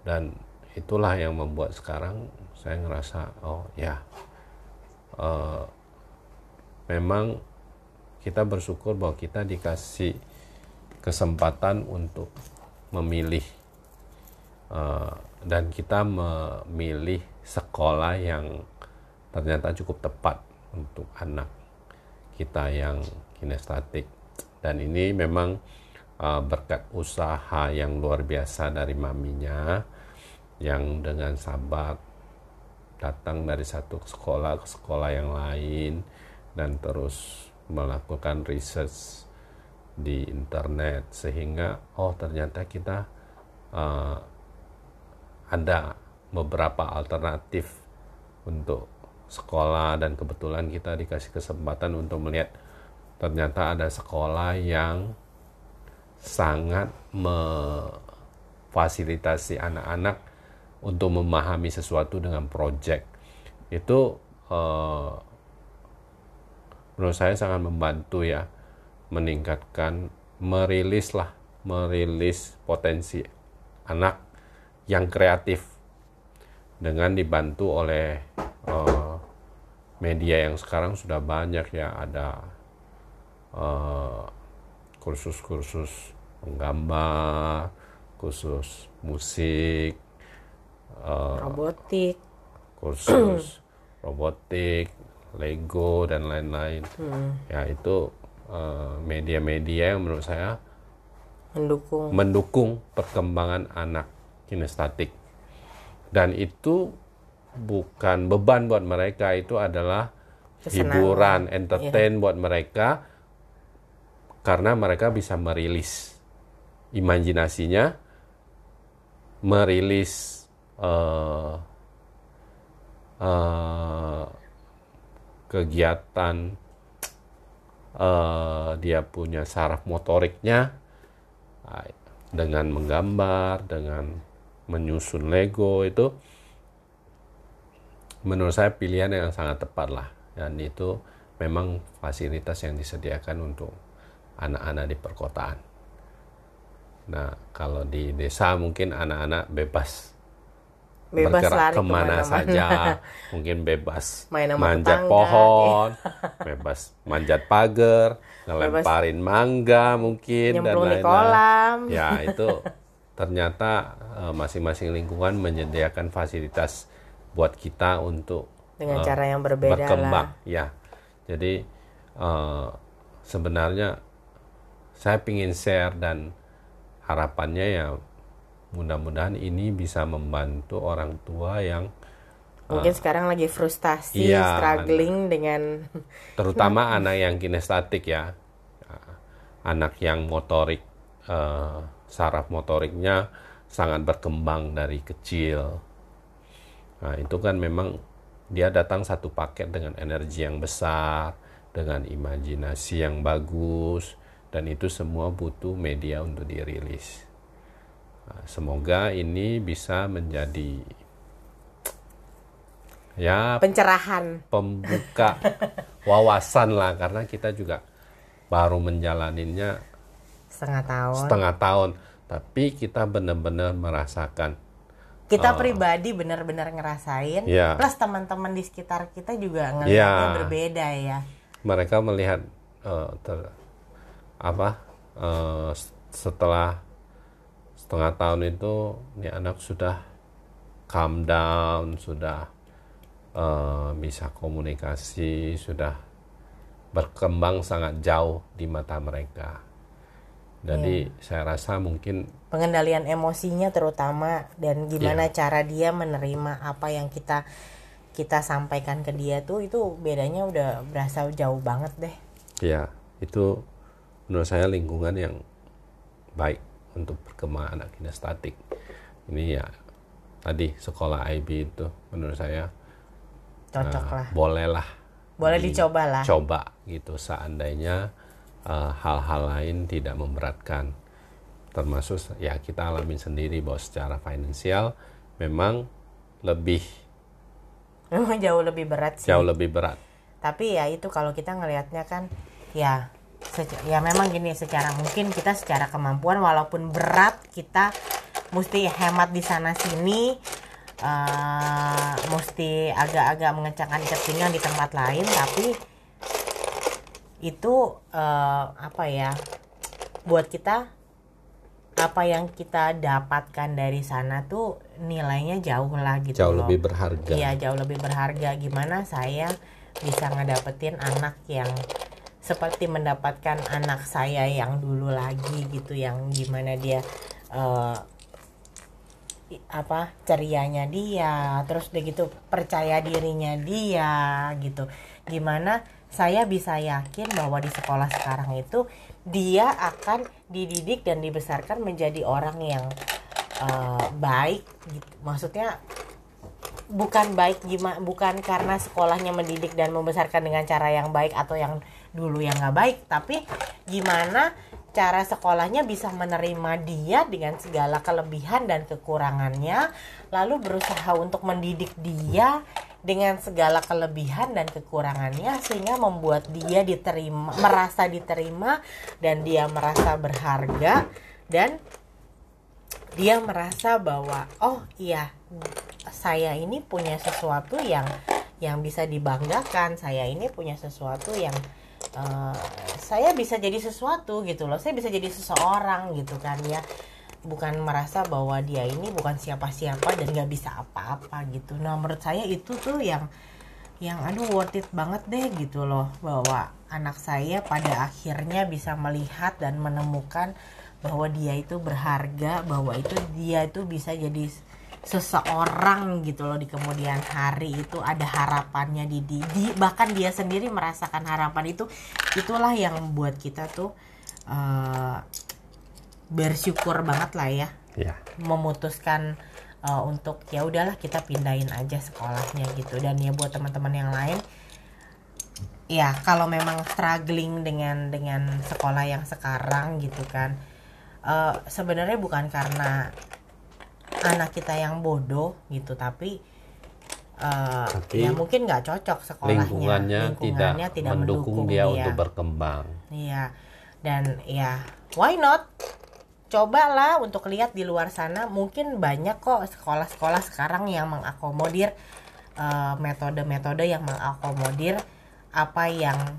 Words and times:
Dan 0.04 0.36
itulah 0.74 1.14
yang 1.18 1.38
membuat 1.38 1.74
sekarang 1.78 2.30
saya 2.58 2.80
ngerasa, 2.80 3.34
oh 3.44 3.68
ya, 3.76 4.00
eh, 5.20 5.64
memang 6.90 7.38
kita 8.24 8.48
bersyukur 8.48 8.96
bahwa 8.96 9.20
kita 9.20 9.44
dikasih 9.44 10.16
kesempatan 11.04 11.84
untuk 11.84 12.32
memilih 12.96 13.44
Eh, 14.74 15.14
dan 15.46 15.70
kita 15.70 16.02
memilih 16.02 17.22
sekolah 17.46 18.18
yang 18.18 18.66
ternyata 19.30 19.70
cukup 19.78 20.02
tepat 20.10 20.42
untuk 20.74 21.06
anak 21.22 21.46
kita 22.34 22.74
yang 22.74 22.98
kinestetik 23.38 24.10
dan 24.66 24.82
ini 24.82 25.14
memang 25.14 25.62
eh, 26.18 26.42
berkat 26.42 26.90
usaha 26.90 27.70
yang 27.70 28.02
luar 28.02 28.26
biasa 28.26 28.74
dari 28.74 28.98
maminya 28.98 29.78
yang 30.64 31.04
dengan 31.04 31.36
sabar 31.36 32.00
datang 32.96 33.44
dari 33.44 33.68
satu 33.68 34.00
sekolah 34.00 34.64
ke 34.64 34.68
sekolah 34.72 35.12
yang 35.12 35.36
lain 35.36 36.00
dan 36.56 36.80
terus 36.80 37.52
melakukan 37.68 38.48
research 38.48 39.28
di 40.00 40.24
internet 40.24 41.12
sehingga 41.12 41.84
oh 42.00 42.16
ternyata 42.16 42.64
kita 42.64 43.04
eh, 43.76 44.18
ada 45.52 46.00
beberapa 46.32 46.96
alternatif 46.96 47.68
untuk 48.48 48.88
sekolah 49.28 50.00
dan 50.00 50.16
kebetulan 50.16 50.72
kita 50.72 50.96
dikasih 50.96 51.36
kesempatan 51.36 52.00
untuk 52.00 52.24
melihat 52.24 52.56
ternyata 53.20 53.76
ada 53.76 53.92
sekolah 53.92 54.56
yang 54.58 55.12
sangat 56.24 56.88
memfasilitasi 57.12 59.60
anak-anak 59.60 60.33
untuk 60.84 61.24
memahami 61.24 61.72
sesuatu 61.72 62.20
dengan 62.20 62.46
project. 62.52 63.08
Itu 63.72 64.20
eh, 64.52 65.14
menurut 67.00 67.18
saya 67.18 67.34
sangat 67.34 67.64
membantu 67.64 68.22
ya 68.22 68.46
meningkatkan 69.10 70.14
merilis 70.44 71.16
lah 71.16 71.34
merilis 71.64 72.60
potensi 72.68 73.24
anak 73.88 74.20
yang 74.92 75.08
kreatif 75.08 75.64
dengan 76.78 77.16
dibantu 77.16 77.80
oleh 77.80 78.20
eh, 78.68 79.16
media 80.04 80.52
yang 80.52 80.60
sekarang 80.60 81.00
sudah 81.00 81.24
banyak 81.24 81.72
ya 81.72 81.96
ada 81.96 82.44
eh, 83.56 84.24
kursus-kursus 85.00 86.16
menggambar, 86.44 87.72
kursus 88.20 88.92
musik, 89.00 89.96
eh, 91.02 91.36
robotik 91.42 92.16
kursus 92.78 93.58
robotik, 94.04 94.92
Lego 95.40 96.06
dan 96.06 96.28
lain-lain. 96.28 96.84
Ya 97.48 97.66
itu 97.66 98.12
eh, 98.52 98.96
media-media 99.08 99.96
yang 99.96 100.04
menurut 100.06 100.28
saya 100.28 100.60
mendukung 101.56 102.12
mendukung 102.12 102.70
perkembangan 102.94 103.72
anak 103.74 104.12
kinestetik. 104.52 105.10
Dan 106.14 106.36
itu 106.38 106.94
bukan 107.58 108.30
beban 108.30 108.70
buat 108.70 108.86
mereka, 108.86 109.34
itu 109.34 109.58
adalah 109.58 110.14
Kesenangan. 110.62 110.78
hiburan, 110.78 111.42
entertain 111.50 112.22
buat 112.22 112.38
mereka 112.38 113.10
karena 114.44 114.76
mereka 114.76 115.10
bisa 115.10 115.40
merilis 115.40 116.20
imajinasinya, 116.94 117.96
merilis 119.42 120.43
eh, 120.84 121.56
eh, 123.24 124.26
kegiatan 125.48 126.36
eh, 127.96 128.72
dia 128.84 129.00
punya 129.08 129.48
saraf 129.48 129.88
motoriknya 129.88 130.76
ah, 131.64 131.88
dengan 132.34 132.68
menggambar, 132.74 133.64
dengan 133.70 134.20
menyusun 134.68 135.30
Lego 135.32 135.84
itu 135.88 136.12
menurut 138.24 138.56
saya 138.56 138.72
pilihan 138.72 139.12
yang 139.12 139.32
sangat 139.36 139.68
tepat 139.68 139.88
lah 139.92 140.08
dan 140.34 140.56
itu 140.56 140.96
memang 141.38 141.84
fasilitas 142.00 142.64
yang 142.64 142.80
disediakan 142.80 143.54
untuk 143.54 143.72
anak-anak 144.40 144.86
di 144.88 144.96
perkotaan. 144.98 145.58
Nah, 147.04 147.36
kalau 147.52 147.84
di 147.84 148.16
desa 148.16 148.56
mungkin 148.56 148.96
anak-anak 148.96 149.52
bebas 149.52 150.13
Bebas 151.14 151.46
bergerak 151.46 151.60
lari 151.62 151.76
ke 151.78 151.84
mana 151.86 151.94
ke 151.94 151.94
mana-mana. 151.94 152.26
saja 152.26 152.68
mungkin 153.34 153.58
bebas 153.62 154.06
Main 154.34 154.50
sama 154.50 154.62
manjat 154.66 154.98
tetangga, 154.98 155.12
pohon 155.14 155.90
bebas 156.50 156.80
manjat 157.06 157.42
pagar 157.46 158.10
ngelemparin 158.50 159.20
mangga 159.22 159.88
mungkin 160.02 160.52
dan 160.66 160.74
lain-lain 160.74 161.06
kolam. 161.06 161.78
ya 161.88 162.10
itu 162.26 162.50
ternyata 163.14 163.72
eh, 164.18 164.34
masing-masing 164.34 164.90
lingkungan 164.90 165.38
menyediakan 165.38 166.10
fasilitas 166.10 166.90
buat 167.38 167.54
kita 167.54 168.02
untuk 168.02 168.50
Dengan 168.82 169.00
eh, 169.00 169.06
cara 169.06 169.24
yang 169.30 169.46
berbeda 169.46 169.78
berkembang 169.78 170.34
lah. 170.34 170.50
ya 170.50 170.66
jadi 171.30 171.62
eh, 172.18 172.68
sebenarnya 173.22 174.02
saya 174.98 175.22
ingin 175.30 175.54
share 175.54 175.94
dan 175.98 176.34
harapannya 177.06 177.68
ya 177.70 177.86
mudah-mudahan 178.74 179.38
ini 179.38 179.70
bisa 179.70 180.04
membantu 180.04 180.82
orang 180.82 181.22
tua 181.24 181.62
yang 181.62 181.94
Mungkin 182.64 182.96
sekarang 182.96 183.28
lagi 183.28 183.46
frustasi, 183.52 184.34
Iya, 184.34 184.58
struggling 184.58 185.28
dengan 185.28 185.84
terutama 186.34 186.90
anak 186.98 187.16
yang 187.20 187.36
kinestetik 187.38 188.08
ya. 188.08 188.34
Anak 189.68 190.00
yang 190.00 190.26
motorik 190.26 190.82
eh, 191.28 191.80
saraf 192.08 192.48
motoriknya 192.48 193.30
sangat 193.68 194.08
berkembang 194.08 194.74
dari 194.74 195.04
kecil. 195.04 195.80
Nah 197.04 197.14
itu 197.20 197.36
kan 197.38 197.60
memang 197.60 198.00
dia 198.48 198.72
datang 198.72 199.04
satu 199.04 199.28
paket 199.32 199.72
dengan 199.72 199.94
energi 200.00 200.48
yang 200.48 200.64
besar 200.64 201.36
dengan 201.74 202.06
imajinasi 202.06 203.02
yang 203.02 203.26
bagus 203.26 204.14
dan 204.54 204.70
itu 204.70 204.88
semua 204.88 205.34
butuh 205.34 205.74
media 205.74 206.22
untuk 206.22 206.46
dirilis 206.46 207.33
semoga 208.46 209.10
ini 209.10 209.58
bisa 209.58 210.08
menjadi 210.08 210.80
ya 213.14 213.62
pencerahan. 213.62 214.42
pembuka 214.50 215.38
wawasan 216.10 216.74
lah 216.74 216.98
karena 216.98 217.24
kita 217.24 217.54
juga 217.54 217.82
baru 218.48 218.78
menjalaninya 218.78 219.78
Setengah 220.50 220.84
tahun. 220.84 221.18
setengah 221.18 221.54
tahun 221.58 221.90
tapi 222.26 222.64
kita 222.74 223.06
benar-benar 223.06 223.74
merasakan 223.74 224.58
kita 225.24 225.56
pribadi 225.56 226.14
benar-benar 226.14 226.70
ngerasain. 226.70 227.50
Iya. 227.50 227.74
Plus 227.74 227.96
teman-teman 227.98 228.54
di 228.54 228.62
sekitar 228.62 229.10
kita 229.10 229.34
juga 229.34 229.74
ngelihatnya 229.74 229.90
Iya. 229.90 230.36
berbeda 230.38 230.88
ya. 230.94 231.18
mereka 231.64 231.96
melihat 232.00 232.40
eh, 232.84 233.10
ter- 233.24 233.50
apa 234.38 234.78
eh, 235.16 235.72
setelah 236.12 236.83
setengah 237.94 238.18
tahun 238.18 238.58
itu 238.58 238.74
ini 239.22 239.30
anak 239.30 239.62
sudah 239.62 240.02
calm 240.90 241.30
down 241.30 241.94
sudah 242.02 242.50
eh, 243.38 243.90
bisa 244.02 244.34
komunikasi 244.34 245.54
sudah 245.54 245.94
berkembang 246.90 247.62
sangat 247.62 248.02
jauh 248.02 248.42
di 248.58 248.66
mata 248.66 248.98
mereka 248.98 249.62
jadi 250.66 251.06
saya 251.22 251.54
rasa 251.54 251.78
mungkin 251.78 252.26
Pengendalian 252.50 253.06
emosinya 253.06 253.70
terutama 253.70 254.50
dan 254.58 254.90
gimana 254.90 255.30
Iya. 255.30 255.38
cara 255.38 255.62
dia 255.62 255.94
menerima 255.94 256.66
apa 256.66 256.90
yang 256.90 257.14
kita 257.14 257.46
kita 258.18 258.42
sampaikan 258.42 259.06
ke 259.06 259.14
dia 259.14 259.46
tuh 259.46 259.62
itu 259.62 259.94
bedanya 260.02 260.50
udah 260.50 260.82
berasa 260.90 261.30
jauh 261.30 261.62
banget 261.62 261.94
deh. 262.02 262.16
ya 262.58 262.90
itu 263.22 263.62
menurut 264.26 264.50
saya 264.50 264.66
lingkungan 264.66 265.14
yang 265.14 265.38
baik 266.34 266.73
untuk 266.94 267.18
perkembangan 267.24 267.80
anak 267.80 267.90
kinestetik 267.96 268.54
ini 269.28 269.56
ya 269.56 269.66
tadi 270.40 270.74
sekolah 270.74 271.26
IB 271.32 271.48
itu 271.66 271.86
menurut 272.10 272.36
saya 272.36 272.68
Cocok 273.70 274.04
eh, 274.04 274.12
lah. 274.14 274.28
bolehlah 274.32 274.88
Boleh 275.34 275.58
di- 275.58 275.74
dicoba 275.74 276.04
lah. 276.06 276.24
coba 276.24 276.62
gitu 276.86 277.18
seandainya 277.18 278.12
eh, 278.64 278.92
hal-hal 278.96 279.42
lain 279.50 279.86
tidak 279.86 280.14
memberatkan 280.14 280.94
termasuk 281.72 282.22
ya 282.38 282.54
kita 282.56 282.86
alamin 282.86 283.18
sendiri 283.18 283.58
bahwa 283.58 283.82
secara 283.82 284.16
finansial 284.18 284.94
memang 285.38 285.90
lebih 286.46 286.86
Memang 288.14 288.38
jauh 288.46 288.62
lebih 288.62 288.86
berat 288.86 289.18
sih. 289.18 289.28
jauh 289.28 289.42
lebih 289.42 289.74
berat 289.74 289.98
Tapi 290.38 290.76
ya 290.76 290.86
itu 290.86 291.08
kalau 291.08 291.32
kita 291.32 291.56
ngelihatnya 291.56 292.04
kan 292.04 292.28
ya 292.76 293.10
ya 293.86 294.02
memang 294.02 294.34
gini 294.34 294.56
secara 294.58 294.92
mungkin 294.98 295.30
kita 295.30 295.54
secara 295.54 295.92
kemampuan 295.92 296.42
walaupun 296.42 296.90
berat 296.90 297.38
kita 297.54 297.94
mesti 298.54 298.90
hemat 298.90 299.30
di 299.30 299.42
sana 299.46 299.78
sini 299.78 300.38
eh, 301.02 302.14
mesti 302.30 302.90
agak-agak 302.94 303.52
mengecangkan 303.54 304.02
ikat 304.06 304.22
pinggang 304.26 304.52
di 304.54 304.62
tempat 304.62 304.90
lain 304.94 305.26
tapi 305.26 305.68
itu 307.44 307.76
eh, 308.16 308.66
apa 308.74 309.04
ya 309.10 309.36
buat 310.24 310.48
kita 310.48 310.88
apa 311.94 312.26
yang 312.26 312.50
kita 312.50 312.98
dapatkan 312.98 313.78
dari 313.78 314.02
sana 314.02 314.50
tuh 314.50 314.82
nilainya 314.98 315.62
jauh 315.62 315.94
lah 315.94 316.26
gitu 316.26 316.34
jauh 316.42 316.56
loh. 316.58 316.66
lebih 316.66 316.90
berharga 316.90 317.34
Iya 317.38 317.54
jauh 317.58 317.78
lebih 317.78 318.02
berharga. 318.02 318.58
Gimana 318.58 319.06
saya 319.06 319.54
bisa 320.02 320.26
ngedapetin 320.34 320.98
anak 320.98 321.38
yang 321.46 321.70
seperti 322.44 322.92
mendapatkan 322.92 323.56
anak 323.72 324.04
saya 324.04 324.44
yang 324.52 324.84
dulu 324.84 325.08
lagi 325.08 325.64
gitu, 325.72 325.96
yang 325.96 326.28
gimana 326.28 326.76
dia 326.76 327.00
i- 329.48 329.64
apa 329.72 330.12
cerianya 330.28 330.90
dia, 330.92 331.64
terus 331.70 331.88
udah 331.94 332.04
gitu 332.04 332.24
percaya 332.52 333.00
dirinya 333.00 333.56
dia 333.56 334.52
gitu. 334.60 334.92
Gimana 335.24 335.88
saya 336.12 336.44
bisa 336.44 336.78
yakin 336.78 337.32
bahwa 337.32 337.64
di 337.64 337.72
sekolah 337.72 338.12
sekarang 338.12 338.60
itu 338.60 338.86
dia 339.24 339.72
akan 339.72 340.28
dididik 340.52 341.08
dan 341.08 341.24
dibesarkan 341.24 341.80
menjadi 341.80 342.28
orang 342.28 342.60
yang 342.60 342.86
eh, 343.64 344.08
baik 344.20 344.68
gitu. 344.92 345.08
Maksudnya 345.24 345.80
bukan 346.92 347.34
baik 347.34 347.64
gimana 347.66 347.98
bukan 348.04 348.38
karena 348.44 348.76
sekolahnya 348.78 349.32
mendidik 349.32 349.74
dan 349.74 349.96
membesarkan 349.96 350.44
dengan 350.44 350.68
cara 350.68 350.92
yang 350.92 351.10
baik 351.16 351.32
atau 351.34 351.56
yang 351.56 351.80
dulu 352.14 352.40
yang 352.40 352.56
nggak 352.56 352.76
baik 352.78 352.98
tapi 353.10 353.42
gimana 353.90 354.54
cara 354.94 355.26
sekolahnya 355.26 355.82
bisa 355.90 356.14
menerima 356.14 356.72
dia 356.86 357.26
dengan 357.26 357.58
segala 357.58 358.06
kelebihan 358.06 358.70
dan 358.70 358.86
kekurangannya 358.86 359.90
lalu 360.30 360.62
berusaha 360.62 361.18
untuk 361.18 361.42
mendidik 361.42 361.90
dia 361.98 362.62
dengan 363.02 363.36
segala 363.42 363.82
kelebihan 363.84 364.54
dan 364.54 364.70
kekurangannya 364.70 365.60
sehingga 365.60 365.98
membuat 365.98 366.48
dia 366.54 366.86
diterima 366.86 367.52
merasa 367.58 368.06
diterima 368.06 368.80
dan 369.20 369.42
dia 369.42 369.66
merasa 369.68 370.14
berharga 370.16 371.10
dan 371.50 371.82
dia 373.18 373.42
merasa 373.42 373.98
bahwa 373.98 374.46
oh 374.62 374.86
iya 375.02 375.34
saya 376.14 376.54
ini 376.54 376.86
punya 376.86 377.18
sesuatu 377.18 377.82
yang 377.82 378.06
yang 378.62 378.80
bisa 378.80 379.04
dibanggakan 379.10 379.98
saya 380.00 380.30
ini 380.30 380.48
punya 380.48 380.80
sesuatu 380.80 381.36
yang 381.36 381.54
eh, 382.12 382.56
saya 383.00 383.32
bisa 383.38 383.56
jadi 383.60 383.80
sesuatu 383.80 384.44
gitu 384.44 384.68
loh. 384.68 384.80
Saya 384.82 384.94
bisa 384.98 385.08
jadi 385.08 385.28
seseorang 385.32 386.16
gitu 386.20 386.36
kan 386.40 386.60
ya. 386.68 386.84
Bukan 387.44 387.84
merasa 387.84 388.24
bahwa 388.24 388.60
dia 388.64 388.88
ini 388.88 389.12
bukan 389.12 389.36
siapa-siapa 389.36 390.16
dan 390.16 390.28
nggak 390.32 390.50
bisa 390.52 390.72
apa-apa 390.80 391.44
gitu. 391.52 391.76
Nah 391.80 392.00
menurut 392.00 392.20
saya 392.24 392.44
itu 392.48 392.76
tuh 392.80 393.04
yang 393.04 393.28
yang 394.04 394.20
aduh 394.24 394.48
worth 394.52 394.76
it 394.76 394.88
banget 394.96 395.24
deh 395.28 395.48
gitu 395.60 395.84
loh. 395.84 396.08
Bahwa 396.24 396.72
anak 396.88 397.20
saya 397.20 397.60
pada 397.64 398.08
akhirnya 398.08 398.64
bisa 398.70 398.96
melihat 398.96 399.58
dan 399.60 399.80
menemukan 399.82 400.56
bahwa 401.04 401.28
dia 401.28 401.60
itu 401.60 401.76
berharga 401.84 402.64
bahwa 402.64 402.96
itu 402.96 403.12
dia 403.36 403.68
itu 403.68 403.84
bisa 403.84 404.16
jadi 404.16 404.48
seseorang 405.04 406.24
gitu 406.24 406.48
loh 406.48 406.56
di 406.56 406.64
kemudian 406.64 407.20
hari 407.20 407.76
itu 407.76 408.00
ada 408.00 408.24
harapannya 408.24 409.04
di, 409.04 409.20
di, 409.24 409.40
di- 409.52 409.76
bahkan 409.76 410.10
dia 410.16 410.32
sendiri 410.32 410.72
merasakan 410.72 411.28
harapan 411.28 411.76
itu. 411.76 411.86
Itulah 412.40 412.72
yang 412.72 412.96
membuat 412.96 413.36
kita 413.36 413.68
tuh 413.68 413.92
eh, 414.48 415.18
bersyukur 416.32 417.04
banget 417.04 417.32
lah 417.36 417.50
ya. 417.52 417.70
Ya 417.94 418.16
memutuskan 418.42 419.38
uh, 419.86 420.02
untuk 420.10 420.42
ya 420.50 420.66
udahlah 420.66 420.98
kita 420.98 421.22
pindahin 421.22 421.70
aja 421.70 422.02
sekolahnya 422.02 422.66
gitu. 422.74 422.98
Dan 422.98 423.22
ya 423.22 423.30
buat 423.36 423.54
teman-teman 423.54 423.94
yang 423.94 424.10
lain 424.10 424.42
ya 425.92 426.16
kalau 426.24 426.48
memang 426.48 426.82
struggling 426.88 427.62
dengan 427.62 428.10
dengan 428.10 428.48
sekolah 428.66 429.04
yang 429.06 429.24
sekarang 429.28 430.00
gitu 430.00 430.24
kan 430.32 430.56
uh, 431.22 431.60
sebenarnya 431.68 432.16
bukan 432.18 432.48
karena 432.48 433.12
anak 434.24 434.56
kita 434.56 434.74
yang 434.80 435.04
bodoh 435.04 435.54
gitu 435.68 435.94
tapi 436.00 436.40
uh, 437.44 437.88
Tapi 437.90 438.24
ya 438.24 438.32
mungkin 438.32 438.64
nggak 438.64 438.84
cocok 438.88 439.20
sekolahnya 439.22 439.68
lingkungannya, 439.68 440.22
Lingkungannya 440.34 440.88
tidak, 440.96 441.14
mendukung 441.14 441.68
dia 441.68 441.84
untuk 441.92 442.14
berkembang 442.16 442.86
Iya. 443.12 443.54
Dan 444.04 444.44
ya 444.44 444.84
why 445.16 445.36
not? 445.40 445.68
cobalah 446.54 447.18
untuk 447.18 447.50
lihat 447.50 447.74
di 447.74 447.82
luar 447.82 448.14
sana 448.14 448.46
mungkin 448.46 449.02
banyak 449.02 449.42
kok 449.42 449.66
sekolah-sekolah 449.74 450.46
sekarang 450.46 450.86
yang 450.86 451.10
mengakomodir 451.10 451.98
eh, 452.54 452.94
metode-metode 453.02 453.90
yang 453.90 454.06
mengakomodir 454.06 455.02
apa 455.50 455.90
yang 455.90 456.38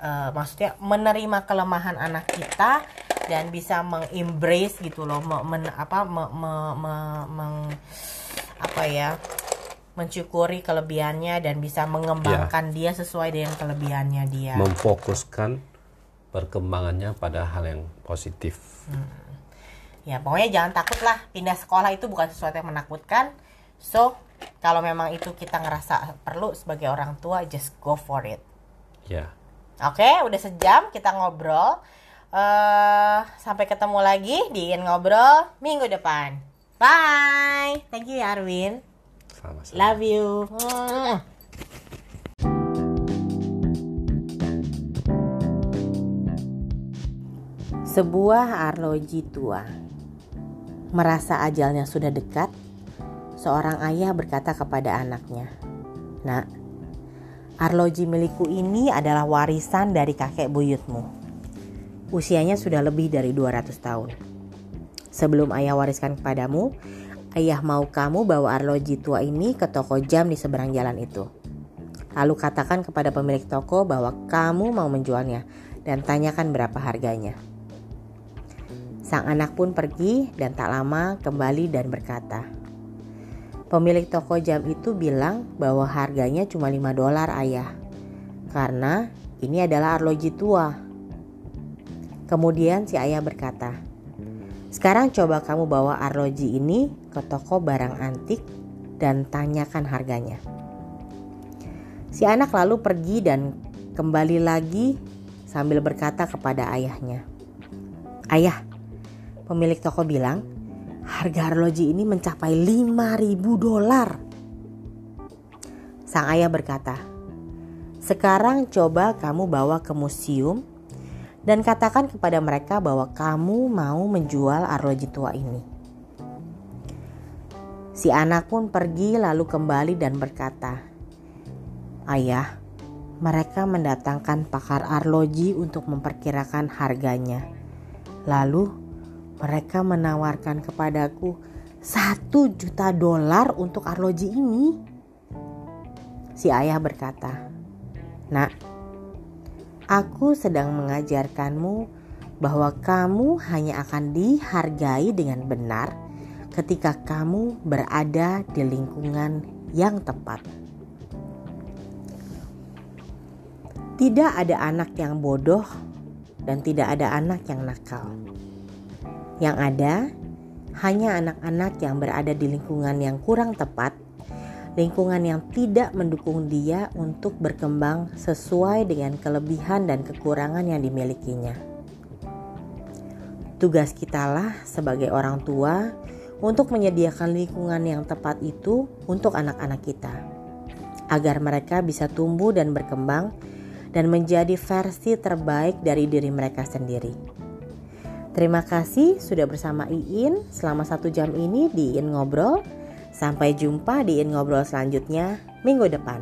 eh, 0.00 0.28
maksudnya 0.30 0.74
menerima 0.80 1.38
kelemahan 1.46 1.96
anak 1.98 2.26
kita 2.30 2.82
dan 3.30 3.48
bisa 3.48 3.80
mengembrace 3.80 4.78
gitu 4.84 5.08
loh 5.08 5.20
me- 5.24 5.44
men- 5.44 5.74
apa 5.74 6.04
me- 6.04 6.32
me- 6.32 6.76
me- 6.76 7.26
meng- 7.28 7.76
apa 8.60 8.82
ya 8.88 9.16
mensyukuri 9.94 10.60
kelebihannya 10.60 11.38
dan 11.38 11.62
bisa 11.62 11.86
mengembangkan 11.86 12.74
dia 12.74 12.90
sesuai 12.90 13.30
dengan 13.30 13.54
kelebihannya 13.54 14.24
dia. 14.26 14.54
memfokuskan 14.58 15.62
perkembangannya 16.34 17.14
pada 17.14 17.46
hal 17.46 17.62
yang 17.62 17.82
positif 18.02 18.58
Ya 20.04 20.20
pokoknya 20.20 20.52
jangan 20.52 20.72
takut 20.76 21.00
lah 21.00 21.16
pindah 21.32 21.56
sekolah 21.56 21.88
itu 21.96 22.04
bukan 22.12 22.28
sesuatu 22.28 22.60
yang 22.60 22.68
menakutkan. 22.68 23.32
So 23.80 24.12
kalau 24.60 24.84
memang 24.84 25.16
itu 25.16 25.32
kita 25.32 25.56
ngerasa 25.64 26.20
perlu 26.20 26.52
sebagai 26.52 26.92
orang 26.92 27.16
tua 27.16 27.48
just 27.48 27.72
go 27.80 27.96
for 27.96 28.20
it. 28.28 28.40
ya 29.04 29.28
Oke 29.82 30.06
udah 30.22 30.38
sejam 30.38 30.86
kita 30.94 31.10
ngobrol. 31.10 31.82
eh 32.34 33.18
sampai 33.38 33.66
ketemu 33.66 33.98
lagi 34.02 34.38
di 34.50 34.74
In 34.74 34.82
Ngobrol 34.82 35.50
minggu 35.62 35.86
depan. 35.86 36.34
Bye. 36.78 37.82
Thank 37.94 38.10
you 38.10 38.18
ya 38.18 38.34
Arwin. 38.34 38.82
sama-sama 39.30 39.78
Love 39.78 40.02
you. 40.02 40.26
Sebuah 47.86 48.74
arloji 48.74 49.22
tua 49.30 49.62
merasa 50.90 51.46
ajalnya 51.46 51.86
sudah 51.86 52.10
dekat. 52.10 52.50
Seorang 53.38 53.78
ayah 53.86 54.10
berkata 54.10 54.50
kepada 54.50 54.98
anaknya, 54.98 55.46
"Nak, 56.26 56.63
arloji 57.54 58.06
milikku 58.10 58.50
ini 58.50 58.90
adalah 58.90 59.22
warisan 59.22 59.94
dari 59.94 60.14
kakek 60.18 60.50
buyutmu. 60.50 61.02
Usianya 62.10 62.58
sudah 62.58 62.82
lebih 62.82 63.10
dari 63.10 63.30
200 63.30 63.74
tahun. 63.78 64.10
Sebelum 65.14 65.54
ayah 65.54 65.78
wariskan 65.78 66.18
kepadamu, 66.18 66.74
ayah 67.38 67.62
mau 67.62 67.86
kamu 67.86 68.26
bawa 68.26 68.58
arloji 68.58 68.98
tua 68.98 69.22
ini 69.22 69.54
ke 69.54 69.70
toko 69.70 70.02
jam 70.02 70.26
di 70.26 70.34
seberang 70.34 70.74
jalan 70.74 70.98
itu. 70.98 71.26
Lalu 72.14 72.34
katakan 72.38 72.86
kepada 72.86 73.10
pemilik 73.10 73.42
toko 73.46 73.82
bahwa 73.86 74.14
kamu 74.30 74.70
mau 74.70 74.86
menjualnya 74.90 75.46
dan 75.82 76.02
tanyakan 76.02 76.50
berapa 76.50 76.78
harganya." 76.78 77.34
Sang 79.04 79.28
anak 79.28 79.52
pun 79.52 79.76
pergi 79.76 80.32
dan 80.34 80.56
tak 80.56 80.72
lama 80.72 81.20
kembali 81.20 81.70
dan 81.70 81.92
berkata, 81.92 82.63
Pemilik 83.74 84.06
toko 84.06 84.38
jam 84.38 84.62
itu 84.70 84.94
bilang 84.94 85.50
bahwa 85.58 85.82
harganya 85.82 86.46
cuma 86.46 86.70
5 86.70 86.94
dolar 86.94 87.26
ayah. 87.42 87.74
Karena 88.54 89.10
ini 89.42 89.66
adalah 89.66 89.98
arloji 89.98 90.30
tua. 90.30 90.70
Kemudian 92.30 92.86
si 92.86 92.94
ayah 92.94 93.18
berkata, 93.18 93.74
Sekarang 94.70 95.10
coba 95.10 95.42
kamu 95.42 95.66
bawa 95.66 95.98
arloji 96.06 96.54
ini 96.54 96.86
ke 97.10 97.18
toko 97.26 97.58
barang 97.58 97.98
antik 97.98 98.38
dan 99.02 99.26
tanyakan 99.26 99.90
harganya. 99.90 100.38
Si 102.14 102.22
anak 102.22 102.54
lalu 102.54 102.78
pergi 102.78 103.26
dan 103.26 103.58
kembali 103.98 104.38
lagi 104.38 104.94
sambil 105.50 105.82
berkata 105.82 106.30
kepada 106.30 106.70
ayahnya, 106.78 107.26
Ayah, 108.30 108.62
pemilik 109.50 109.82
toko 109.82 110.06
bilang 110.06 110.53
harga 111.04 111.52
arloji 111.52 111.92
ini 111.92 112.08
mencapai 112.08 112.56
5000 112.56 113.36
dolar. 113.60 114.08
Sang 116.08 116.26
ayah 116.32 116.48
berkata, 116.48 116.96
sekarang 118.00 118.68
coba 118.68 119.16
kamu 119.16 119.48
bawa 119.48 119.80
ke 119.80 119.92
museum 119.96 120.64
dan 121.44 121.60
katakan 121.60 122.08
kepada 122.08 122.40
mereka 122.40 122.80
bahwa 122.80 123.12
kamu 123.12 123.68
mau 123.68 124.04
menjual 124.08 124.64
arloji 124.64 125.08
tua 125.12 125.32
ini. 125.32 125.60
Si 127.94 128.10
anak 128.10 128.50
pun 128.50 128.68
pergi 128.68 129.16
lalu 129.16 129.46
kembali 129.46 129.94
dan 129.94 130.18
berkata, 130.18 130.82
Ayah, 132.04 132.60
mereka 133.24 133.64
mendatangkan 133.64 134.50
pakar 134.50 134.84
arloji 134.84 135.56
untuk 135.56 135.88
memperkirakan 135.88 136.68
harganya. 136.68 137.48
Lalu 138.28 138.83
mereka 139.38 139.82
menawarkan 139.82 140.62
kepadaku 140.62 141.36
satu 141.84 142.48
juta 142.54 142.94
dolar 142.96 143.52
untuk 143.60 143.84
arloji 143.84 144.32
ini. 144.32 144.64
Si 146.34 146.48
ayah 146.48 146.80
berkata, 146.80 147.52
Nak, 148.32 148.50
aku 149.86 150.32
sedang 150.32 150.72
mengajarkanmu 150.74 152.02
bahwa 152.40 152.72
kamu 152.80 153.38
hanya 153.52 153.84
akan 153.84 154.16
dihargai 154.16 155.12
dengan 155.12 155.46
benar 155.46 155.94
ketika 156.56 156.96
kamu 157.04 157.60
berada 157.62 158.42
di 158.54 158.62
lingkungan 158.64 159.44
yang 159.76 160.00
tepat. 160.00 160.40
Tidak 163.94 164.30
ada 164.34 164.58
anak 164.58 164.96
yang 164.98 165.22
bodoh 165.22 165.62
dan 166.42 166.64
tidak 166.64 166.98
ada 166.98 167.14
anak 167.14 167.46
yang 167.46 167.62
nakal. 167.62 168.23
Yang 169.42 169.56
ada 169.58 169.94
hanya 170.82 171.18
anak-anak 171.22 171.72
yang 171.82 171.98
berada 172.02 172.34
di 172.34 172.46
lingkungan 172.50 172.98
yang 172.98 173.18
kurang 173.22 173.54
tepat, 173.54 173.94
lingkungan 174.74 175.22
yang 175.22 175.40
tidak 175.54 175.94
mendukung 175.94 176.50
dia 176.50 176.90
untuk 176.98 177.38
berkembang 177.38 178.10
sesuai 178.18 178.90
dengan 178.90 179.14
kelebihan 179.18 179.86
dan 179.86 180.02
kekurangan 180.02 180.66
yang 180.66 180.82
dimilikinya. 180.82 181.54
Tugas 183.62 183.94
kitalah 183.94 184.54
sebagai 184.66 185.14
orang 185.14 185.46
tua 185.46 185.94
untuk 186.42 186.74
menyediakan 186.74 187.30
lingkungan 187.32 187.82
yang 187.86 188.02
tepat 188.02 188.42
itu 188.42 188.90
untuk 189.06 189.38
anak-anak 189.38 189.80
kita, 189.80 190.14
agar 191.06 191.38
mereka 191.38 191.78
bisa 191.78 192.10
tumbuh 192.10 192.50
dan 192.50 192.74
berkembang 192.74 193.30
dan 193.94 194.10
menjadi 194.10 194.58
versi 194.58 195.14
terbaik 195.14 195.78
dari 195.86 196.10
diri 196.10 196.34
mereka 196.34 196.66
sendiri. 196.66 197.43
Terima 198.34 198.66
kasih 198.66 199.22
sudah 199.22 199.46
bersama 199.46 199.86
Iin 199.86 200.42
selama 200.50 200.82
satu 200.82 201.06
jam 201.06 201.30
ini 201.38 201.70
di 201.70 201.94
Iin 201.94 202.10
Ngobrol. 202.10 202.66
Sampai 203.14 203.54
jumpa 203.54 204.02
di 204.02 204.18
Iin 204.18 204.34
Ngobrol 204.34 204.66
selanjutnya 204.66 205.38
minggu 205.62 205.86
depan. 205.86 206.18